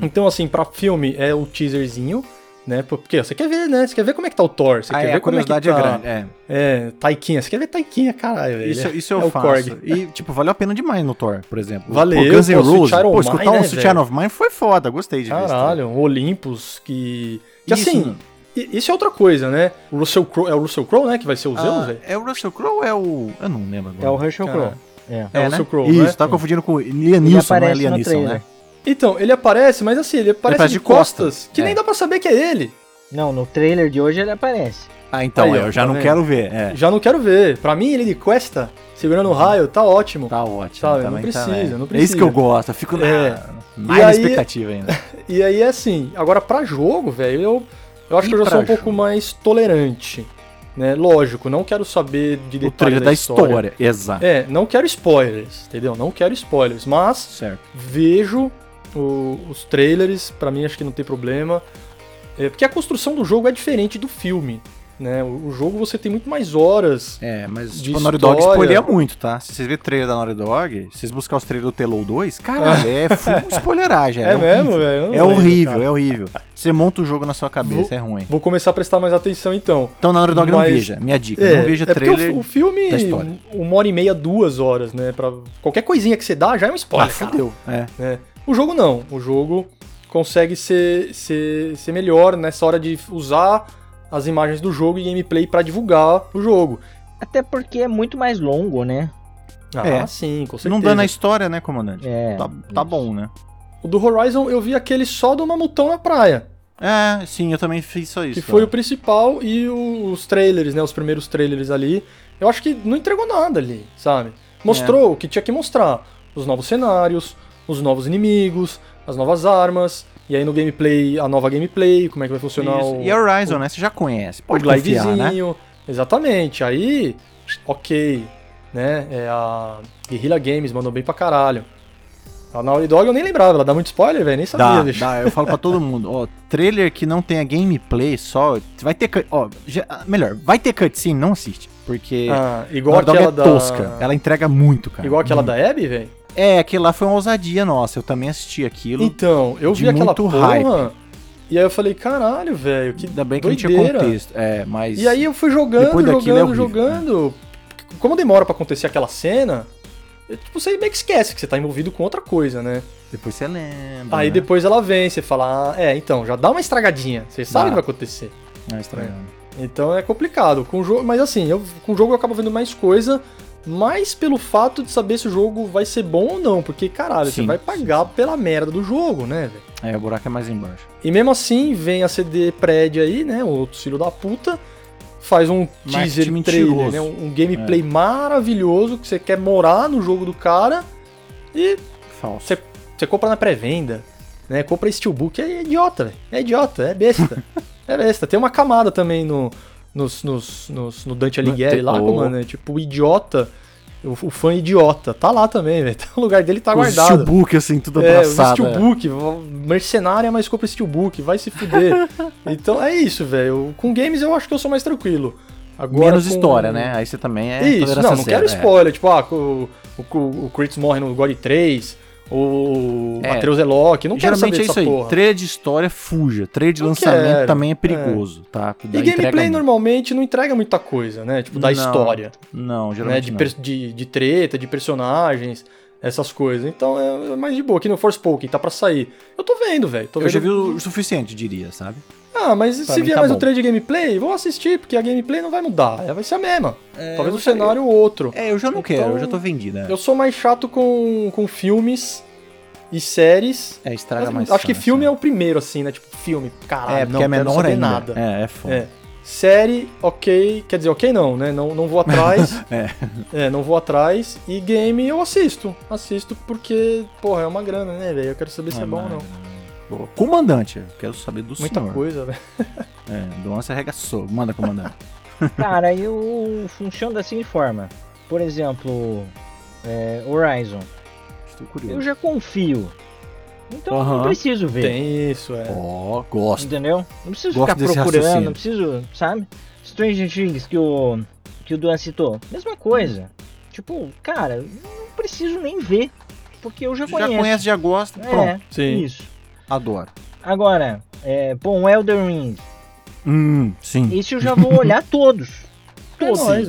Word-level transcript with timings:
Então, 0.00 0.24
assim, 0.26 0.46
pra 0.46 0.64
filme 0.64 1.16
é 1.18 1.34
o 1.34 1.44
teaserzinho, 1.44 2.24
né? 2.64 2.84
Porque 2.86 3.20
você 3.20 3.34
quer 3.34 3.48
ver, 3.48 3.66
né? 3.68 3.84
Você 3.86 3.92
quer 3.94 4.04
ver 4.04 4.14
como 4.14 4.26
é 4.28 4.30
que 4.30 4.36
tá 4.36 4.42
o 4.44 4.48
Thor, 4.48 4.84
você 4.84 4.94
Ah, 4.94 5.00
quer 5.00 5.06
é, 5.08 5.10
ver 5.12 5.16
a 5.16 5.20
como 5.20 5.38
é 5.38 5.42
que 5.42 5.48
tá... 5.48 5.56
é 5.56 5.60
grande. 5.60 6.06
É. 6.06 6.26
É, 6.48 6.92
Taikinha. 7.00 7.42
Você 7.42 7.50
quer 7.50 7.58
ver 7.58 7.66
Taikinha, 7.66 8.12
caralho, 8.12 8.58
velho. 8.58 8.70
Isso, 8.70 8.88
isso 8.88 9.12
eu 9.14 9.22
é 9.22 9.24
o 9.24 9.30
faço. 9.30 9.46
Korg. 9.70 9.78
E, 9.82 10.06
tipo, 10.06 10.32
valeu 10.32 10.52
a 10.52 10.54
pena 10.54 10.72
demais 10.72 11.04
no 11.04 11.12
Thor, 11.14 11.40
por 11.50 11.58
exemplo. 11.58 11.92
Valeu, 11.92 12.22
Pô, 12.22 12.30
Guns 12.36 12.48
N' 12.48 12.54
Roses. 12.54 12.90
Pô, 13.02 13.20
escutar 13.20 13.38
Mine, 13.44 13.48
um 13.56 13.60
né, 13.60 13.66
Sweet 13.66 13.82
Child 13.82 13.98
of 13.98 14.12
Mine 14.12 14.28
foi 14.28 14.50
foda, 14.50 14.88
gostei 14.90 15.24
de 15.24 15.30
ver. 15.30 15.34
Caralho, 15.34 15.88
um 15.88 15.98
Olympus 15.98 16.80
que... 16.84 17.40
Que 17.66 17.74
Isso, 17.74 17.88
assim, 17.90 18.00
mano. 18.00 18.16
isso 18.56 18.90
é 18.90 18.94
outra 18.94 19.10
coisa, 19.10 19.50
né? 19.50 19.72
O 19.90 19.98
Russell 19.98 20.24
Crowe, 20.24 20.48
é 20.50 20.54
o 20.54 20.60
Russell 20.60 20.84
Crowe, 20.84 21.06
né, 21.08 21.18
que 21.18 21.26
vai 21.26 21.36
ser 21.36 21.48
o 21.48 21.54
Zeus, 21.54 21.66
Ah, 21.66 21.86
velho? 21.86 21.98
é 22.06 22.16
o 22.16 22.24
Russell 22.24 22.52
Crowe 22.52 22.76
ou 22.76 22.84
é 22.84 22.94
o... 22.94 23.30
Eu 23.40 23.48
não 23.48 23.68
lembro 23.70 23.90
agora. 23.90 24.06
É 24.06 24.10
o 24.10 24.16
Russell 24.16 24.46
Crowe. 24.46 24.70
É. 25.10 25.14
É, 25.14 25.22
o 25.24 25.28
É, 25.32 25.40
né? 25.40 25.44
Russell 25.48 25.66
Crowe, 25.66 25.90
Isso, 25.90 26.02
né? 26.02 26.12
tá 26.12 26.28
confundindo 26.28 26.62
com 26.62 26.78
Liam 26.80 27.16
Ele 27.16 27.20
Neeson, 27.34 27.58
não 27.60 27.66
é 27.68 27.74
Liam 27.74 27.90
Neeson, 27.96 28.20
né? 28.22 28.42
Então, 28.86 29.18
ele 29.18 29.32
aparece, 29.32 29.82
mas 29.82 29.98
assim, 29.98 30.18
ele 30.18 30.30
aparece, 30.30 30.54
aparece 30.62 30.72
de 30.74 30.78
de 30.78 30.84
costas. 30.84 31.26
costas, 31.34 31.50
que 31.52 31.60
É. 31.60 31.64
nem 31.64 31.74
dá 31.74 31.82
pra 31.82 31.92
saber 31.94 32.20
que 32.20 32.28
é 32.28 32.50
ele. 32.50 32.70
Não, 33.10 33.32
no 33.32 33.44
trailer 33.46 33.90
de 33.90 34.00
hoje 34.00 34.20
ele 34.20 34.30
aparece. 34.30 34.80
Ah, 35.10 35.24
então, 35.24 35.52
Aí, 35.52 35.60
eu 35.60 35.70
já 35.72 35.82
tá 35.82 35.86
não 35.86 35.94
vendo? 35.94 36.02
quero 36.02 36.24
ver. 36.24 36.52
É, 36.52 36.72
Já 36.74 36.90
não 36.90 36.98
quero 36.98 37.18
ver. 37.18 37.58
Pra 37.58 37.74
mim, 37.76 37.92
ele 37.92 38.04
de 38.04 38.14
cuesta, 38.14 38.70
segurando 38.94 39.28
o 39.30 39.32
raio, 39.32 39.68
tá 39.68 39.82
ótimo. 39.84 40.28
tá 40.28 40.42
ótimo. 40.44 40.80
Sabe, 40.80 41.04
não 41.04 41.20
precisa, 41.20 41.44
também. 41.46 41.64
não 41.68 41.78
É 41.78 41.82
isso 41.82 41.86
precisa. 41.88 42.16
que 42.16 42.22
eu 42.22 42.30
gosto, 42.30 42.68
eu 42.70 42.74
fico 42.74 42.96
na, 42.96 43.06
É. 43.06 43.42
mais 43.76 44.02
na 44.04 44.10
expectativa 44.12 44.70
ainda. 44.72 44.98
E 45.28 45.42
aí, 45.42 45.60
assim, 45.62 46.12
agora 46.14 46.40
pra 46.40 46.64
jogo, 46.64 47.10
velho, 47.10 47.40
eu, 47.42 47.62
eu 48.08 48.16
acho 48.16 48.28
E 48.28 48.30
que 48.30 48.34
eu 48.36 48.44
já 48.44 48.50
sou 48.50 48.60
um 48.60 48.64
pouco 48.64 48.84
jogo? 48.84 48.96
mais 48.96 49.32
tolerante. 49.32 50.24
Né? 50.76 50.94
Lógico, 50.94 51.48
não 51.50 51.64
quero 51.64 51.84
saber 51.84 52.38
de 52.50 52.58
O 52.58 52.60
detalhes 52.60 52.76
trailer 52.76 53.00
da, 53.00 53.06
da 53.06 53.12
história, 53.12 53.72
exato. 53.80 54.24
É, 54.24 54.44
não 54.48 54.66
quero 54.66 54.86
spoilers, 54.86 55.66
entendeu? 55.66 55.96
Não 55.96 56.10
quero 56.12 56.32
spoilers, 56.34 56.84
mas 56.86 57.16
Certo. 57.16 57.58
vejo 57.74 58.52
o- 58.94 59.38
os 59.48 59.64
trailers, 59.64 60.30
pra 60.38 60.50
mim 60.50 60.64
acho 60.64 60.76
que 60.78 60.84
não 60.84 60.92
tem 60.92 61.04
problema. 61.04 61.60
É, 62.38 62.48
porque 62.50 62.64
a 62.64 62.68
construção 62.68 63.14
do 63.16 63.24
jogo 63.24 63.48
é 63.48 63.52
diferente 63.52 63.98
do 63.98 64.06
filme. 64.06 64.60
Né? 64.98 65.22
O, 65.22 65.48
o 65.48 65.52
jogo 65.52 65.78
você 65.78 65.98
tem 65.98 66.10
muito 66.10 66.28
mais 66.30 66.54
horas. 66.54 67.18
É, 67.20 67.46
mas 67.46 67.82
tipo, 67.82 67.98
a 67.98 68.00
Naughty 68.00 68.18
Dog 68.18 68.40
spoileia 68.40 68.80
muito, 68.80 69.16
tá? 69.18 69.38
Se 69.40 69.52
vocês 69.52 69.68
verem 69.68 69.74
o 69.80 69.84
trailer 69.84 70.08
da 70.08 70.14
Naughty 70.14 70.34
Dog, 70.34 70.88
se 70.92 70.98
vocês 70.98 71.12
buscarem 71.12 71.38
os 71.38 71.44
trailers 71.44 71.64
do 71.70 71.72
Telo 71.72 72.02
2, 72.04 72.38
caralho, 72.38 72.88
é 72.88 73.08
full 73.14 73.34
spoileragem. 73.50 74.24
É, 74.24 74.36
mesmo, 74.36 74.70
horrível. 74.72 74.78
velho? 74.78 75.06
Não 75.08 75.14
É 75.14 75.22
horrível, 75.22 75.72
cara. 75.72 75.84
é 75.84 75.90
horrível. 75.90 76.28
Você 76.54 76.72
monta 76.72 77.02
o 77.02 77.04
jogo 77.04 77.26
na 77.26 77.34
sua 77.34 77.50
cabeça, 77.50 77.94
é 77.94 77.98
ruim. 77.98 78.24
Vou 78.30 78.40
começar 78.40 78.70
a 78.70 78.72
prestar 78.72 78.98
mais 78.98 79.12
atenção 79.12 79.52
então. 79.52 79.90
Então 79.98 80.12
na 80.12 80.20
Naughty 80.20 80.34
Dog 80.34 80.50
não 80.50 80.58
Mas- 80.58 80.72
veja, 80.72 80.98
minha 81.00 81.18
dica. 81.18 81.44
É, 81.44 81.56
não 81.58 81.64
veja 81.64 81.84
é 81.84 81.92
trailer. 81.94 82.34
o, 82.34 82.38
o 82.38 82.42
filme, 82.42 82.90
da 82.90 82.96
história. 82.96 83.32
uma 83.52 83.76
hora 83.76 83.88
e 83.88 83.92
meia, 83.92 84.14
duas 84.14 84.58
horas, 84.58 84.94
né? 84.94 85.12
Pra 85.12 85.30
qualquer 85.60 85.82
coisinha 85.82 86.16
que 86.16 86.24
você 86.24 86.34
dá 86.34 86.56
já 86.56 86.68
é 86.68 86.70
um 86.70 86.72
Ah, 86.72 86.76
spoiler. 86.76 87.14
cara. 87.14 87.30
fudeu. 87.30 87.52
É. 87.68 87.84
né? 87.98 88.18
O 88.46 88.54
jogo 88.54 88.72
não. 88.72 89.02
O 89.10 89.20
jogo 89.20 89.66
consegue 90.08 90.56
ser, 90.56 91.12
ser, 91.14 91.76
ser 91.76 91.92
melhor 91.92 92.36
nessa 92.36 92.64
hora 92.64 92.80
de 92.80 92.98
usar 93.10 93.66
as 94.10 94.26
imagens 94.26 94.60
do 94.60 94.72
jogo 94.72 94.98
e 94.98 95.04
gameplay 95.04 95.46
pra 95.46 95.62
divulgar 95.62 96.22
o 96.34 96.40
jogo. 96.40 96.80
Até 97.20 97.42
porque 97.42 97.80
é 97.80 97.88
muito 97.88 98.16
mais 98.16 98.38
longo, 98.40 98.84
né? 98.84 99.10
Ah, 99.74 99.86
É. 99.86 100.06
sim, 100.06 100.44
com 100.48 100.56
certeza. 100.56 100.68
Não 100.74 100.80
dando 100.80 101.00
a 101.00 101.04
história, 101.04 101.48
né, 101.48 101.60
comandante? 101.60 102.06
É. 102.06 102.36
Tá, 102.36 102.50
tá 102.74 102.84
bom, 102.84 103.12
né? 103.14 103.28
O 103.82 103.88
do 103.88 104.02
Horizon 104.04 104.48
eu 104.50 104.60
vi 104.60 104.74
aquele 104.74 105.04
só 105.04 105.34
do 105.34 105.46
mamutão 105.46 105.88
na 105.88 105.98
praia, 105.98 106.46
É, 106.80 107.24
sim, 107.26 107.52
eu 107.52 107.58
também 107.58 107.80
fiz 107.80 108.08
só 108.10 108.24
isso. 108.24 108.34
que 108.34 108.42
foi 108.42 108.62
ó. 108.62 108.64
o 108.64 108.68
principal 108.68 109.42
e 109.42 109.66
os 109.68 110.26
trailers, 110.26 110.74
né, 110.74 110.82
os 110.82 110.92
primeiros 110.92 111.26
trailers 111.26 111.70
ali. 111.70 112.04
Eu 112.38 112.48
acho 112.50 112.62
que 112.62 112.74
não 112.84 112.96
entregou 112.96 113.26
nada 113.26 113.60
ali, 113.60 113.86
sabe? 113.96 114.32
Mostrou 114.64 115.12
o 115.12 115.16
que 115.16 115.26
tinha 115.28 115.40
que 115.42 115.50
mostrar, 115.52 116.06
os 116.34 116.46
novos 116.46 116.66
cenários, 116.66 117.34
os 117.66 117.80
novos 117.80 118.06
inimigos, 118.06 118.78
as 119.06 119.16
novas 119.16 119.46
armas, 119.46 120.04
e 120.28 120.36
aí 120.36 120.44
no 120.44 120.52
gameplay, 120.52 121.18
a 121.18 121.28
nova 121.28 121.48
gameplay, 121.50 122.08
como 122.08 122.24
é 122.24 122.26
que 122.26 122.32
vai 122.32 122.40
funcionar 122.40 122.78
Isso. 122.80 122.96
o 122.96 123.02
E 123.02 123.10
a 123.10 123.16
Horizon, 123.16 123.58
né? 123.58 123.68
Você 123.68 123.80
já 123.80 123.90
conhece. 123.90 124.42
Pode 124.42 124.64
o 124.66 124.68
confiar, 124.72 125.06
né? 125.16 125.30
Exatamente. 125.88 126.64
Aí, 126.64 127.14
ok. 127.66 128.24
Né? 128.74 129.06
É 129.10 129.28
a 129.28 129.78
Guerrilla 130.10 130.38
Games 130.38 130.72
mandou 130.72 130.90
bem 130.92 131.02
pra 131.02 131.14
caralho. 131.14 131.64
A 132.54 132.62
Naughty 132.62 132.86
Dog 132.86 133.06
eu 133.06 133.12
nem 133.12 133.22
lembrava, 133.22 133.50
ela 133.54 133.64
dá 133.64 133.74
muito 133.74 133.86
spoiler, 133.86 134.24
velho, 134.24 134.36
nem 134.38 134.46
sabia, 134.46 134.66
Dá, 134.78 134.82
bicho. 134.82 135.00
dá, 135.00 135.20
eu 135.20 135.30
falo 135.30 135.46
pra 135.46 135.58
todo 135.58 135.78
mundo, 135.78 136.10
ó, 136.10 136.26
trailer 136.48 136.90
que 136.90 137.04
não 137.04 137.20
tenha 137.20 137.44
gameplay 137.44 138.16
só, 138.16 138.58
vai 138.80 138.94
ter, 138.94 139.08
cut- 139.08 139.26
ó, 139.30 139.48
já- 139.66 139.84
melhor, 140.06 140.34
vai 140.42 140.58
ter 140.58 140.72
cutscene, 140.72 141.18
não 141.20 141.32
assiste, 141.32 141.68
porque 141.84 142.28
Ah, 142.30 142.64
igual 142.70 142.94
Naughty 142.96 143.06
Dog 143.06 143.18
aquela 143.18 143.32
é 143.32 143.36
da... 143.36 143.44
tosca, 143.44 143.96
ela 144.00 144.14
entrega 144.14 144.48
muito, 144.48 144.88
cara. 144.90 145.06
Igual 145.06 145.20
aquela 145.20 145.42
Muito. 145.42 145.54
da 145.54 145.68
Abby, 145.70 145.86
velho? 145.86 146.08
É, 146.36 146.58
aquilo 146.58 146.84
lá 146.84 146.92
foi 146.92 147.06
uma 147.06 147.14
ousadia 147.14 147.64
nossa, 147.64 147.98
eu 147.98 148.02
também 148.02 148.28
assisti 148.28 148.64
aquilo, 148.64 149.02
Então, 149.02 149.56
eu 149.60 149.72
vi 149.72 149.88
aquela 149.88 150.14
porra, 150.14 150.38
hype. 150.46 150.92
e 151.50 151.56
aí 151.58 151.64
eu 151.64 151.70
falei, 151.70 151.94
caralho, 151.94 152.54
velho, 152.54 152.92
que 152.94 153.06
ainda 153.06 153.24
bem 153.24 153.40
que 153.40 153.48
não 153.48 153.56
tinha 153.56 153.70
doideira. 153.70 153.98
contexto, 154.00 154.32
é, 154.34 154.64
mas... 154.66 154.98
E 154.98 155.08
aí 155.08 155.24
eu 155.24 155.32
fui 155.32 155.50
jogando, 155.50 155.86
é 155.86 156.12
jogando, 156.12 156.12
horrível, 156.12 156.54
jogando. 156.54 157.34
Como 157.98 158.14
demora 158.14 158.44
pra 158.44 158.54
acontecer 158.54 158.86
aquela 158.86 159.08
cena, 159.08 159.66
eu, 160.28 160.36
tipo, 160.36 160.60
você 160.60 160.76
meio 160.76 160.90
que 160.90 160.96
esquece 160.96 161.34
que 161.34 161.40
você 161.40 161.46
tá 161.46 161.56
envolvido 161.56 161.90
com 161.90 162.02
outra 162.02 162.20
coisa, 162.20 162.62
né? 162.62 162.82
depois 163.10 163.34
você 163.34 163.46
lembra, 163.46 164.18
Aí 164.18 164.28
né? 164.28 164.34
depois 164.34 164.64
ela 164.64 164.82
vem, 164.82 165.08
você 165.08 165.22
fala, 165.22 165.74
ah, 165.76 165.80
é, 165.80 165.96
então, 165.96 166.26
já 166.26 166.36
dá 166.36 166.50
uma 166.50 166.60
estragadinha. 166.60 167.24
Você 167.28 167.44
sabe 167.44 167.66
o 167.66 167.68
que 167.68 167.74
vai 167.76 167.82
acontecer. 167.82 168.30
Estranho. 168.78 169.14
Então 169.58 169.96
é 169.96 170.02
complicado. 170.02 170.64
Com 170.64 170.80
o 170.80 170.84
jogo, 170.84 171.04
mas 171.04 171.20
assim, 171.20 171.48
eu, 171.48 171.62
com 171.84 171.92
o 171.92 171.96
jogo 171.96 172.12
eu 172.12 172.16
acabo 172.16 172.34
vendo 172.34 172.50
mais 172.50 172.74
coisa, 172.74 173.22
mais 173.66 174.14
pelo 174.14 174.38
fato 174.38 174.82
de 174.82 174.90
saber 174.90 175.18
se 175.18 175.26
o 175.26 175.30
jogo 175.30 175.66
vai 175.66 175.84
ser 175.84 176.02
bom 176.02 176.26
ou 176.26 176.38
não. 176.38 176.62
Porque, 176.62 176.88
caralho, 176.88 177.30
você 177.30 177.40
Sim, 177.42 177.46
vai 177.46 177.58
pagar 177.58 178.04
pela 178.04 178.36
merda 178.36 178.70
do 178.70 178.82
jogo, 178.82 179.26
né, 179.26 179.50
velho? 179.52 179.66
É, 179.82 179.96
o 179.96 180.00
buraco 180.00 180.26
é 180.26 180.30
mais 180.30 180.48
embaixo. 180.48 180.86
E 181.02 181.10
mesmo 181.10 181.30
assim, 181.30 181.74
vem 181.74 182.02
a 182.02 182.08
CD 182.08 182.52
Pred 182.52 183.00
aí, 183.00 183.24
né? 183.24 183.42
O 183.42 183.48
outro 183.48 183.78
filho 183.78 183.98
da 183.98 184.10
puta. 184.10 184.58
Faz 185.20 185.50
um 185.50 185.66
teaser 185.84 186.30
Marketing 186.30 186.42
trailer, 186.42 186.92
né? 186.92 187.00
Um, 187.00 187.26
um 187.26 187.34
gameplay 187.34 187.82
maravilhoso 187.82 188.96
que 188.96 189.08
você 189.08 189.18
quer 189.18 189.36
morar 189.36 189.88
no 189.88 190.00
jogo 190.00 190.24
do 190.24 190.32
cara. 190.32 190.84
E 191.52 191.76
Falso. 192.20 192.46
você, 192.46 192.58
você 192.96 193.06
compra 193.08 193.28
na 193.28 193.36
pré-venda, 193.36 194.04
né? 194.48 194.62
Compra 194.62 194.90
Steelbook, 194.90 195.42
é 195.42 195.62
idiota, 195.62 196.04
velho. 196.04 196.16
É 196.30 196.40
idiota, 196.40 196.84
é 196.84 196.94
besta. 196.94 197.42
é 197.88 197.96
besta. 197.96 198.24
Tem 198.26 198.38
uma 198.38 198.50
camada 198.50 198.92
também 198.92 199.24
no, 199.24 199.50
nos, 199.96 200.22
nos, 200.22 200.68
nos- 200.68 201.06
no 201.06 201.14
Dante 201.14 201.40
Alighieri 201.40 201.80
lá, 201.82 201.94
Oh. 202.00 202.14
mano. 202.16 202.38
É 202.38 202.44
tipo, 202.44 202.74
o 202.74 202.78
idiota 202.80 203.48
O, 204.04 204.10
o 204.10 204.30
fã 204.30 204.54
idiota. 204.54 205.12
Tá 205.14 205.30
lá 205.32 205.48
também, 205.48 205.82
velho. 205.84 205.96
O 206.16 206.20
lugar 206.20 206.42
dele 206.44 206.60
tá 206.60 206.72
o 206.72 206.76
guardado. 206.76 207.06
steelbook, 207.06 207.56
assim, 207.56 207.80
tudo 207.80 208.00
É, 208.02 208.04
o 208.04 208.18
abraçado. 208.20 208.62
Steelbook, 208.62 209.08
mercenária, 209.66 210.30
mas 210.30 210.46
compra 210.46 210.66
Steelbook, 210.68 211.20
vai 211.22 211.38
se 211.38 211.50
fuder. 211.50 212.08
então 212.46 212.80
é 212.82 212.94
isso, 212.94 213.24
velho. 213.24 213.74
Com 213.76 213.92
games 213.92 214.22
eu 214.22 214.34
acho 214.34 214.46
que 214.46 214.54
eu 214.54 214.58
sou 214.58 214.70
mais 214.70 214.82
tranquilo. 214.82 215.34
Agora, 215.78 216.10
Menos 216.10 216.26
com- 216.28 216.34
história, 216.34 216.72
né? 216.72 216.92
Aí 216.94 217.04
você 217.04 217.18
também 217.18 217.50
é 217.52 217.68
Isso, 217.68 217.96
não, 218.00 218.10
não 218.10 218.16
zero, 218.16 218.28
quero 218.28 218.42
é. 218.44 218.46
spoiler. 218.46 218.92
Tipo, 218.92 219.08
ah, 219.08 219.26
o, 219.30 219.68
o, 219.98 220.16
o 220.46 220.50
Kratos 220.54 220.76
morre 220.78 221.00
no 221.00 221.12
God 221.14 221.32
3, 221.34 221.96
o 222.30 223.20
É. 223.22 223.30
Atreus 223.30 223.58
é 223.58 223.64
Loki, 223.64 224.08
não 224.08 224.16
quero 224.18 224.34
Geralmente 224.36 224.56
saber 224.56 224.68
é 224.68 224.70
isso 224.70 224.78
aí. 224.80 224.86
porra. 224.86 225.08
Trailer 225.08 225.34
de 225.34 225.44
história, 225.44 225.90
fuja. 225.90 226.46
Trailer 226.46 226.74
de 226.74 226.80
Não 226.82 226.88
lançamento 226.88 227.34
quero, 227.34 227.46
também 227.46 227.70
é 227.70 227.74
perigoso, 227.74 228.42
tá? 228.50 228.74
E 228.92 229.02
gameplay 229.02 229.48
normalmente 229.48 230.12
não 230.14 230.22
entrega 230.22 230.54
muita 230.54 230.78
coisa, 230.78 231.24
né? 231.24 231.42
Tipo, 231.42 231.58
da 231.58 231.68
Não, 231.70 231.72
história. 231.72 232.32
Não, 232.52 232.88
Né? 232.90 232.94
geralmente 232.96 233.24
De, 233.26 233.30
não. 233.32 233.62
de, 233.62 233.92
de 233.92 234.06
treta, 234.06 234.58
de 234.58 234.66
personagens, 234.66 235.64
essas 236.02 236.30
coisas. 236.32 236.66
Então 236.66 236.98
é 237.00 237.32
é 237.32 237.36
mais 237.36 237.54
de 237.54 237.62
boa. 237.62 237.78
Aqui 237.78 237.88
no 237.88 237.96
Forspoken, 237.96 238.48
tá 238.48 238.58
pra 238.58 238.70
sair. 238.70 239.08
Eu 239.36 239.42
tô 239.44 239.56
vendo, 239.56 239.88
velho. 239.88 240.08
Eu 240.14 240.28
já 240.28 240.38
vendo- 240.38 240.70
vi 240.72 240.76
o 240.76 240.80
suficiente, 240.80 241.34
diria, 241.34 241.70
sabe? 241.72 241.96
Ah, 242.38 242.54
mas 242.54 242.76
Pra 242.84 242.94
se 242.94 243.02
vier 243.02 243.14
tá 243.14 243.20
mais 243.22 243.30
bom. 243.30 243.36
um 243.36 243.40
trailer 243.40 243.62
de 243.62 243.66
gameplay, 243.68 244.18
vou 244.18 244.32
assistir, 244.32 244.78
porque 244.78 244.96
a 244.96 245.02
gameplay 245.02 245.40
não 245.40 245.50
vai 245.50 245.62
mudar. 245.62 246.00
Ela 246.04 246.14
vai 246.14 246.24
ser 246.24 246.34
a 246.34 246.38
mesma. 246.38 246.76
Talvez 247.16 247.28
eu 247.28 247.34
um 247.34 247.38
cenário 247.38 247.82
ou 247.84 247.92
outro. 247.92 248.30
É, 248.34 248.52
eu 248.52 248.58
já 248.58 248.70
não 248.70 248.80
Então, 248.80 248.96
quero, 248.96 249.12
eu 249.12 249.18
já 249.18 249.26
tô 249.26 249.38
vendida. 249.38 249.86
Eu 249.88 249.96
sou 249.96 250.14
mais 250.14 250.34
chato 250.34 250.68
com, 250.68 251.30
com 251.34 251.46
filmes 251.46 252.22
e 252.92 253.00
séries. 253.00 253.80
É, 253.84 253.92
estraga 253.94 254.26
Mas 254.26 254.34
mais 254.34 254.50
acho 254.50 254.66
que 254.66 254.74
filme 254.74 255.04
é 255.04 255.10
o 255.10 255.16
primeiro, 255.16 255.58
assim, 255.58 255.82
né? 255.82 255.90
Tipo, 255.92 256.14
filme, 256.16 256.52
caralho, 256.68 256.96
É, 256.96 257.00
não 257.00 257.10
porque 257.12 257.16
é 257.24 257.28
quero 257.28 257.30
menor 257.30 257.66
ainda. 257.66 257.76
nada. 257.80 258.12
É, 258.16 258.42
é 258.44 258.46
foda. 258.48 258.74
É. 258.74 258.86
Série, 259.24 259.88
ok. 260.00 260.64
Quer 260.68 260.76
dizer, 260.76 260.88
ok 260.88 261.12
não, 261.12 261.36
né? 261.36 261.50
Não, 261.50 261.74
não 261.74 261.88
vou 261.88 261.98
atrás. 261.98 262.62
É. 262.70 262.90
É, 263.32 263.50
não 263.50 263.60
vou 263.62 263.76
atrás. 263.76 264.38
E 264.46 264.60
game 264.60 265.04
eu 265.08 265.20
assisto. 265.20 265.74
Assisto 265.90 266.36
porque, 266.46 267.04
porra, 267.20 267.42
é 267.42 267.46
uma 267.46 267.60
grana, 267.60 267.92
né, 267.98 268.12
velho? 268.12 268.28
Eu 268.28 268.34
quero 268.36 268.50
saber 268.50 268.70
se 268.72 268.80
é, 268.82 268.86
bom 268.86 269.02
ou 269.02 269.08
não. 269.08 269.18
Boa. 269.88 270.06
Comandante, 270.16 270.78
eu 270.78 270.84
quero 270.98 271.14
saber 271.14 271.42
do 271.42 271.54
Muita 271.58 271.80
senhor. 271.80 271.92
coisa, 271.94 272.24
velho. 272.24 272.38
É, 273.08 273.20
do 273.44 273.50
nosso 273.50 273.70
arregaçou. 273.70 274.26
Manda, 274.28 274.52
comandante. 274.52 274.92
Cara, 275.56 275.94
eu 275.94 276.66
funciono 276.76 277.14
da 277.14 277.22
seguinte 277.22 277.46
forma. 277.46 277.88
Por 278.28 278.40
exemplo, 278.40 279.24
é, 279.84 280.24
Horizon. 280.26 280.80
Estou 281.46 281.64
Eu 281.68 281.72
curioso. 281.72 282.02
já 282.02 282.16
confio. 282.16 282.90
Então 283.72 284.04
não 284.04 284.22
preciso 284.24 284.66
ver. 284.66 284.82
Tem 284.82 285.30
isso, 285.30 285.54
é. 285.54 285.66
Ó, 285.70 286.24
gosto. 286.28 286.66
Entendeu? 286.66 287.06
Não 287.24 287.30
preciso 287.30 287.56
Gosto 287.56 287.76
ficar 287.76 287.92
procurando, 287.92 288.14
raciocínio. 288.16 288.44
não 288.44 288.52
preciso, 288.52 289.04
sabe? 289.14 289.46
Stranger 289.84 290.32
Things 290.32 290.66
que 290.66 290.76
o 290.78 291.20
que 291.64 291.74
o 291.74 291.78
Duan 291.78 291.96
citou, 291.96 292.40
mesma 292.50 292.76
coisa. 292.76 293.30
Tipo, 293.70 294.10
cara, 294.22 294.56
não 294.62 295.10
preciso 295.16 295.60
nem 295.60 295.78
ver, 295.80 296.10
porque 296.60 296.86
eu 296.88 296.94
já 296.96 297.06
Já 297.06 297.12
conheço. 297.18 297.38
conhece, 297.38 297.64
já 297.64 297.76
gosta. 297.76 298.20
É, 298.20 298.28
Pronto, 298.28 298.62
Sim. 298.70 298.98
isso. 299.04 299.22
Adoro. 299.68 300.08
Agora, 300.42 301.02
é, 301.24 301.54
pô, 301.56 301.72
um 301.72 301.88
Elden 301.88 302.26
Ring. 302.26 302.56
Hum, 303.26 303.72
sim. 303.80 304.16
Esse 304.16 304.34
eu 304.34 304.40
já 304.40 304.54
vou 304.54 304.74
olhar 304.78 305.02
todos. 305.02 305.66
É 306.18 306.26
Todos. 306.26 306.40
nóis, 306.40 306.68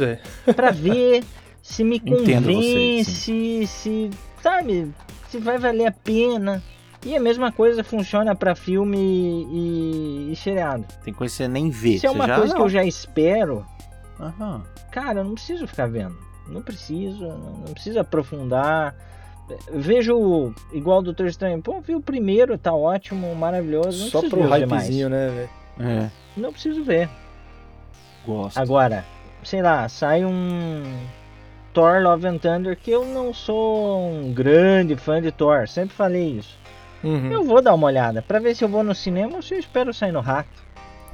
pra 0.55 0.71
ver 0.71 1.23
se 1.61 1.83
me 1.83 1.97
Entendo 1.97 2.47
convence, 2.47 3.67
se, 3.67 4.09
sabe, 4.41 4.91
se 5.29 5.37
vai 5.37 5.57
valer 5.57 5.87
a 5.87 5.91
pena. 5.91 6.63
E 7.05 7.15
a 7.15 7.19
mesma 7.19 7.51
coisa 7.51 7.83
funciona 7.83 8.35
pra 8.35 8.55
filme 8.55 8.97
e, 8.97 10.31
e 10.33 10.35
seriado. 10.35 10.83
Tem 11.03 11.13
coisa 11.13 11.31
que 11.31 11.37
você 11.37 11.47
nem 11.47 11.69
vê. 11.69 11.99
Se 11.99 12.07
é 12.07 12.11
uma 12.11 12.27
já... 12.27 12.37
coisa 12.37 12.55
que 12.55 12.61
eu 12.61 12.69
já 12.69 12.83
espero, 12.83 13.65
Aham. 14.19 14.63
cara, 14.91 15.19
eu 15.19 15.23
não 15.23 15.35
preciso 15.35 15.67
ficar 15.67 15.87
vendo. 15.87 16.17
Não 16.47 16.61
preciso, 16.61 17.27
não 17.27 17.57
não 17.65 17.73
preciso 17.73 17.99
aprofundar. 17.99 18.95
Vejo 19.71 20.53
igual 20.73 20.99
o 20.99 21.01
Doutor 21.01 21.27
Estranho. 21.27 21.61
Pô, 21.61 21.79
vi 21.79 21.95
o 21.95 22.01
primeiro, 22.01 22.57
tá 22.57 22.73
ótimo, 22.73 23.33
maravilhoso. 23.35 24.03
Não 24.03 24.09
Só 24.11 24.29
pro 24.29 24.47
hypezinho, 24.47 25.09
né, 25.09 25.29
velho? 25.29 25.49
É, 25.79 26.09
Não 26.35 26.51
preciso 26.51 26.83
ver. 26.83 27.07
gosto. 28.25 28.57
Agora, 28.57 29.05
sei 29.43 29.61
lá, 29.61 29.87
sai 29.87 30.25
um 30.25 30.83
Thor 31.73 32.01
Love 32.01 32.27
and 32.27 32.37
Thunder 32.39 32.75
que 32.75 32.91
eu 32.91 33.05
não 33.05 33.33
sou 33.33 34.09
um 34.11 34.33
grande 34.33 34.95
fã 34.95 35.21
de 35.21 35.31
Thor, 35.31 35.67
sempre 35.67 35.95
falei 35.95 36.31
isso. 36.39 36.57
Uhum. 37.03 37.31
Eu 37.31 37.43
vou 37.43 37.61
dar 37.61 37.73
uma 37.75 37.87
olhada 37.87 38.21
pra 38.21 38.39
ver 38.39 38.55
se 38.55 38.63
eu 38.63 38.67
vou 38.69 38.83
no 38.83 38.95
cinema 38.95 39.35
ou 39.35 39.41
se 39.41 39.53
eu 39.53 39.59
espero 39.59 39.93
sair 39.93 40.11
no 40.11 40.19
rato. 40.19 40.49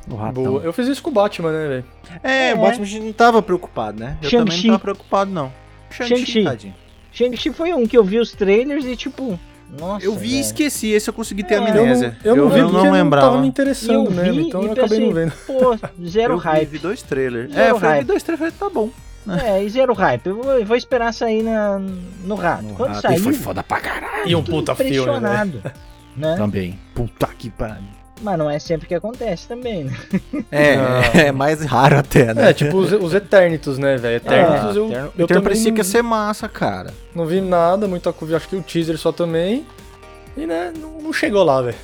Boa. 0.08 0.62
Eu 0.64 0.74
fiz 0.74 0.88
isso 0.88 1.02
com 1.04 1.10
o 1.10 1.14
Batman, 1.14 1.52
né, 1.52 1.68
velho? 1.68 1.86
É, 2.24 2.50
É. 2.50 2.54
o 2.56 2.58
Batman 2.62 2.84
a 2.84 2.88
gente 2.88 3.06
não 3.06 3.14
tava 3.14 3.42
preocupado, 3.42 4.00
né? 4.00 4.18
Eu 4.22 4.30
também 4.30 4.58
não 4.58 4.68
tava 4.68 4.80
preocupado, 4.80 5.32
não. 5.32 5.52
Shang-Chi. 5.90 6.74
Shang-Chi 7.14 7.52
foi 7.54 7.74
um 7.74 7.86
que 7.88 7.98
eu 7.98 8.04
vi 8.04 8.20
os 8.20 8.32
trailers 8.32 8.86
e 8.86 8.96
tipo, 8.96 9.40
nossa. 9.80 10.06
Eu 10.06 10.16
vi 10.16 10.36
e 10.36 10.40
esqueci, 10.40 10.92
esse 10.92 11.10
eu 11.10 11.14
consegui 11.14 11.44
ter 11.44 11.56
É, 11.56 11.58
amnésia. 11.58 12.18
Eu 12.24 12.36
não, 12.36 12.44
eu 12.44 12.50
não 12.50 12.54
vi 12.54 12.60
eu 12.60 12.72
não 12.72 12.84
não 12.86 12.92
lembrava. 12.92 13.28
tava 13.28 13.42
me 13.42 13.48
interessando 13.48 14.06
eu 14.06 14.12
vi 14.12 14.16
mesmo, 14.16 14.42
então 14.42 14.64
eu 14.64 14.72
acabei 14.72 14.90
pensei, 14.90 15.06
não 15.08 15.14
vendo. 15.14 15.34
Pô, 15.48 15.78
zero 16.06 16.34
eu 16.34 16.38
vi, 16.40 16.44
hype. 16.44 16.70
vi 16.70 16.80
dois 16.80 17.02
trailers. 17.02 17.52
Zero 17.52 17.62
é, 17.64 17.70
eu 17.72 17.80
falei, 17.80 17.90
vi 17.92 17.98
hype. 18.00 18.08
dois 18.08 18.24
trailers, 18.24 18.54
falei, 18.56 18.72
tá 18.72 18.80
bom. 18.80 18.90
É, 19.46 19.64
e 19.64 19.70
zero 19.70 19.94
hype. 19.94 20.28
Eu 20.28 20.42
vou, 20.42 20.52
eu 20.60 20.66
vou 20.66 20.76
esperar 20.76 21.14
sair 21.14 21.44
na, 21.44 21.80
no 21.80 22.36
rato. 22.36 22.64
No 22.64 22.76
Quando 22.76 22.90
rato, 22.92 23.02
sair, 23.02 23.16
e 23.16 23.20
foi 23.20 23.34
foda 23.34 23.64
pra 23.64 23.80
caralho. 23.80 24.28
E 24.30 24.36
um 24.36 24.44
puta 24.44 24.76
filme, 24.76 25.20
né? 25.20 25.50
Né? 26.16 26.36
Também. 26.36 26.80
Puta 26.94 27.28
que 27.38 27.50
pariu. 27.50 28.03
Mas 28.24 28.38
não 28.40 28.50
é 28.50 28.58
sempre 28.58 28.88
que 28.88 28.96
acontece 28.96 29.48
também, 29.48 29.84
né? 29.84 29.98
É, 30.50 30.76
Não. 30.78 30.84
é 31.22 31.32
mais 31.32 31.62
raro 31.66 31.98
até, 32.00 32.34
né? 32.34 32.50
É, 32.50 32.54
tipo 32.54 32.78
os, 32.78 32.92
os 32.94 33.14
Eternitos, 33.14 33.78
né, 33.78 33.98
velho? 33.98 34.16
Eternitos 34.16 34.76
eu, 34.78 34.86
Eterno- 34.88 34.92
eu 34.92 35.26
Eterno 35.26 35.28
também 35.28 35.44
parecia 35.44 35.66
não, 35.68 35.74
que 35.74 35.80
ia 35.82 35.84
ser 35.84 36.02
massa, 36.02 36.48
cara. 36.48 36.94
não 37.14 37.26
vi 37.26 37.42
nada, 37.42 37.88
muita 37.88 38.14
coisa, 38.14 38.38
acho 38.38 38.48
que 38.48 38.56
o 38.56 38.62
teaser 38.62 38.98
só 38.98 39.12
também. 39.12 39.66
E, 40.38 40.46
né, 40.48 40.72
não, 40.80 41.02
não 41.02 41.12
chegou 41.14 41.44
lá, 41.44 41.62
velho. 41.62 41.76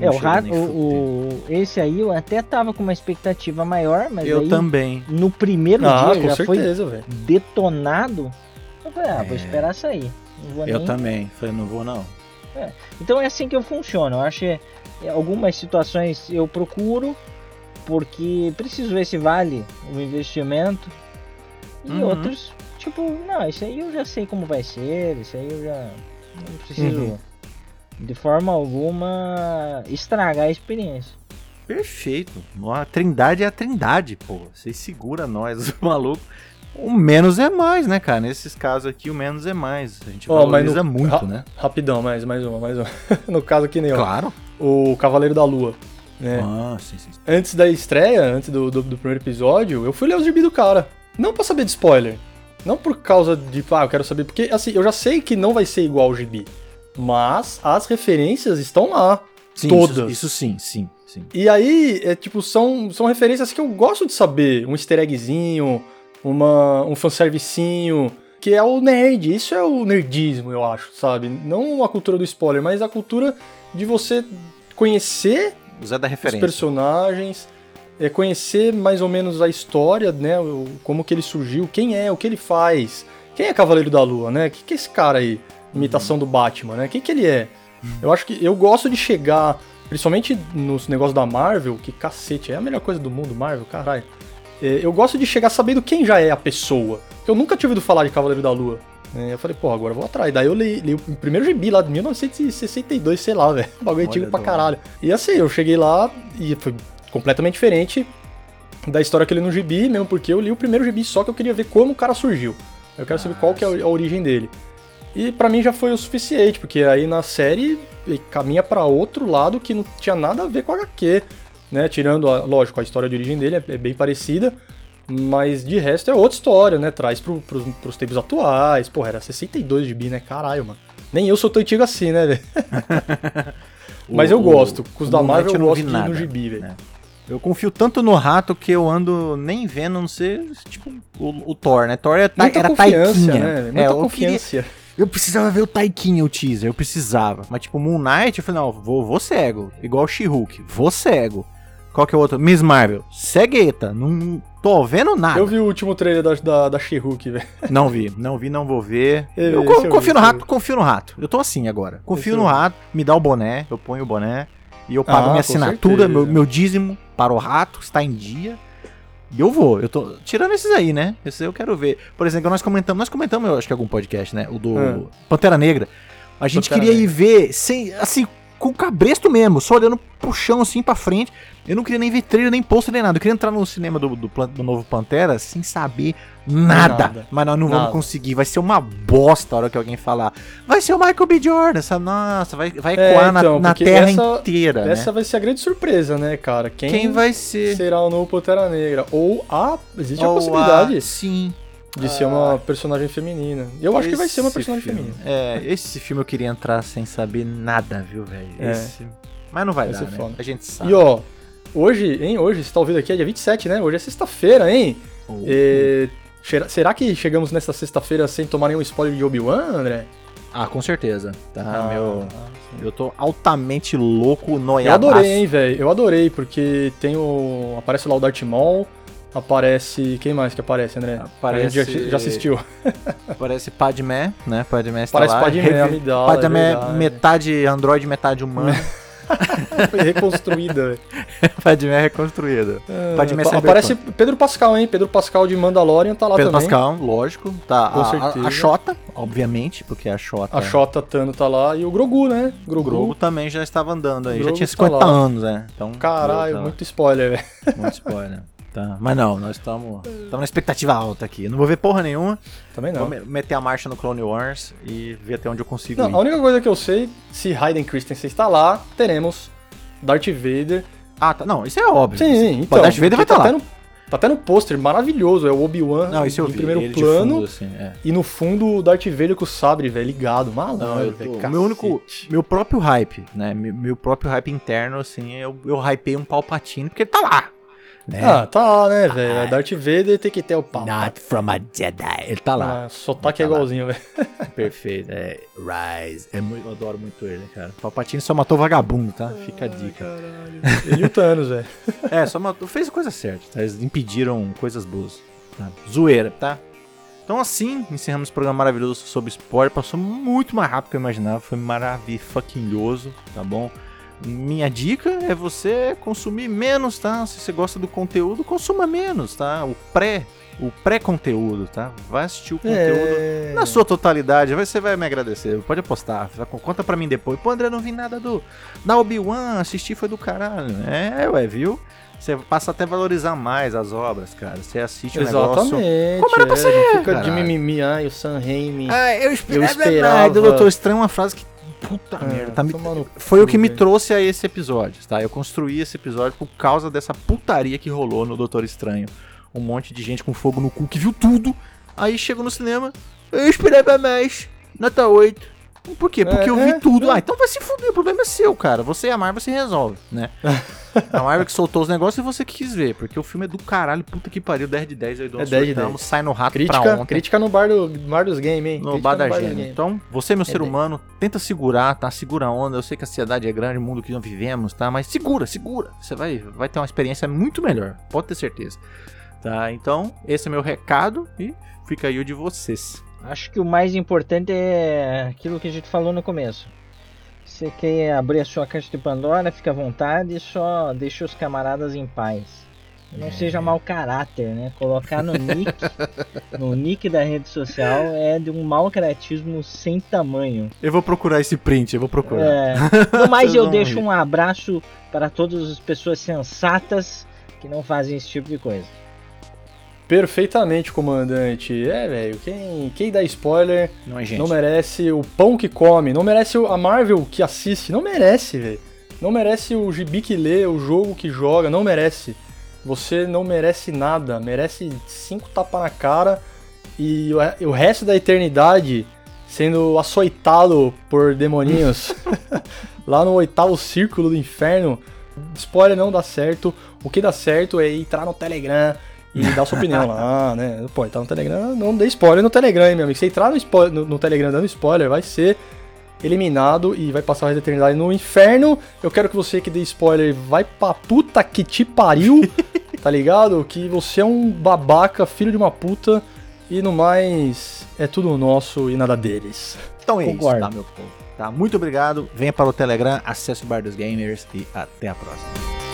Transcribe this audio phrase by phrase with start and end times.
[0.00, 4.28] É, o rato, o, o- esse aí eu até tava com uma expectativa maior, mas
[4.28, 5.02] Eu aí também.
[5.08, 7.02] no primeiro Ah, dia com já certeza, velho.
[7.02, 8.30] foi detonado.
[8.84, 9.36] Eu falei, ah, vou É.
[9.36, 10.12] esperar sair.
[10.44, 10.86] Não vou Eu nem...
[10.86, 11.30] também.
[11.40, 12.04] Falei, não vou não.
[13.00, 14.16] Então é assim que eu funciono.
[14.16, 14.60] Eu acho que
[15.06, 17.14] algumas situações eu procuro
[17.86, 20.88] porque preciso ver se vale o investimento.
[21.84, 22.04] E Uhum.
[22.04, 25.90] outros, tipo, não, isso aí eu já sei como vai ser, isso aí eu já
[26.36, 27.18] não preciso Uhum.
[28.00, 31.12] de forma alguma estragar a experiência.
[31.66, 32.32] Perfeito.
[32.74, 34.40] A trindade é a trindade, pô.
[34.54, 36.22] Vocês segura nós, os malucos.
[36.74, 38.20] O menos é mais, né, cara?
[38.20, 40.00] Nesses casos aqui, o menos é mais.
[40.06, 41.44] A gente mas valoriza no- muito, ra- né?
[41.56, 42.86] Rapidão, mais, mais uma, mais uma.
[43.26, 44.32] no caso aqui nem ó, Claro.
[44.58, 45.74] O Cavaleiro da Lua.
[46.20, 46.40] Né?
[46.42, 47.10] Ah, sim, sim.
[47.26, 50.50] Antes da estreia, antes do, do, do primeiro episódio, eu fui ler os gibi do
[50.50, 50.88] cara.
[51.16, 52.16] Não pra saber de spoiler.
[52.64, 54.24] Não por causa de, ah, eu quero saber.
[54.24, 56.44] Porque, assim, eu já sei que não vai ser igual ao gibi.
[56.96, 59.22] Mas as referências estão lá.
[59.54, 60.10] Sim, Todas.
[60.10, 61.24] Isso, isso sim, sim, sim.
[61.32, 64.66] E aí, é tipo, são, são referências que eu gosto de saber.
[64.66, 65.82] Um easter eggzinho,
[66.22, 69.34] uma, um fanservicinho, que é o nerd.
[69.34, 71.28] Isso é o nerdismo, eu acho, sabe?
[71.28, 73.36] Não a cultura do spoiler, mas a cultura
[73.74, 74.24] de você
[74.74, 75.54] conhecer
[75.84, 76.40] Zé da os referência.
[76.40, 77.48] personagens,
[78.00, 80.38] é, conhecer mais ou menos a história, né?
[80.40, 83.04] o- como que ele surgiu, quem é, o que ele faz.
[83.34, 84.48] Quem é Cavaleiro da Lua, né?
[84.48, 85.40] O que, que é esse cara aí?
[85.72, 86.88] Imitação do Batman, né?
[86.88, 87.46] Quem que ele é?
[88.02, 92.56] Eu acho que eu gosto de chegar, principalmente nos negócios da Marvel, que cacete, é
[92.56, 94.02] a melhor coisa do mundo, Marvel, caralho.
[94.60, 97.00] É, eu gosto de chegar sabendo quem já é a pessoa.
[97.28, 98.80] Eu nunca tinha ouvido falar de Cavaleiro da Lua.
[99.16, 100.32] É, eu falei, pô, agora eu vou atrás.
[100.32, 103.68] Daí eu li, li o primeiro gibi lá de 1962, sei lá, velho.
[103.80, 104.44] Bagulho Olha, antigo pra Dom.
[104.44, 104.78] caralho.
[105.02, 106.74] E assim, eu cheguei lá e foi
[107.10, 108.06] completamente diferente
[108.86, 111.24] da história que eu li no gibi, mesmo porque eu li o primeiro gibi só
[111.24, 112.54] que eu queria ver como o cara surgiu.
[112.96, 114.50] Eu quero saber qual que é a origem dele.
[115.14, 117.78] E para mim já foi o suficiente, porque aí na série
[118.30, 121.22] caminha para outro lado que não tinha nada a ver com a HQ,
[121.70, 121.88] né?
[121.88, 124.52] Tirando, a, lógico, a história de origem dele é, é bem parecida,
[125.10, 126.90] mas de resto é outra história, né?
[126.90, 128.88] Traz pro, pros, pros tempos atuais.
[128.88, 130.20] Porra, era 62 de bi, né?
[130.20, 130.78] Caralho, mano.
[131.12, 132.40] Nem eu sou tão antigo assim, né, velho?
[134.08, 134.84] mas eu gosto.
[134.94, 136.64] Com os da Marvel eu gosto de ir no gibi, velho.
[136.64, 136.76] É.
[137.28, 141.54] Eu confio tanto no rato que eu ando nem vendo, não sei, tipo, o, o
[141.54, 141.96] Thor, né?
[141.96, 143.34] Thor era, Muita era taiquinha.
[143.34, 143.62] Né?
[143.64, 144.56] Muita é, confiança.
[144.56, 144.64] Eu, queria,
[144.96, 147.42] eu precisava ver o Taikinha, o teaser, eu precisava.
[147.50, 149.70] Mas tipo, Moon Knight, eu falei, não, vou, vou cego.
[149.82, 151.46] Igual o She-Hulk, vou cego.
[151.92, 152.38] Qual que é o outro?
[152.38, 155.38] Miss Marvel, cegueta, não tô vendo nada.
[155.38, 157.46] Eu vi o último trailer da, da, da She-Hulk, velho.
[157.70, 159.28] Não vi, não vi, não vou ver.
[159.36, 161.14] Eu, eu, eu confio vi, no rato, confio no rato.
[161.18, 162.00] Eu tô assim agora.
[162.04, 164.46] Confio esse no rato, me dá o boné, eu ponho o boné.
[164.88, 168.56] E eu pago ah, minha assinatura, meu, meu dízimo para o rato, está em dia.
[169.30, 170.14] E eu vou, eu tô.
[170.24, 171.14] Tirando esses aí, né?
[171.24, 171.98] Esses aí eu quero ver.
[172.16, 174.48] Por exemplo, nós comentamos, nós comentamos, eu acho que algum podcast, né?
[174.50, 175.00] O do ah.
[175.28, 175.86] Pantera Negra.
[176.40, 177.12] A gente Pantera queria Negra.
[177.12, 178.26] ir ver sem, assim,
[178.58, 181.30] com cabresto mesmo, só olhando pro chão assim pra frente.
[181.68, 183.18] Eu não queria nem ver trailer, nem pôster, nem nada.
[183.18, 186.14] Eu queria entrar no cinema do, do, do novo Pantera sem saber
[186.46, 186.96] nada.
[186.96, 187.26] nada.
[187.30, 187.80] Mas nós não nada.
[187.80, 188.34] vamos conseguir.
[188.34, 190.32] Vai ser uma bosta a hora que alguém falar.
[190.66, 191.40] Vai ser o Michael B.
[191.42, 191.78] Jordan.
[191.78, 194.84] Essa, nossa, vai, vai é, ecoar então, na, na terra essa, inteira.
[194.86, 194.92] Né?
[194.92, 195.12] Essa né?
[195.12, 196.70] vai ser a grande surpresa, né, cara?
[196.70, 197.76] Quem, Quem vai ser?
[197.76, 199.04] Será o novo Pantera Negra?
[199.12, 199.78] Ou a.
[199.98, 200.96] Existe Ou a possibilidade.
[200.96, 201.52] A, sim
[201.98, 202.08] de ah.
[202.10, 203.66] ser uma personagem feminina.
[203.80, 205.12] Eu acho que vai ser uma personagem filme.
[205.12, 205.22] feminina.
[205.24, 208.48] É, esse filme eu queria entrar sem saber nada, viu, velho?
[208.58, 208.70] É.
[208.70, 209.06] Esse...
[209.50, 210.34] Mas não vai, vai dar, né?
[210.38, 210.90] A gente sabe.
[210.90, 211.20] E ó,
[211.74, 213.80] hoje, hein, hoje, você tá ouvindo aqui, é dia 27, né?
[213.80, 214.96] Hoje é sexta-feira, hein?
[215.28, 215.42] Oh.
[215.46, 216.08] E...
[216.68, 220.06] Será que chegamos nessa sexta-feira sem tomar nenhum spoiler de Obi-Wan, André?
[220.52, 221.32] Ah, com certeza.
[221.52, 222.26] Tá, ah, meu.
[222.80, 225.06] Eu tô altamente louco, noiado.
[225.06, 225.76] Eu adorei, hein, velho.
[225.78, 227.74] Eu adorei, porque tem o.
[227.76, 228.86] Aparece lá o Darth Maul,
[229.34, 230.18] Aparece.
[230.20, 231.16] Quem mais que aparece, André?
[231.16, 231.76] Aparece.
[231.76, 232.58] Já, já, assistiu.
[233.28, 234.64] Aparece Padmé, né?
[234.68, 235.40] Padmé está Parece lá.
[235.42, 235.82] Padmé.
[235.82, 238.74] Amidala, Padmé, é metade android, metade humano.
[239.90, 240.98] Foi reconstruída.
[241.62, 242.80] Padmé reconstruída.
[242.88, 244.86] É, Padmé aparece Pedro Pascal, hein?
[244.86, 246.68] Pedro Pascal de Mandalorian tá lá Pedro também.
[246.68, 247.54] Pedro Pascal, lógico.
[247.66, 247.88] Tá.
[247.90, 248.44] Com a, certeza.
[248.44, 250.56] A, a Xota, obviamente, porque a Xota.
[250.56, 251.76] A Xota Tano tá lá.
[251.76, 252.52] E o Grogu, né?
[252.66, 252.88] Grogu.
[252.88, 254.42] O Grogu também já estava andando aí.
[254.42, 255.66] Já tinha 50 tá anos, né?
[255.74, 257.78] Então, Caralho, muito spoiler, velho.
[257.78, 258.42] Muito spoiler.
[258.78, 258.96] Tá.
[259.00, 261.44] Mas não, nós estamos na expectativa alta aqui.
[261.44, 262.38] Eu não vou ver porra nenhuma.
[262.72, 263.08] Também não.
[263.08, 266.14] Vou meter a marcha no Clone Wars e ver até onde eu consigo não, ir.
[266.14, 269.50] A única coisa que eu sei, se Hayden Christensen está lá, teremos
[270.00, 270.84] Darth Vader.
[271.20, 271.44] Ah, tá.
[271.44, 272.18] Não, isso é óbvio.
[272.18, 272.60] Sim, sim.
[272.60, 273.60] Então, Darth Vader vai estar tá, tá lá.
[274.08, 277.34] Tá até no pôster maravilhoso, é o Obi-Wan em primeiro plano.
[277.34, 277.92] Fundo, assim, é.
[278.02, 280.52] E no fundo o Darth Vader com o sabre, velho, ligado.
[280.52, 281.50] Malandro, velho.
[281.50, 282.00] Meu único.
[282.30, 283.52] Meu próprio hype, né?
[283.52, 287.50] Meu próprio hype interno, assim, eu, eu hypei um Palpatine porque ele tá lá.
[288.08, 288.24] Né?
[288.24, 289.40] Ah, tá, né, velho?
[289.40, 290.86] Ah, Darth Vader tem que ter o pau.
[290.86, 292.24] Not from a Jedi.
[292.26, 292.86] Ele tá lá.
[292.86, 294.00] Ah, sotaque tá é igualzinho, velho.
[294.56, 295.10] Perfeito.
[295.10, 296.26] É, Rise.
[296.32, 297.70] É muito, eu adoro muito ele, cara.
[297.82, 299.28] Palpatine só matou vagabundo, tá?
[299.44, 300.06] Fica a dica.
[300.06, 300.86] Caralho.
[300.86, 301.66] Ele e o Thanos, velho.
[302.10, 302.66] é, só matou.
[302.66, 303.60] Fez a coisa certa, tá?
[303.60, 305.20] Eles impediram coisas boas.
[305.58, 305.68] Tá?
[305.90, 306.56] Zoeira, tá?
[307.24, 309.70] Então assim, encerramos esse programa maravilhoso sobre spoiler.
[309.70, 311.40] Passou muito mais rápido do que eu imaginava.
[311.40, 313.70] Foi maravilhoso, tá bom?
[314.24, 317.24] Minha dica é você consumir menos, tá?
[317.26, 319.64] Se você gosta do conteúdo, consuma menos, tá?
[319.64, 320.26] O pré,
[320.60, 321.92] o pré-conteúdo, tá?
[322.08, 323.52] Vai assistir o conteúdo é...
[323.54, 325.60] na sua totalidade, você vai me agradecer.
[325.62, 326.30] Pode apostar,
[326.62, 327.38] conta pra mim depois.
[327.40, 328.42] Pô, André, não vi nada do
[328.84, 330.74] da Obi-Wan, assisti foi do caralho.
[330.86, 331.78] É, ué, viu?
[332.18, 334.56] Você passa até a valorizar mais as obras, cara.
[334.56, 336.20] Você assiste o Exatamente, negócio.
[336.20, 336.72] Como era pra é, ser?
[336.72, 338.88] Não fica de mimimi, ai, o Sam Raimi.
[338.90, 339.56] Ah, eu, esper...
[339.56, 340.26] eu esperava.
[340.26, 341.46] É do Doutor Estranho uma frase que
[341.80, 342.52] Puta é, merda.
[342.52, 342.72] Tá me...
[343.16, 345.22] Foi o que me trouxe a esse episódio, tá?
[345.22, 349.06] Eu construí esse episódio por causa dessa putaria que rolou no Doutor Estranho.
[349.54, 351.54] Um monte de gente com fogo no cu que viu tudo.
[351.96, 352.92] Aí chegou no cinema.
[353.32, 354.48] Eu esperava mais.
[354.78, 355.57] Nota 8.
[355.98, 356.24] Por quê?
[356.24, 357.10] Porque é, eu vi é, tudo.
[357.10, 357.14] É.
[357.14, 358.82] Ah, então vai se fuder, o problema é seu, cara.
[358.82, 360.30] Você e a Marvel se resolve, né?
[361.12, 363.48] a Marvel que soltou os negócios e você que quis ver, porque o filme é
[363.48, 366.00] do caralho, puta que pariu, 10 de 10 aí do é 10 de 10.
[366.00, 367.06] sai no rato crítica, pra ontem.
[367.06, 368.80] Crítica no bar, do, bar dos games, hein?
[368.80, 369.60] No bar da gente.
[369.62, 372.10] Então, você, meu é ser humano, tenta segurar, tá?
[372.10, 372.76] Segura a onda.
[372.76, 374.90] Eu sei que a sociedade é grande, o mundo que nós vivemos, tá?
[374.90, 375.90] Mas segura, segura.
[376.00, 378.78] Você vai, vai ter uma experiência muito melhor, pode ter certeza.
[379.42, 379.70] Tá?
[379.70, 381.54] Então, esse é meu recado e
[381.86, 383.02] fica aí o de vocês.
[383.22, 386.68] Acho que o mais importante é aquilo que a gente falou no começo.
[387.44, 391.34] Você quer abrir a sua caixa de Pandora, fica à vontade e só deixa os
[391.34, 392.68] camaradas em paz.
[393.10, 393.30] Não é.
[393.30, 394.72] seja mau caráter, né?
[394.78, 395.72] Colocar no nick,
[396.58, 400.70] no nick da rede social é de um mau caratismo sem tamanho.
[400.82, 402.44] Eu vou procurar esse print, eu vou procurar.
[402.44, 402.74] É.
[403.18, 407.26] No mais, eu deixo um abraço para todas as pessoas sensatas
[407.60, 408.86] que não fazem esse tipo de coisa.
[410.08, 411.88] Perfeitamente, comandante.
[411.88, 416.24] É, velho, quem, quem dá spoiler não, é não merece o pão que come, não
[416.24, 418.80] merece a Marvel que assiste, não merece, velho.
[419.20, 422.34] Não merece o gibi que lê, o jogo que joga, não merece.
[422.84, 426.40] Você não merece nada, merece cinco tapas na cara
[426.98, 427.30] e
[427.60, 429.06] o resto da eternidade
[429.46, 432.14] sendo açoitado por demoninhos
[433.06, 434.98] lá no oitavo círculo do inferno.
[435.54, 436.74] Spoiler não dá certo.
[437.02, 438.96] O que dá certo é entrar no Telegram
[439.34, 440.84] e dar sua opinião lá, né?
[440.94, 443.18] Pô, entrar no Telegram, não dê spoiler no Telegram, hein, meu amigo.
[443.18, 445.56] Se entrar no, spoiler, no, no Telegram dando spoiler, vai ser
[446.22, 448.78] eliminado e vai passar a eternidade no inferno.
[449.02, 452.48] Eu quero que você que dê spoiler vai pra puta que te pariu,
[453.02, 453.64] tá ligado?
[453.68, 456.22] Que você é um babaca, filho de uma puta.
[456.70, 459.78] E no mais, é tudo nosso e nada deles.
[460.02, 460.58] Então é Concordo.
[460.58, 461.08] isso, tá, meu povo?
[461.38, 462.28] Tá, muito obrigado.
[462.34, 465.87] Venha para o Telegram, acesse o Bar dos Gamers e até a próxima.